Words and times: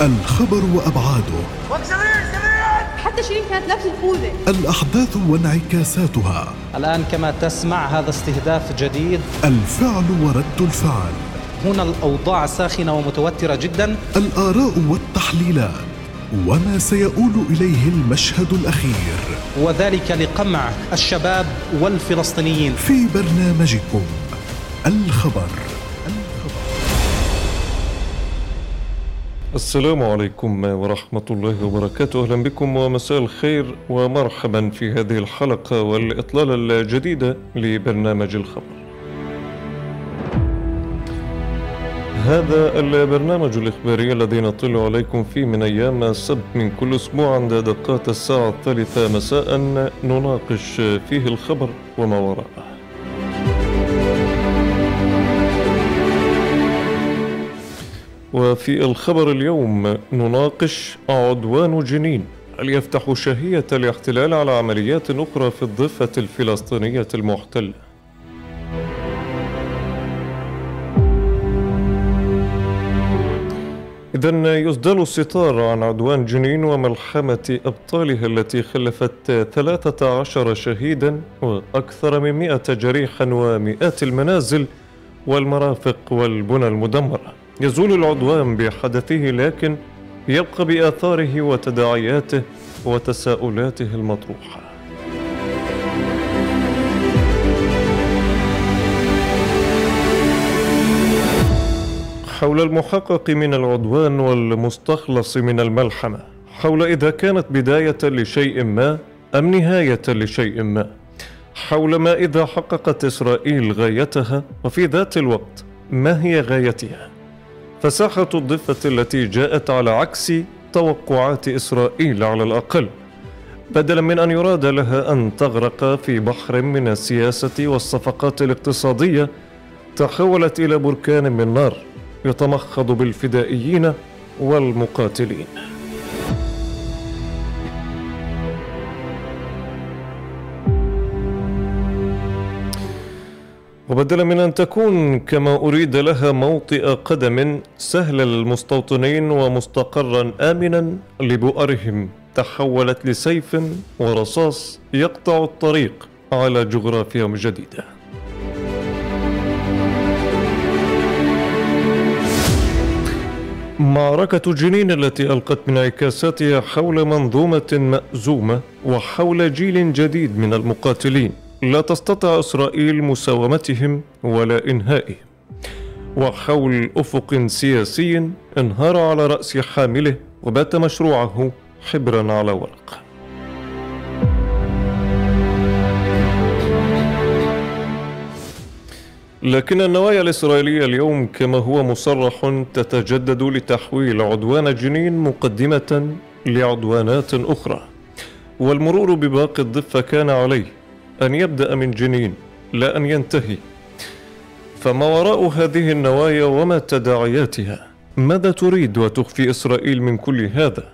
الخبر 0.00 0.62
وأبعاده. 0.74 1.40
حتى 3.04 3.22
شيرين 3.22 3.42
كانت 3.50 3.68
لابسه 3.68 3.92
الخوذة. 3.94 4.32
الأحداث 4.48 5.16
وانعكاساتها. 5.28 6.52
الآن 6.76 7.04
كما 7.12 7.34
تسمع 7.40 7.86
هذا 7.86 8.10
استهداف 8.10 8.76
جديد. 8.78 9.20
الفعل 9.44 10.04
ورد 10.22 10.60
الفعل. 10.60 11.12
هنا 11.64 11.82
الأوضاع 11.82 12.46
ساخنة 12.46 12.94
ومتوترة 12.94 13.54
جدا. 13.54 13.96
الآراء 14.16 14.72
والتحليلات. 14.88 15.84
وما 16.46 16.78
سيؤول 16.78 17.32
إليه 17.50 17.88
المشهد 17.88 18.52
الأخير. 18.52 19.18
وذلك 19.60 20.10
لقمع 20.10 20.70
الشباب 20.92 21.46
والفلسطينيين. 21.80 22.74
في 22.74 23.06
برنامجكم 23.14 24.02
الخبر. 24.86 25.48
السلام 29.54 30.02
عليكم 30.02 30.64
ورحمة 30.64 31.22
الله 31.30 31.64
وبركاته. 31.64 32.24
أهلا 32.24 32.42
بكم 32.42 32.76
ومساء 32.76 33.18
الخير 33.18 33.76
ومرحبا 33.90 34.70
في 34.70 34.92
هذه 34.92 35.18
الحلقة 35.18 35.82
والإطلالة 35.82 36.54
الجديدة 36.54 37.36
لبرنامج 37.56 38.36
الخبر. 38.36 38.74
هذا 42.24 42.78
البرنامج 42.80 43.56
الإخباري 43.56 44.12
الذي 44.12 44.40
نطل 44.40 44.76
عليكم 44.76 45.24
فيه 45.24 45.44
من 45.44 45.62
أيام 45.62 46.04
السبت 46.04 46.44
من 46.54 46.70
كل 46.70 46.94
أسبوع 46.94 47.34
عند 47.34 47.54
دقات 47.54 48.08
الساعة 48.08 48.48
الثالثة 48.48 49.16
مساء. 49.16 49.56
نناقش 50.04 50.80
فيه 51.08 51.26
الخبر 51.26 51.68
وما 51.98 52.18
وراءه. 52.18 52.73
وفي 58.34 58.84
الخبر 58.84 59.30
اليوم 59.30 59.96
نناقش 60.12 60.98
عدوان 61.08 61.78
جنين 61.78 62.24
هل 62.58 62.68
يفتح 62.68 63.12
شهية 63.12 63.66
الاحتلال 63.72 64.34
على 64.34 64.50
عمليات 64.50 65.10
أخرى 65.10 65.50
في 65.50 65.62
الضفة 65.62 66.08
الفلسطينية 66.18 67.08
المحتلة؟ 67.14 67.72
إذا 74.14 74.58
يسدل 74.58 75.02
الستار 75.02 75.60
عن 75.62 75.82
عدوان 75.82 76.24
جنين 76.24 76.64
وملحمة 76.64 77.60
أبطالها 77.66 78.26
التي 78.26 78.62
خلفت 78.62 79.46
13 79.52 80.54
شهيدا 80.54 81.20
وأكثر 81.42 82.20
من 82.20 82.32
100 82.32 82.62
جريحا 82.68 83.24
ومئات 83.24 84.02
المنازل 84.02 84.66
والمرافق 85.26 85.96
والبنى 86.10 86.68
المدمرة. 86.68 87.43
يزول 87.60 87.92
العدوان 87.92 88.56
بحدثه 88.56 89.30
لكن 89.30 89.76
يبقى 90.28 90.64
بآثاره 90.64 91.40
وتداعياته 91.40 92.42
وتساؤلاته 92.84 93.94
المطروحة. 93.94 94.60
حول 102.40 102.60
المحقق 102.60 103.30
من 103.30 103.54
العدوان 103.54 104.20
والمستخلص 104.20 105.36
من 105.36 105.60
الملحمة. 105.60 106.18
حول 106.52 106.82
إذا 106.82 107.10
كانت 107.10 107.46
بداية 107.50 107.98
لشيء 108.02 108.64
ما 108.64 108.98
أم 109.34 109.54
نهاية 109.54 110.02
لشيء 110.08 110.62
ما. 110.62 110.90
حول 111.54 111.96
ما 111.96 112.12
إذا 112.12 112.46
حققت 112.46 113.04
إسرائيل 113.04 113.72
غايتها 113.72 114.42
وفي 114.64 114.86
ذات 114.86 115.16
الوقت 115.16 115.64
ما 115.90 116.24
هي 116.24 116.40
غايتها؟ 116.40 117.13
فساحة 117.84 118.28
الضفة 118.34 118.88
التي 118.88 119.26
جاءت 119.26 119.70
على 119.70 119.90
عكس 119.90 120.32
توقعات 120.72 121.48
إسرائيل 121.48 122.24
على 122.24 122.42
الأقل. 122.42 122.88
بدلا 123.70 124.00
من 124.00 124.18
أن 124.18 124.30
يراد 124.30 124.66
لها 124.66 125.12
أن 125.12 125.36
تغرق 125.36 125.84
في 125.94 126.20
بحر 126.20 126.62
من 126.62 126.88
السياسة 126.88 127.66
والصفقات 127.66 128.42
الاقتصادية 128.42 129.28
تحولت 129.96 130.60
إلى 130.60 130.78
بركان 130.78 131.32
من 131.32 131.54
نار 131.54 131.76
يتمخض 132.24 132.86
بالفدائيين 132.86 133.92
والمقاتلين. 134.40 135.46
وبدلا 143.88 144.24
من 144.24 144.40
أن 144.40 144.54
تكون 144.54 145.18
كما 145.18 145.56
أريد 145.56 145.96
لها 145.96 146.32
موطئ 146.32 146.86
قدم 146.86 147.60
سهل 147.78 148.16
للمستوطنين 148.16 149.30
ومستقرا 149.30 150.32
آمنا 150.40 150.96
لبؤرهم 151.20 152.08
تحولت 152.34 153.06
لسيف 153.06 153.56
ورصاص 153.98 154.80
يقطع 154.94 155.44
الطريق 155.44 156.08
على 156.32 156.64
جغرافيا 156.64 157.26
جديدة. 157.26 157.84
معركة 163.78 164.52
جنين 164.52 164.90
التي 164.90 165.22
ألقت 165.22 165.58
من 165.68 165.76
انعكاساتها 165.76 166.60
حول 166.60 167.04
منظومة 167.04 167.70
مأزومة 167.72 168.60
وحول 168.84 169.52
جيل 169.52 169.92
جديد 169.92 170.38
من 170.38 170.54
المقاتلين. 170.54 171.43
لا 171.72 171.80
تستطيع 171.80 172.38
إسرائيل 172.38 173.04
مساومتهم 173.04 174.02
ولا 174.22 174.70
إنهائهم. 174.70 175.16
وحول 176.16 176.90
أفق 176.96 177.46
سياسي 177.46 178.30
انهار 178.58 178.96
على 178.96 179.26
رأس 179.26 179.58
حامله 179.58 180.14
وبات 180.42 180.76
مشروعه 180.76 181.52
حبرا 181.90 182.32
على 182.32 182.52
ورق. 182.52 183.00
لكن 189.42 189.80
النوايا 189.80 190.20
الإسرائيلية 190.20 190.84
اليوم 190.84 191.26
كما 191.26 191.58
هو 191.58 191.82
مصرح 191.82 192.64
تتجدد 192.74 193.42
لتحويل 193.42 194.22
عدوان 194.22 194.74
جنين 194.74 195.18
مقدمة 195.18 196.16
لعدوانات 196.46 197.34
أخرى. 197.34 197.88
والمرور 198.60 199.14
بباقي 199.14 199.62
الضفة 199.62 200.00
كان 200.00 200.30
عليه 200.30 200.83
أن 201.22 201.34
يبدأ 201.34 201.74
من 201.74 201.90
جنين 201.90 202.34
لا 202.72 202.96
أن 202.96 203.06
ينتهي. 203.06 203.56
فما 204.80 205.06
وراء 205.06 205.46
هذه 205.48 205.92
النوايا 205.92 206.44
وما 206.44 206.78
تداعياتها؟ 206.78 207.86
ماذا 208.16 208.50
تريد 208.50 208.98
وتخفي 208.98 209.50
إسرائيل 209.50 210.02
من 210.02 210.16
كل 210.16 210.50
هذا؟ 210.54 210.84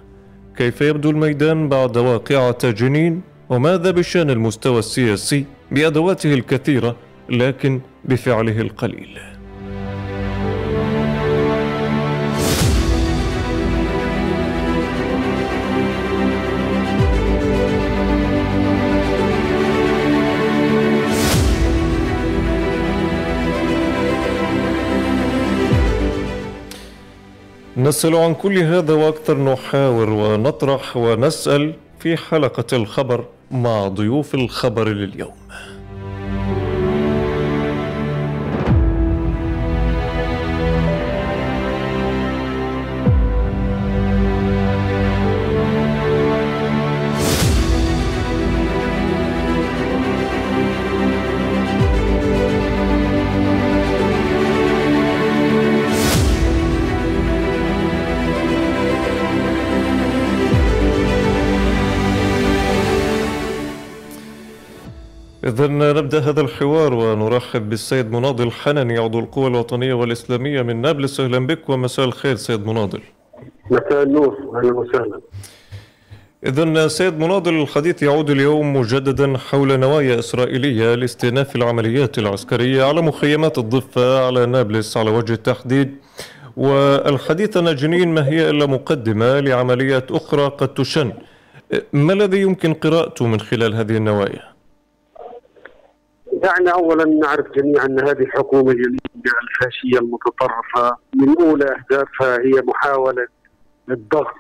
كيف 0.57 0.81
يبدو 0.81 1.11
الميدان 1.11 1.69
بعد 1.69 1.97
واقعة 1.97 2.71
جنين؟ 2.71 3.23
وماذا 3.49 3.91
بشأن 3.91 4.31
المستوى 4.31 4.79
السياسي 4.79 5.45
بأدواته 5.71 6.35
الكثيرة 6.35 6.97
لكن 7.29 7.81
بفعله 8.05 8.61
القليل؟ 8.61 9.19
نسأل 27.77 28.15
عن 28.15 28.35
كل 28.35 28.59
هذا 28.59 28.95
وأكثر 28.95 29.39
نحاور 29.39 30.11
ونطرح 30.11 30.97
ونسأل 30.97 31.75
في 31.99 32.17
حلقة 32.17 32.65
الخبر 32.73 33.25
مع 33.51 33.89
ضيوف 33.89 34.35
الخبر 34.35 34.89
لليوم. 34.89 35.40
إذا 65.51 65.67
نبدأ 65.67 66.19
هذا 66.19 66.41
الحوار 66.41 66.95
ونرحب 66.95 67.69
بالسيد 67.69 68.13
مناضل 68.13 68.47
الحنني 68.47 68.99
عضو 68.99 69.19
القوى 69.19 69.47
الوطنية 69.47 69.95
والإسلامية 69.95 70.63
من 70.63 70.81
نابلس. 70.81 71.21
أهلا 71.21 71.47
بك 71.47 71.69
ومساء 71.69 72.07
الخير 72.07 72.37
سيد 72.37 72.67
مناضل. 72.67 73.01
مساء 73.71 74.03
النور. 74.03 74.37
أهلا 74.57 74.73
وسهلا. 74.73 75.21
إذا 76.47 76.89
سيد 76.89 77.19
مناضل 77.19 77.63
الحديث 77.63 78.03
يعود 78.03 78.31
اليوم 78.31 78.77
مجددا 78.77 79.39
حول 79.39 79.81
نوايا 79.81 80.19
إسرائيلية 80.19 80.95
لاستئناف 80.95 81.57
العمليات 81.57 82.19
العسكرية 82.19 82.85
على 82.85 83.03
مخيمات 83.03 83.59
الضفة 83.59 84.27
على 84.27 84.47
نابلس 84.47 84.97
على 84.97 85.11
وجه 85.11 85.33
التحديد. 85.33 85.97
والحديث 86.57 87.57
عن 87.57 87.75
جنين 87.75 88.09
ما 88.15 88.29
هي 88.29 88.51
إلا 88.51 88.67
مقدمة 88.67 89.41
لعمليات 89.41 90.11
أخرى 90.11 90.47
قد 90.47 90.75
تشن. 90.75 91.13
ما 91.93 92.13
الذي 92.13 92.41
يمكن 92.41 92.75
قراءته 92.75 93.27
من 93.27 93.41
خلال 93.41 93.75
هذه 93.75 93.97
النوايا؟ 93.97 94.51
يعني 96.45 96.73
اولا 96.73 97.05
نعرف 97.05 97.47
جميعا 97.51 97.87
أن 97.87 98.01
هذه 98.01 98.23
الحكومة 98.23 98.71
اليمينيه 98.73 98.99
الفاشية 99.43 99.99
المتطرفة 99.99 100.97
من 101.15 101.43
أولى 101.43 101.65
أهدافها 101.65 102.39
هي 102.41 102.63
محاولة 102.65 103.27
الضغط 103.91 104.35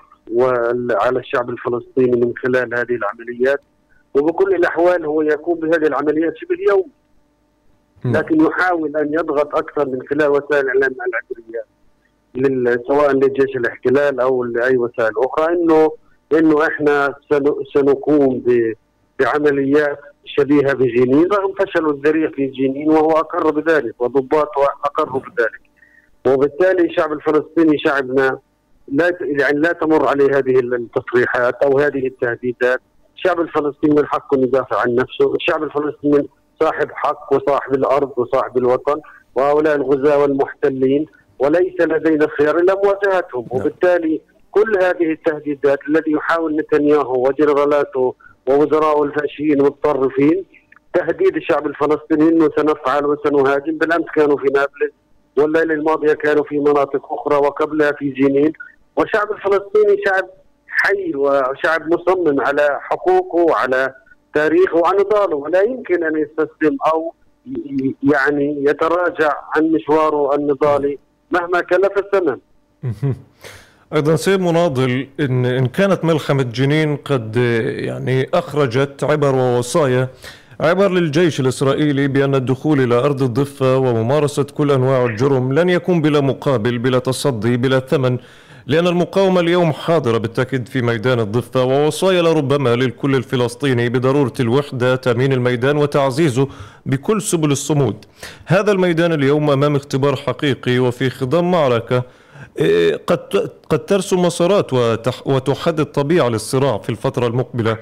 على 0.90 1.18
الشعب 1.18 1.50
الفلسطيني 1.50 2.20
من 2.26 2.32
خلال 2.36 2.74
هذه 2.74 2.94
العمليات 2.94 3.60
وبكل 4.14 4.54
الأحوال 4.54 5.06
هو 5.06 5.22
يقوم 5.22 5.58
بهذه 5.58 5.86
العمليات 5.86 6.36
شبه 6.36 6.56
يوم 6.68 6.90
لكن 8.04 8.40
يحاول 8.40 8.96
أن 8.96 9.14
يضغط 9.14 9.56
أكثر 9.56 9.88
من 9.88 9.98
خلال 10.10 10.28
وسائل 10.28 10.66
الإعلام 10.70 10.96
العبريه 11.08 11.64
سواء 12.86 13.12
لجيش 13.12 13.56
الاحتلال 13.56 14.20
أو 14.20 14.44
لاي 14.44 14.76
وسائل 14.76 15.12
أخرى 15.16 15.54
انه 15.54 15.90
إنه 16.32 16.66
إحنا 16.66 17.14
سنقوم 17.74 18.42
بعمليات 19.18 19.98
شبيهة 20.24 20.72
بجنين 20.72 21.28
رغم 21.32 21.52
فشل 21.52 21.90
الذريع 21.90 22.30
في 22.30 22.46
جنين 22.46 22.90
وهو 22.90 23.10
أقر 23.10 23.50
بذلك 23.50 23.94
وضباطه 23.98 24.62
اقروا 24.84 25.20
بذلك. 25.20 25.60
وبالتالي 26.26 26.84
الشعب 26.86 27.12
الفلسطيني 27.12 27.78
شعبنا 27.78 28.38
لا 28.88 29.18
يعني 29.20 29.60
لا 29.60 29.72
تمر 29.72 30.08
عليه 30.08 30.38
هذه 30.38 30.58
التصريحات 30.60 31.54
أو 31.62 31.78
هذه 31.78 32.06
التهديدات. 32.06 32.80
الشعب 33.16 33.40
الفلسطيني 33.40 33.94
من 33.94 34.06
حقه 34.06 34.34
أن 34.34 34.42
يدافع 34.42 34.80
عن 34.80 34.94
نفسه. 34.94 35.34
الشعب 35.34 35.62
الفلسطيني 35.62 36.28
صاحب 36.60 36.88
حق 36.92 37.32
وصاحب 37.32 37.74
الأرض 37.74 38.12
وصاحب 38.16 38.58
الوطن. 38.58 39.00
وهؤلاء 39.34 39.76
الغزاة 39.76 40.18
والمحتلين 40.18 41.06
وليس 41.38 41.80
لدينا 41.80 42.26
خيار 42.38 42.58
إلا 42.58 42.74
مواجهتهم. 42.84 43.46
نعم. 43.52 43.60
وبالتالي 43.60 44.20
كل 44.50 44.72
هذه 44.82 45.12
التهديدات 45.12 45.78
التي 45.88 46.10
يحاول 46.10 46.56
نتنياهو 46.56 47.28
وجنرالاته 47.28 48.14
ووزراء 48.48 49.02
الفاشيين 49.02 49.60
المتطرفين 49.60 50.44
تهديد 50.94 51.36
الشعب 51.36 51.66
الفلسطيني 51.66 52.28
إنه 52.28 52.50
سنفعل 52.56 53.06
وسنهاجم. 53.06 53.78
بالأمس 53.78 54.06
كانوا 54.14 54.38
في 54.38 54.46
نابلس 54.54 54.92
والليلة 55.36 55.74
الماضية 55.74 56.12
كانوا 56.12 56.44
في 56.44 56.58
مناطق 56.58 57.12
أخرى 57.12 57.36
وقبلها 57.36 57.92
في 57.92 58.10
جنين. 58.10 58.52
والشعب 58.96 59.32
الفلسطيني 59.32 59.96
شعب 60.06 60.28
حي 60.68 61.12
وشعب 61.14 61.92
مصمم 61.92 62.40
على 62.40 62.78
حقوقه 62.80 63.38
وعلى 63.38 63.94
تاريخه 64.34 64.76
وعن 64.76 64.96
نضاله 64.96 65.36
ولا 65.36 65.62
يمكن 65.62 66.04
أن 66.04 66.18
يستسلم 66.18 66.76
أو 66.92 67.14
يعني 68.02 68.64
يتراجع 68.68 69.32
عن 69.56 69.64
مشواره 69.64 70.34
النضالي 70.34 70.98
مهما 71.30 71.60
كلف 71.60 71.92
الثمن. 71.98 72.38
أيضا 73.94 74.16
سيد 74.16 74.40
مناضل 74.40 75.06
إن, 75.20 75.46
إن 75.46 75.66
كانت 75.66 76.04
ملحمة 76.04 76.42
جنين 76.42 76.96
قد 76.96 77.36
يعني 77.76 78.28
أخرجت 78.34 79.04
عبر 79.04 79.34
ووصايا 79.34 80.08
عبر 80.60 80.90
للجيش 80.90 81.40
الإسرائيلي 81.40 82.08
بأن 82.08 82.34
الدخول 82.34 82.80
إلى 82.80 82.94
أرض 82.94 83.22
الضفة 83.22 83.76
وممارسة 83.76 84.42
كل 84.42 84.70
أنواع 84.70 85.04
الجرم 85.04 85.52
لن 85.52 85.68
يكون 85.68 86.02
بلا 86.02 86.20
مقابل 86.20 86.78
بلا 86.78 86.98
تصدي 86.98 87.56
بلا 87.56 87.78
ثمن 87.80 88.18
لأن 88.66 88.86
المقاومة 88.86 89.40
اليوم 89.40 89.72
حاضرة 89.72 90.18
بالتأكيد 90.18 90.68
في 90.68 90.82
ميدان 90.82 91.20
الضفة 91.20 91.64
ووصايا 91.64 92.22
لربما 92.22 92.76
للكل 92.76 93.14
الفلسطيني 93.14 93.88
بضرورة 93.88 94.32
الوحدة 94.40 94.96
تأمين 94.96 95.32
الميدان 95.32 95.76
وتعزيزه 95.76 96.48
بكل 96.86 97.22
سبل 97.22 97.50
الصمود. 97.52 98.04
هذا 98.46 98.72
الميدان 98.72 99.12
اليوم 99.12 99.50
أمام 99.50 99.76
اختبار 99.76 100.16
حقيقي 100.16 100.78
وفي 100.78 101.10
خضم 101.10 101.50
معركة 101.50 102.02
قد 103.06 103.50
قد 103.70 103.86
ترسم 103.86 104.22
مسارات 104.22 104.72
وتحدد 105.26 105.84
طبيعة 105.84 106.28
للصراع 106.28 106.78
في 106.78 106.90
الفترة 106.90 107.26
المقبلة. 107.26 107.78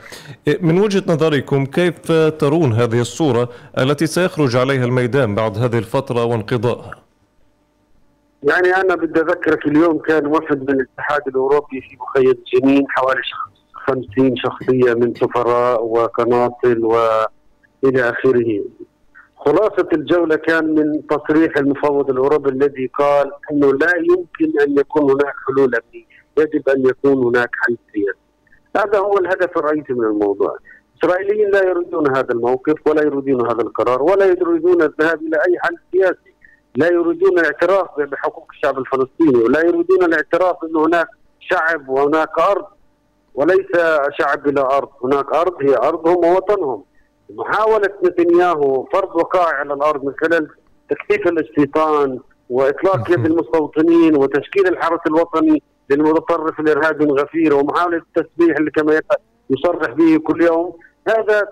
إيه، 0.48 0.58
من 0.62 0.78
وجهة 0.78 1.02
نظركم 1.06 1.66
كيف 1.66 2.12
ترون 2.12 2.72
هذه 2.72 3.00
الصورة 3.00 3.48
التي 3.78 4.06
سيخرج 4.06 4.56
عليها 4.56 4.84
الميدان 4.84 5.34
بعد 5.34 5.58
هذه 5.58 5.78
الفترة 5.78 6.24
وانقضائها؟ 6.24 6.90
يعني 8.42 8.76
أنا 8.76 8.94
بدي 8.94 9.20
أذكرك 9.20 9.66
اليوم 9.66 9.98
كان 9.98 10.26
وفد 10.26 10.70
من 10.70 10.80
الاتحاد 10.80 11.22
الأوروبي 11.28 11.80
في 11.80 11.96
مخيم 12.00 12.34
جنين 12.54 12.84
حوالي 12.88 13.20
50 13.72 14.36
شخصية 14.36 14.94
من 14.94 15.14
سفراء 15.14 15.84
وقناصل 15.84 16.84
وإلى 16.84 18.10
آخره. 18.10 18.60
خلاصة 19.48 19.88
الجولة 19.92 20.36
كان 20.36 20.74
من 20.74 21.06
تصريح 21.06 21.56
المفوض 21.56 22.10
الأوروبي 22.10 22.50
الذي 22.50 22.90
قال 22.98 23.30
أنه 23.52 23.72
لا 23.72 23.92
يمكن 23.96 24.60
أن 24.60 24.78
يكون 24.78 25.02
هناك 25.02 25.34
حلول 25.46 25.74
أمنية 25.74 26.06
يجب 26.38 26.68
أن 26.68 26.86
يكون 26.86 27.24
هناك 27.24 27.50
حل 27.54 27.76
سياسي 27.92 28.18
هذا 28.76 28.98
هو 28.98 29.18
الهدف 29.18 29.58
الرئيسي 29.58 29.92
من 29.92 30.04
الموضوع. 30.04 30.56
الإسرائيليين 30.94 31.50
لا 31.50 31.64
يريدون 31.64 32.16
هذا 32.16 32.30
الموقف 32.30 32.74
ولا 32.86 33.02
يريدون 33.02 33.50
هذا 33.50 33.62
القرار 33.62 34.02
ولا 34.02 34.26
يريدون 34.26 34.82
الذهاب 34.82 35.20
إلى 35.22 35.36
أي 35.36 35.58
حل 35.58 35.76
سياسي. 35.92 36.34
لا 36.76 36.86
يريدون 36.86 37.38
الاعتراف 37.38 38.00
بحقوق 38.00 38.46
الشعب 38.50 38.78
الفلسطيني 38.78 39.44
ولا 39.44 39.60
يريدون 39.60 40.04
الاعتراف 40.04 40.56
أن 40.64 40.76
هناك 40.76 41.08
شعب 41.40 41.88
وهناك 41.88 42.38
أرض. 42.38 42.66
وليس 43.34 43.66
شعب 44.18 44.42
بلا 44.42 44.76
أرض. 44.76 44.88
هناك 45.04 45.32
أرض 45.32 45.54
هي 45.62 45.76
أرضهم 45.76 46.24
ووطنهم. 46.24 46.84
محاولة 47.30 47.88
نتنياهو 48.04 48.84
فرض 48.92 49.16
وقائع 49.16 49.56
على 49.56 49.74
الأرض 49.74 50.04
من 50.04 50.12
خلال 50.20 50.48
تكثيف 50.90 51.26
الاستيطان 51.26 52.20
وإطلاق 52.50 53.10
يد 53.10 53.26
المستوطنين 53.26 54.16
وتشكيل 54.16 54.66
الحرس 54.66 55.00
الوطني 55.06 55.62
للمتطرف 55.90 56.60
الارهابي 56.60 57.04
الغفير 57.04 57.54
ومحاولة 57.54 57.96
التسبيح 57.96 58.56
اللي 58.56 58.70
كما 58.70 59.00
يصرح 59.50 59.92
به 59.92 60.18
كل 60.18 60.42
يوم 60.42 60.72
هذا 61.08 61.48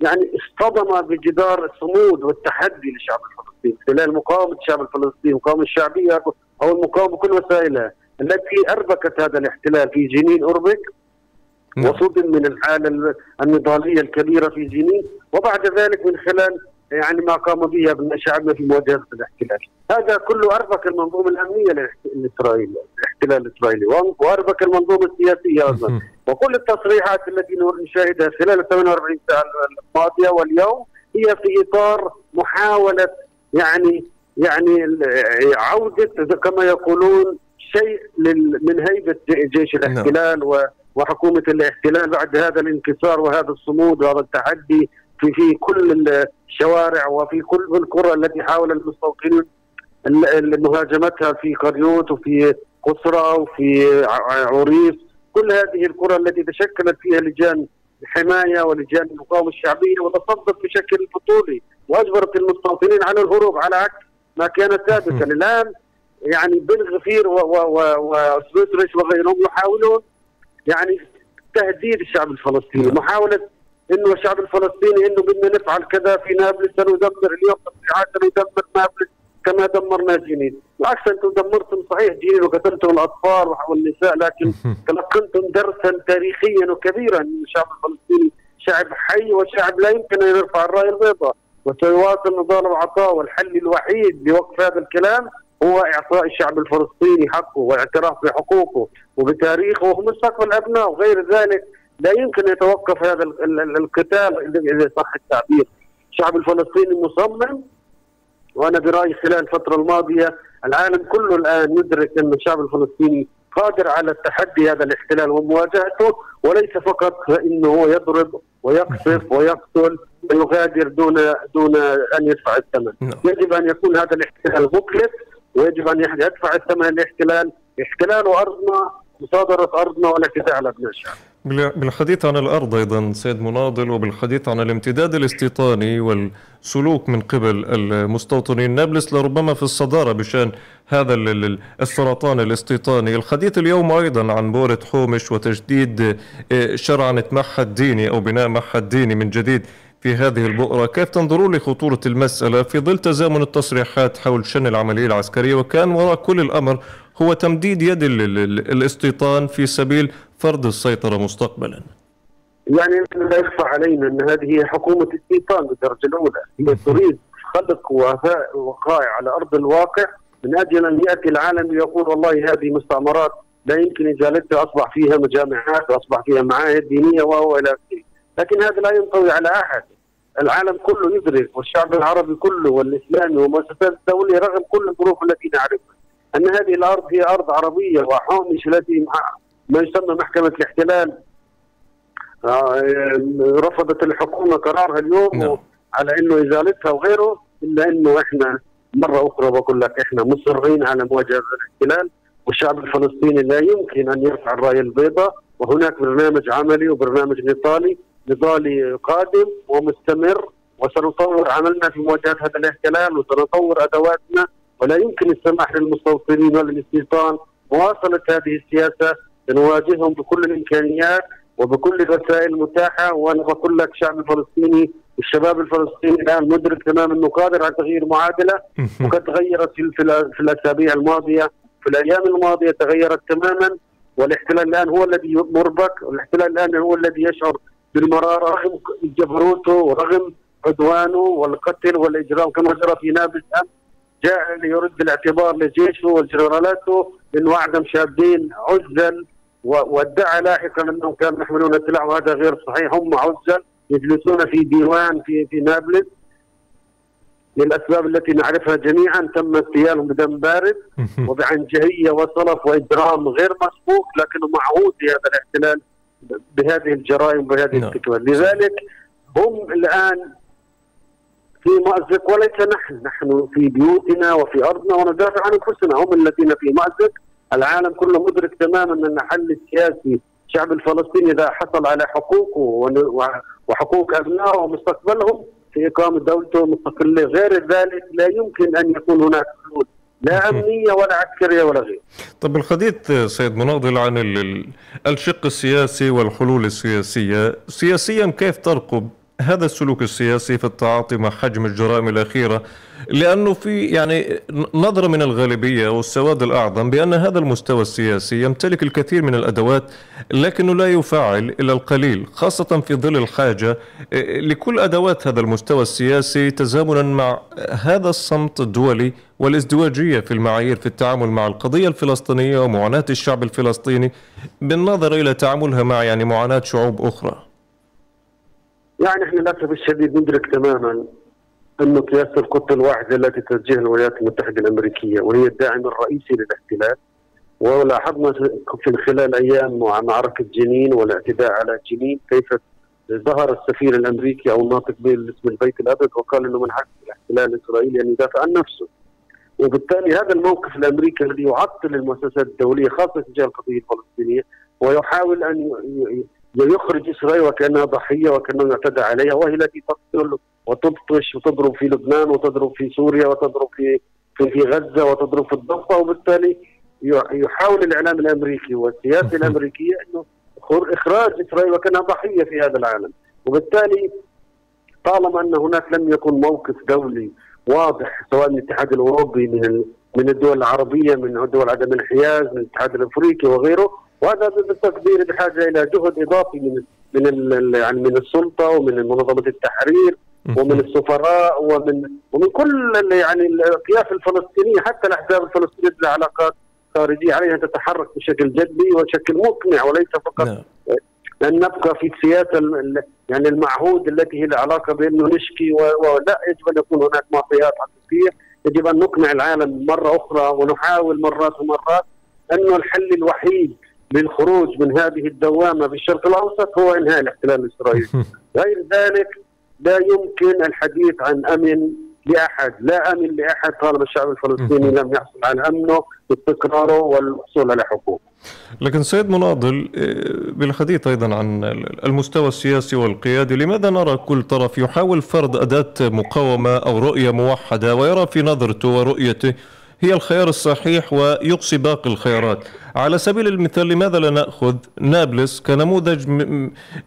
يعني 0.00 0.32
اصطدم 0.36 1.00
بجدار 1.00 1.64
الصمود 1.64 2.24
والتحدي 2.24 2.90
للشعب 2.90 3.20
الفلسطيني 3.30 3.78
خلال 3.86 4.14
مقاومة 4.14 4.56
الشعب 4.58 4.80
الفلسطيني 4.80 5.30
المقاومه 5.30 5.62
الشعبية 5.62 6.22
أو 6.62 6.72
المقاومة 6.72 7.16
بكل 7.16 7.32
وسائلها 7.32 7.92
التي 8.20 8.70
أربكت 8.70 9.20
هذا 9.20 9.38
الاحتلال 9.38 9.90
في 9.90 10.06
جنين 10.06 10.40
نعم. 10.40 10.50
وصدم 11.78 12.30
من 12.30 12.46
الحاله 12.46 13.14
النضالية 13.42 14.00
الكبيرة 14.00 14.48
في 14.48 14.64
جنين 14.64 15.06
وبعد 15.32 15.78
ذلك 15.78 16.06
من 16.06 16.16
خلال 16.16 16.58
يعني 16.92 17.20
ما 17.20 17.34
قام 17.34 17.60
به 17.60 17.90
ابناء 17.90 18.18
شعبنا 18.18 18.54
في 18.54 18.62
مواجهة 18.62 19.02
الاحتلال. 19.12 19.58
هذا 19.90 20.16
كله 20.16 20.56
أربك 20.56 20.86
المنظومة 20.86 21.28
الأمنية 21.28 21.90
الاسرائيليه 22.16 22.82
الاحتلال 22.98 23.46
الإسرائيلي 23.46 23.86
وأربك 24.18 24.62
المنظومة 24.62 25.10
السياسية 25.12 25.66
أيضا 25.66 26.00
وكل 26.28 26.54
التصريحات 26.54 27.28
التي 27.28 27.54
نشاهدها 27.82 28.30
خلال 28.40 28.60
ال 28.60 28.68
48 28.68 29.18
ساعة 29.28 29.42
الماضية 29.94 30.28
واليوم 30.28 30.84
هي 31.16 31.36
في 31.36 31.68
إطار 31.68 32.12
محاولة 32.34 33.08
يعني 33.52 34.04
يعني 34.36 34.98
عودة 35.56 36.36
كما 36.36 36.64
يقولون 36.64 37.38
شيء 37.58 38.00
من 38.62 38.88
هيبة 38.88 39.16
جيش 39.28 39.74
نعم. 39.74 39.92
الاحتلال 39.92 40.44
وحكومة 40.96 41.42
الاحتلال 41.48 42.10
بعد 42.10 42.36
هذا 42.36 42.60
الانكسار 42.60 43.20
وهذا 43.20 43.48
الصمود 43.48 44.04
وهذا 44.04 44.20
التحدي 44.20 44.90
في 45.20 45.32
في 45.32 45.54
كل 45.60 46.08
الشوارع 46.48 47.06
وفي 47.08 47.40
كل 47.40 47.68
القرى 47.74 48.12
التي 48.12 48.42
حاول 48.42 48.72
المستوطنين 48.72 49.42
مهاجمتها 50.58 51.32
في 51.32 51.54
قريوت 51.54 52.10
وفي 52.10 52.54
قصرى 52.82 53.40
وفي 53.42 54.04
عريس. 54.30 54.94
كل 55.32 55.52
هذه 55.52 55.86
القرى 55.86 56.16
التي 56.16 56.42
تشكلت 56.42 56.96
فيها 57.00 57.20
لجان 57.20 57.66
حماية 58.04 58.62
ولجان 58.62 59.06
المقاومة 59.10 59.48
الشعبية 59.48 60.00
وتصدت 60.04 60.56
بشكل 60.64 61.06
بطولي 61.14 61.62
وأجبرت 61.88 62.36
المستوطنين 62.36 62.98
على 63.02 63.20
الهروب 63.20 63.56
على 63.58 63.76
عكس 63.76 64.06
ما 64.36 64.46
كان 64.46 64.78
سابقا. 64.88 65.24
الآن 65.24 65.72
يعني 66.22 66.60
بن 66.60 66.96
غفير 66.96 67.28
وسويسرش 67.28 68.94
وغيرهم 68.96 69.36
يحاولون 69.46 69.98
يعني 70.66 70.98
تهديد 71.54 72.00
الشعب 72.00 72.30
الفلسطيني 72.30 72.86
نعم. 72.86 72.94
محاولة 72.94 73.40
إنه 73.92 74.12
الشعب 74.12 74.40
الفلسطيني 74.40 75.06
إنه 75.06 75.22
بدنا 75.22 75.56
نفعل 75.56 75.84
كذا 75.84 76.16
في 76.16 76.34
نابلس 76.34 76.70
سندمر 76.76 77.34
اليوم 77.42 77.56
تصريحات 77.66 78.06
سندمر 78.22 78.66
نابلس 78.76 79.08
كما 79.44 79.66
دمرنا 79.66 80.16
جنين، 80.16 80.60
بالعكس 80.78 81.08
أنتم 81.08 81.32
دمرتم 81.36 81.82
صحيح 81.90 82.12
جنين 82.12 82.42
وقتلتم 82.42 82.90
الأطفال 82.90 83.54
والنساء 83.68 84.18
لكن 84.18 84.52
تلقنتم 84.88 85.40
درسا 85.54 86.00
تاريخيا 86.08 86.70
وكبيرا 86.70 87.20
إن 87.20 87.42
الشعب 87.44 87.66
الفلسطيني 87.76 88.32
شعب 88.58 88.86
حي 88.92 89.32
وشعب 89.32 89.80
لا 89.80 89.90
يمكن 89.90 90.22
أن 90.22 90.36
يرفع 90.36 90.64
الرايه 90.64 90.90
البيضاء 90.90 91.36
وسيواصل 91.64 92.38
نضال 92.38 92.66
وعطاء 92.66 93.14
والحل 93.14 93.56
الوحيد 93.56 94.28
لوقف 94.28 94.60
هذا 94.60 94.78
الكلام 94.78 95.28
هو 95.62 95.78
إعطاء 95.78 96.24
الشعب 96.24 96.58
الفلسطيني 96.58 97.28
حقه 97.32 97.58
واعتراف 97.58 98.16
بحقوقه 98.22 98.88
وبتاريخه 99.16 99.86
ومستقبل 99.86 100.52
أبنائه 100.52 100.84
وغير 100.84 101.32
ذلك 101.32 101.64
لا 102.00 102.10
يمكن 102.18 102.48
يتوقف 102.48 103.06
هذا 103.06 103.24
القتال 103.78 104.56
اذا 104.70 104.90
صح 104.96 105.12
التعبير. 105.16 105.64
الشعب 106.10 106.36
الفلسطيني 106.36 106.94
مصمم 106.94 107.60
وأنا 108.54 108.78
برأيي 108.78 109.14
خلال 109.14 109.38
الفترة 109.38 109.74
الماضية 109.74 110.38
العالم 110.64 111.02
كله 111.08 111.36
الآن 111.36 111.78
يدرك 111.78 112.18
أن 112.18 112.32
الشعب 112.32 112.60
الفلسطيني 112.60 113.28
قادر 113.56 113.88
على 113.88 114.10
التحدي 114.10 114.70
هذا 114.70 114.84
الاحتلال 114.84 115.30
ومواجهته 115.30 116.16
وليس 116.42 116.70
فقط 116.70 117.30
انه 117.30 117.88
يضرب 117.88 118.40
ويقصف 118.62 119.32
ويقتل 119.32 119.98
ويغادر 120.30 120.88
دون 120.88 121.14
دون 121.54 121.76
أن 121.76 122.22
يدفع 122.26 122.56
الثمن، 122.56 122.92
نعم. 123.00 123.12
يجب 123.24 123.52
أن 123.52 123.70
يكون 123.70 123.96
هذا 123.96 124.16
الاحتلال 124.16 124.64
مكلف 124.64 125.10
ويجب 125.56 125.88
أن 125.88 126.00
يدفع 126.00 126.54
الثمن 126.54 126.86
الاحتلال، 126.86 127.52
احتلال 127.82 128.26
ارضنا 128.26 128.90
مصادرة 129.20 129.70
أرضنا 129.74 130.08
والاعتداء 130.08 130.56
على 130.56 130.68
ابناء 130.68 130.90
الشعب. 130.90 131.14
بالحديث 131.76 132.24
عن 132.24 132.36
الأرض 132.36 132.74
أيضا 132.74 133.12
سيد 133.12 133.40
مناضل 133.42 133.90
وبالحديث 133.90 134.48
عن 134.48 134.60
الامتداد 134.60 135.14
الاستيطاني 135.14 136.00
والسلوك 136.00 137.08
من 137.08 137.20
قبل 137.20 137.64
المستوطنين. 137.68 138.70
نابلس 138.70 139.14
لربما 139.14 139.54
في 139.54 139.62
الصدارة 139.62 140.12
بشأن 140.12 140.52
هذا 140.86 141.14
السرطان 141.82 142.40
الاستيطاني. 142.40 143.16
الحديث 143.16 143.58
اليوم 143.58 143.92
أيضا 143.92 144.32
عن 144.32 144.52
بورة 144.52 144.78
حومش 144.92 145.32
وتجديد 145.32 146.16
آه، 146.52 146.76
شرعنة 146.76 147.24
معهد 147.32 147.74
ديني 147.74 148.08
أو 148.08 148.20
بناء 148.20 148.48
معهد 148.48 148.88
ديني 148.88 149.14
من 149.14 149.30
جديد. 149.30 149.66
في 150.06 150.14
هذه 150.14 150.46
البؤرة. 150.46 150.86
كيف 150.86 151.08
تنظرون 151.08 151.56
لخطورة 151.56 152.00
المسألة 152.06 152.62
في 152.62 152.78
ظل 152.78 152.98
تزامن 152.98 153.42
التصريحات 153.42 154.18
حول 154.18 154.46
شن 154.46 154.66
العملية 154.66 155.06
العسكرية؟ 155.06 155.54
وكان 155.54 155.90
وراء 155.90 156.14
كل 156.14 156.40
الأمر 156.40 156.78
هو 157.22 157.32
تمديد 157.32 157.82
يد 157.82 158.02
الاستيطان 158.02 159.46
في 159.46 159.66
سبيل 159.66 160.12
فرض 160.38 160.66
السيطرة 160.66 161.16
مستقبلا. 161.16 161.80
يعني 162.66 162.94
لا 163.16 163.36
يخفى 163.36 163.62
علينا 163.62 164.06
أن 164.08 164.30
هذه 164.30 164.58
هي 164.58 164.64
حكومة 164.64 165.08
استيطان 165.14 165.66
بالدرجة 165.66 166.06
الأولى. 166.06 166.40
هي 166.60 166.76
تريد 166.86 167.18
خلق 167.54 167.92
وقائع 168.54 169.08
على 169.20 169.30
أرض 169.30 169.54
الواقع 169.54 170.04
من 170.44 170.58
أجل 170.58 170.86
أن 170.86 171.00
يأتي 171.08 171.28
العالم 171.28 171.70
ويقول 171.70 172.08
والله 172.08 172.30
هذه 172.30 172.70
مستعمرات 172.70 173.32
لا 173.66 173.74
يمكن 173.74 174.08
إزالتها 174.08 174.62
أصبح 174.62 174.94
فيها 174.94 175.16
مجامعات 175.16 175.90
وأصبح 175.90 176.22
فيها 176.26 176.42
معاهد 176.42 176.88
دينية 176.88 177.22
وهو 177.22 177.58
إلى 177.58 177.68
آخره. 177.68 178.02
لكن 178.38 178.62
هذا 178.62 178.80
لا 178.80 178.94
ينطوي 178.94 179.30
على 179.30 179.48
أحد. 179.48 179.82
العالم 180.42 180.76
كله 180.76 181.16
يدرك 181.16 181.50
والشعب 181.56 181.94
العربي 181.94 182.34
كله 182.34 182.70
والإسلامي 182.70 183.36
ومؤسسات 183.36 183.98
الدولية 184.08 184.38
رغم 184.38 184.62
كل 184.68 184.88
الظروف 184.88 185.22
التي 185.22 185.50
نعرفها 185.54 185.96
أن 186.36 186.48
هذه 186.48 186.74
الأرض 186.74 187.04
هي 187.12 187.22
أرض 187.22 187.50
عربية 187.50 188.02
وحومش 188.02 188.66
التي 188.66 189.06
ما 189.68 189.80
يسمى 189.80 190.14
محكمة 190.14 190.46
الاحتلال 190.46 191.18
آه، 192.44 192.82
رفضت 193.40 194.02
الحكومة 194.02 194.56
قرارها 194.56 194.98
اليوم 194.98 195.30
نعم. 195.34 195.58
على 195.94 196.12
أنه 196.20 196.34
إزالتها 196.34 196.90
وغيره 196.90 197.42
إلا 197.62 197.88
أنه 197.88 198.20
إحنا 198.20 198.58
مرة 198.94 199.28
أخرى 199.28 199.50
بقول 199.50 199.80
لك 199.80 200.00
إحنا 200.00 200.24
مصرين 200.24 200.86
على 200.86 201.08
مواجهة 201.10 201.42
الاحتلال 201.80 202.10
والشعب 202.46 202.78
الفلسطيني 202.78 203.42
لا 203.42 203.58
يمكن 203.58 204.10
أن 204.10 204.22
يرفع 204.22 204.52
الراية 204.52 204.80
البيضاء 204.80 205.34
وهناك 205.58 206.00
برنامج 206.00 206.52
عملي 206.52 206.88
وبرنامج 206.88 207.40
نضالي 207.44 207.98
نضالي 208.28 208.98
قادم 209.02 209.46
ومستمر 209.68 210.48
وسنطور 210.78 211.50
عملنا 211.50 211.90
في 211.90 212.00
مواجهة 212.00 212.36
هذا 212.40 212.56
الاحتلال 212.56 213.18
وسنطور 213.18 213.84
أدواتنا 213.84 214.46
ولا 214.80 214.96
يمكن 214.96 215.30
السماح 215.30 215.74
للمستوطنين 215.74 216.56
ولا 216.56 216.70
للاستيطان 216.72 217.38
مواصلة 217.72 218.20
هذه 218.30 218.56
السياسة. 218.64 219.14
سنواجههم 219.50 220.12
بكل 220.12 220.40
الإمكانيات 220.44 221.22
وبكل 221.58 222.00
الوسائل 222.00 222.54
المتاحة 222.54 223.14
وأنا 223.14 223.42
بقول 223.42 223.78
لك 223.78 223.90
الشعب 223.90 224.18
الفلسطيني 224.18 224.90
والشباب 225.16 225.60
الفلسطيني 225.60 226.14
الآن 226.22 226.48
مدرك 226.48 226.82
تماما 226.82 227.14
أنه 227.14 227.28
قادر 227.28 227.62
على 227.62 227.74
تغيير 227.78 228.06
معادلة. 228.06 228.54
وقد 229.04 229.24
تغيرت 229.24 229.72
في, 229.74 230.40
الأسابيع 230.40 230.92
الماضية 230.92 231.50
في 231.82 231.88
الأيام 231.90 232.22
الماضية 232.26 232.70
تغيرت 232.70 233.20
تماما. 233.28 233.76
والاحتلال 234.16 234.68
الآن 234.68 234.88
هو 234.88 235.04
الذي 235.04 235.34
مربك 235.34 235.92
والاحتلال 236.02 236.52
الآن 236.52 236.76
هو 236.76 236.94
الذي 236.94 237.22
يشعر 237.22 237.56
بالمرارة 237.96 238.50
رغم 238.54 238.80
جبروته 239.02 239.72
ورغم 239.72 240.34
عدوانه 240.66 241.18
والقتل 241.18 241.96
والإجرام 241.96 242.50
كما 242.50 242.72
جرى 242.72 242.96
في 243.00 243.10
نابلس 243.10 243.44
أمس 243.60 243.68
جاء 244.24 244.58
ليرد 244.62 245.00
الاعتبار 245.00 245.56
لجيشه 245.56 246.08
وجنرالاته 246.08 247.12
انه 247.36 247.54
اعدم 247.54 247.84
شابين 247.84 248.48
عزل 248.68 249.26
وادعى 249.64 250.40
لاحقا 250.40 250.82
أنهم 250.82 251.14
كانوا 251.14 251.42
يحملون 251.42 251.74
السلاح 251.74 252.04
وهذا 252.04 252.34
غير 252.34 252.64
صحيح 252.66 252.94
هم 252.94 253.14
عزل 253.14 253.62
يجلسون 253.90 254.46
في 254.46 254.60
ديوان 254.60 255.22
في 255.26 255.46
في 255.50 255.60
نابلس 255.60 256.06
للأسباب 257.56 258.06
التي 258.06 258.32
نعرفها 258.32 258.76
جميعا 258.76 259.28
تم 259.34 259.56
اغتيالهم 259.56 260.06
بدم 260.06 260.36
بارد 260.38 260.76
وبعنجهية 261.28 262.10
وصلف 262.10 262.66
وإجرام 262.66 263.28
غير 263.28 263.52
مسبوق 263.52 264.06
لكنه 264.18 264.48
معهود 264.58 264.94
بهذا 265.00 265.20
الاحتلال 265.26 265.80
بهذه 266.56 266.92
الجرائم 266.92 267.40
وبهذه 267.40 267.78
نعم. 267.78 267.92
التكوين 267.92 268.22
لذلك 268.22 268.72
هم 269.36 269.72
الآن 269.72 270.32
في 271.62 271.70
مأزق 271.86 272.30
وليس 272.30 272.68
نحن. 272.74 273.00
نحن 273.02 273.48
في 273.54 273.68
بيوتنا 273.68 274.34
وفي 274.34 274.64
أرضنا 274.64 274.94
وندافع 274.94 275.42
عن 275.46 275.52
أنفسنا. 275.52 276.04
هم 276.04 276.12
الذين 276.12 276.54
في 276.60 276.72
مأزق. 276.72 277.12
العالم 277.52 277.92
كله 277.92 278.24
مدرك 278.24 278.54
تماما 278.54 278.94
أن 278.94 279.06
الحل 279.06 279.58
السياسي 279.62 280.20
الشعب 280.48 280.72
الفلسطيني 280.72 281.30
إذا 281.30 281.50
حصل 281.50 281.86
على 281.86 282.06
حقوقه 282.06 282.60
وحقوق 283.68 284.16
أبنائه 284.16 284.58
ومستقبلهم 284.58 285.44
في 285.72 285.86
إقامة 285.86 286.18
دولته 286.18 286.66
مستقلة 286.66 287.22
غير 287.22 287.52
ذلك 287.52 288.02
لا 288.12 288.28
يمكن 288.32 288.76
أن 288.76 288.90
يكون 288.90 289.22
هناك 289.22 289.46
لا 290.26 290.48
أمنية 290.48 290.92
ولا 290.92 291.14
عسكرية 291.14 291.62
ولا 291.62 291.80
غير 291.80 292.00
طب 292.40 292.56
الحديث 292.56 293.12
سيد 293.26 293.56
مناضل 293.56 293.98
عن 293.98 294.18
الشق 295.06 295.46
السياسي 295.46 296.10
والحلول 296.10 296.64
السياسية. 296.64 297.56
سياسيا 297.68 298.26
كيف 298.26 298.56
ترقب 298.58 299.08
هذا 299.40 299.64
السلوك 299.64 300.02
السياسي 300.02 300.58
في 300.58 300.64
التعاطي 300.64 301.16
مع 301.16 301.30
حجم 301.30 301.66
الجرائم 301.66 302.08
الأخيرة 302.08 302.62
لأنه 303.08 303.52
في 303.52 303.86
يعني 303.86 304.40
نظرة 304.74 305.06
من 305.06 305.22
الغالبية 305.22 305.88
والسواد 305.88 306.42
الأعظم 306.42 306.90
بأن 306.90 307.14
هذا 307.14 307.38
المستوى 307.38 307.82
السياسي 307.82 308.42
يمتلك 308.42 308.82
الكثير 308.82 309.22
من 309.22 309.34
الأدوات 309.34 309.84
لكنه 310.32 310.74
لا 310.74 310.92
يفعل 310.92 311.54
إلا 311.60 311.72
القليل 311.72 312.26
خاصة 312.32 312.82
في 312.86 312.94
ظل 312.94 313.16
الحاجة 313.16 313.78
لكل 314.40 314.80
أدوات 314.80 315.26
هذا 315.26 315.40
المستوى 315.40 315.82
السياسي 315.82 316.50
تزامنا 316.50 317.02
مع 317.02 317.40
هذا 317.70 318.08
الصمت 318.08 318.60
الدولي 318.60 319.12
والازدواجية 319.38 320.20
في 320.20 320.30
المعايير 320.30 320.76
في 320.76 320.86
التعامل 320.86 321.26
مع 321.28 321.46
القضية 321.46 321.88
الفلسطينية 321.88 322.58
ومعاناة 322.58 323.04
الشعب 323.10 323.42
الفلسطيني 323.42 324.12
بالنظر 324.60 325.14
إلى 325.14 325.34
تعاملها 325.34 325.82
مع 325.82 326.02
يعني 326.02 326.24
معاناة 326.24 326.62
شعوب 326.64 327.06
أخرى. 327.06 327.46
يعني 329.00 329.24
إحنا 329.24 329.40
للأسف 329.40 329.70
الشديد 329.70 330.18
ندرك 330.18 330.54
تماما 330.54 331.04
انه 331.80 332.04
سياسه 332.12 332.32
القطة 332.36 332.72
الواحدة 332.74 333.16
التي 333.16 333.40
توجهها 333.40 333.78
الولايات 333.78 334.20
المتحدة 334.20 334.60
الأمريكية 334.60 335.20
وهي 335.20 335.46
الداعم 335.46 335.86
الرئيسي 335.86 336.34
للاحتلال 336.34 336.96
ولاحظنا 337.60 338.32
في 338.84 338.96
خلال 339.06 339.34
أيام 339.34 339.78
معركة 339.78 340.44
جنين 340.54 340.94
والاعتداء 340.94 341.52
على 341.52 341.78
جنين 341.90 342.20
كيف 342.30 342.48
ظهر 343.12 343.58
السفير 343.58 343.94
الأمريكي 343.94 344.50
أو 344.50 344.60
الناطق 344.60 344.94
باسم 344.98 345.48
البيت 345.48 345.80
الأبيض 345.80 346.08
وقال 346.16 346.46
إنه 346.46 346.58
من 346.58 346.72
حق 346.72 346.88
الاحتلال 347.04 347.54
الاسرائيلي 347.54 348.00
أن 348.00 348.08
يدافع 348.08 348.42
عن 348.42 348.52
نفسه. 348.52 348.88
وبالتالي 349.58 350.14
هذا 350.14 350.32
الموقف 350.34 350.76
الأمريكي 350.76 351.24
الذي 351.24 351.42
يعطل 351.42 351.94
المؤسسات 351.94 352.46
الدولية 352.46 352.88
خاصة 352.88 353.20
تجاه 353.20 353.44
القضية 353.44 353.78
الفلسطينية 353.78 354.42
ويحاول 354.80 355.44
أن 355.44 355.70
يخرج 356.64 357.08
إسرائيل 357.08 357.42
وكأنها 357.42 357.84
ضحية 357.84 358.30
وكأنه 358.30 358.72
اعتدى 358.72 359.00
عليها 359.00 359.34
وهي 359.34 359.54
التي 359.54 359.82
تقتل 359.88 360.38
وتبطش 360.66 361.34
وتضرب 361.34 361.76
في 361.76 361.84
لبنان 361.84 362.30
وتضرب 362.30 362.72
في 362.76 362.90
سوريا 362.96 363.26
وتضرب 363.26 363.68
في 363.76 364.00
في, 364.36 364.50
في 364.50 364.60
غزة 364.60 365.04
وتضرب 365.04 365.46
في 365.46 365.52
الضفة 365.52 365.98
وبالتالي 365.98 366.56
يحاول 367.32 367.82
الإعلام 367.82 368.20
الأمريكي 368.20 368.74
والسياسة 368.74 369.36
الامريكيه 369.36 369.92
إنه 370.08 370.24
إخراج 370.72 371.30
إسرائيل 371.40 371.72
وكأنها 371.72 372.00
ضحية 372.00 372.44
في 372.44 372.60
هذا 372.60 372.78
العالم. 372.78 373.12
وبالتالي 373.46 374.10
طالما 375.04 375.40
أن 375.40 375.56
هناك 375.56 375.84
لم 375.92 376.12
يكن 376.12 376.40
موقف 376.40 376.74
دولي 376.88 377.30
واضح 377.68 378.26
سواء 378.30 378.50
من 378.50 378.58
الاتحاد 378.58 378.92
الأوروبي 378.92 379.48
من 379.48 379.84
من 380.16 380.28
الدول 380.28 380.58
العربية 380.58 381.14
من 381.14 381.50
دول 381.50 381.70
عدم 381.70 381.92
الانحياز 381.92 382.42
من 382.42 382.58
الاتحاد 382.58 382.94
الأفريقي 382.94 383.48
وغيره 383.48 384.05
وهذا 384.22 384.48
بالتقدير 384.48 385.24
بحاجة 385.24 385.68
إلى 385.68 385.86
جهد 385.86 386.18
إضافي 386.18 386.60
من 386.60 386.82
من 387.14 387.74
يعني 387.74 388.00
من 388.00 388.16
السلطة 388.16 388.68
ومن 388.68 388.94
منظمة 388.94 389.46
التحرير 389.46 390.16
ومن 390.56 390.80
السفراء 390.80 391.62
ومن 391.62 392.02
ومن 392.32 392.48
كل 392.50 392.92
يعني 393.12 393.46
القياس 393.46 394.12
الفلسطينيه 394.12 394.80
حتى 394.86 395.08
الأحزاب 395.08 395.42
الفلسطينية 395.42 395.96
لها 396.02 396.10
علاقات 396.10 396.54
خارجية 396.94 397.34
عليها 397.34 397.54
أن 397.54 397.60
تتحرك 397.60 398.08
بشكل 398.16 398.52
جدي 398.52 398.90
وشكل 398.94 399.36
مقنع 399.36 399.84
وليس 399.84 400.08
فقط 400.24 400.46
نعم. 400.46 400.62
أن 401.42 401.54
نبقى 401.54 401.94
في 402.00 402.10
السياسة 402.14 402.60
يعني 403.28 403.48
المعهود 403.48 404.08
التي 404.08 404.40
هي 404.40 404.44
العلاقه 404.44 404.92
بأنه 404.94 405.28
نشكي 405.28 405.72
ولا 405.72 406.38
يجب 406.48 406.68
أن 406.68 406.78
يكون 406.78 406.98
هناك 406.98 407.24
معطيات 407.32 407.72
حقيقية 407.78 408.30
يجب 408.66 408.86
أن 408.86 408.98
نقنع 408.98 409.32
العالم 409.32 409.86
مرة 409.86 410.16
أخرى 410.16 410.48
ونحاول 410.48 411.20
مرات 411.20 411.60
ومرات 411.60 412.04
انه 412.52 412.76
الحل 412.76 413.08
الوحيد 413.12 413.76
للخروج 414.14 414.68
من 414.80 414.98
هذه 414.98 415.26
الدوامة 415.26 415.88
في 415.88 415.94
الشرق 415.94 416.26
الأوسط 416.26 416.78
هو 416.78 416.94
إنهاء 416.94 417.20
الاحتلال 417.20 417.64
الإسرائيلي. 417.64 418.06
غير 418.58 418.84
ذلك 418.92 419.28
لا 419.80 419.96
يمكن 419.96 420.64
الحديث 420.64 421.14
عن 421.20 421.46
أمن 421.46 421.90
لأحد 422.26 422.74
لا 422.80 423.12
أمن 423.12 423.36
لأحد 423.36 423.72
طالما 423.82 424.02
الشعب 424.02 424.30
الفلسطيني 424.30 424.90
لم 424.90 425.14
يحصل 425.14 425.38
على 425.44 425.68
أمنه 425.68 426.04
واستقراره 426.30 427.02
والحصول 427.02 427.70
على 427.70 427.82
حقوق 427.90 428.20
لكن 428.80 429.02
سيد 429.02 429.30
مناضل 429.30 429.88
آه، 429.96 430.52
بالحديث 430.52 431.06
أيضا 431.06 431.34
عن 431.34 431.64
المستوى 432.04 432.48
السياسي 432.48 432.96
والقيادي 432.96 433.56
لماذا 433.56 433.90
نرى 433.90 434.16
كل 434.16 434.42
طرف 434.42 434.78
يحاول 434.78 435.22
فرض 435.22 435.56
أداة 435.56 435.94
مقاومة 436.00 436.76
أو 436.76 436.98
رؤية 436.98 437.30
موحدة 437.30 437.94
ويرى 437.94 438.26
في 438.26 438.42
نظرته 438.42 438.88
ورؤيته 438.88 439.54
هي 440.00 440.14
الخيار 440.14 440.48
الصحيح 440.48 441.12
ويقصي 441.12 441.76
باقي 441.76 442.10
الخيارات. 442.10 442.64
على 442.96 443.18
سبيل 443.18 443.46
المثال 443.46 443.88
لماذا 443.88 444.18
لا 444.18 444.30
نأخذ 444.30 444.76
نابلس 445.00 445.60
كنموذج 445.60 446.24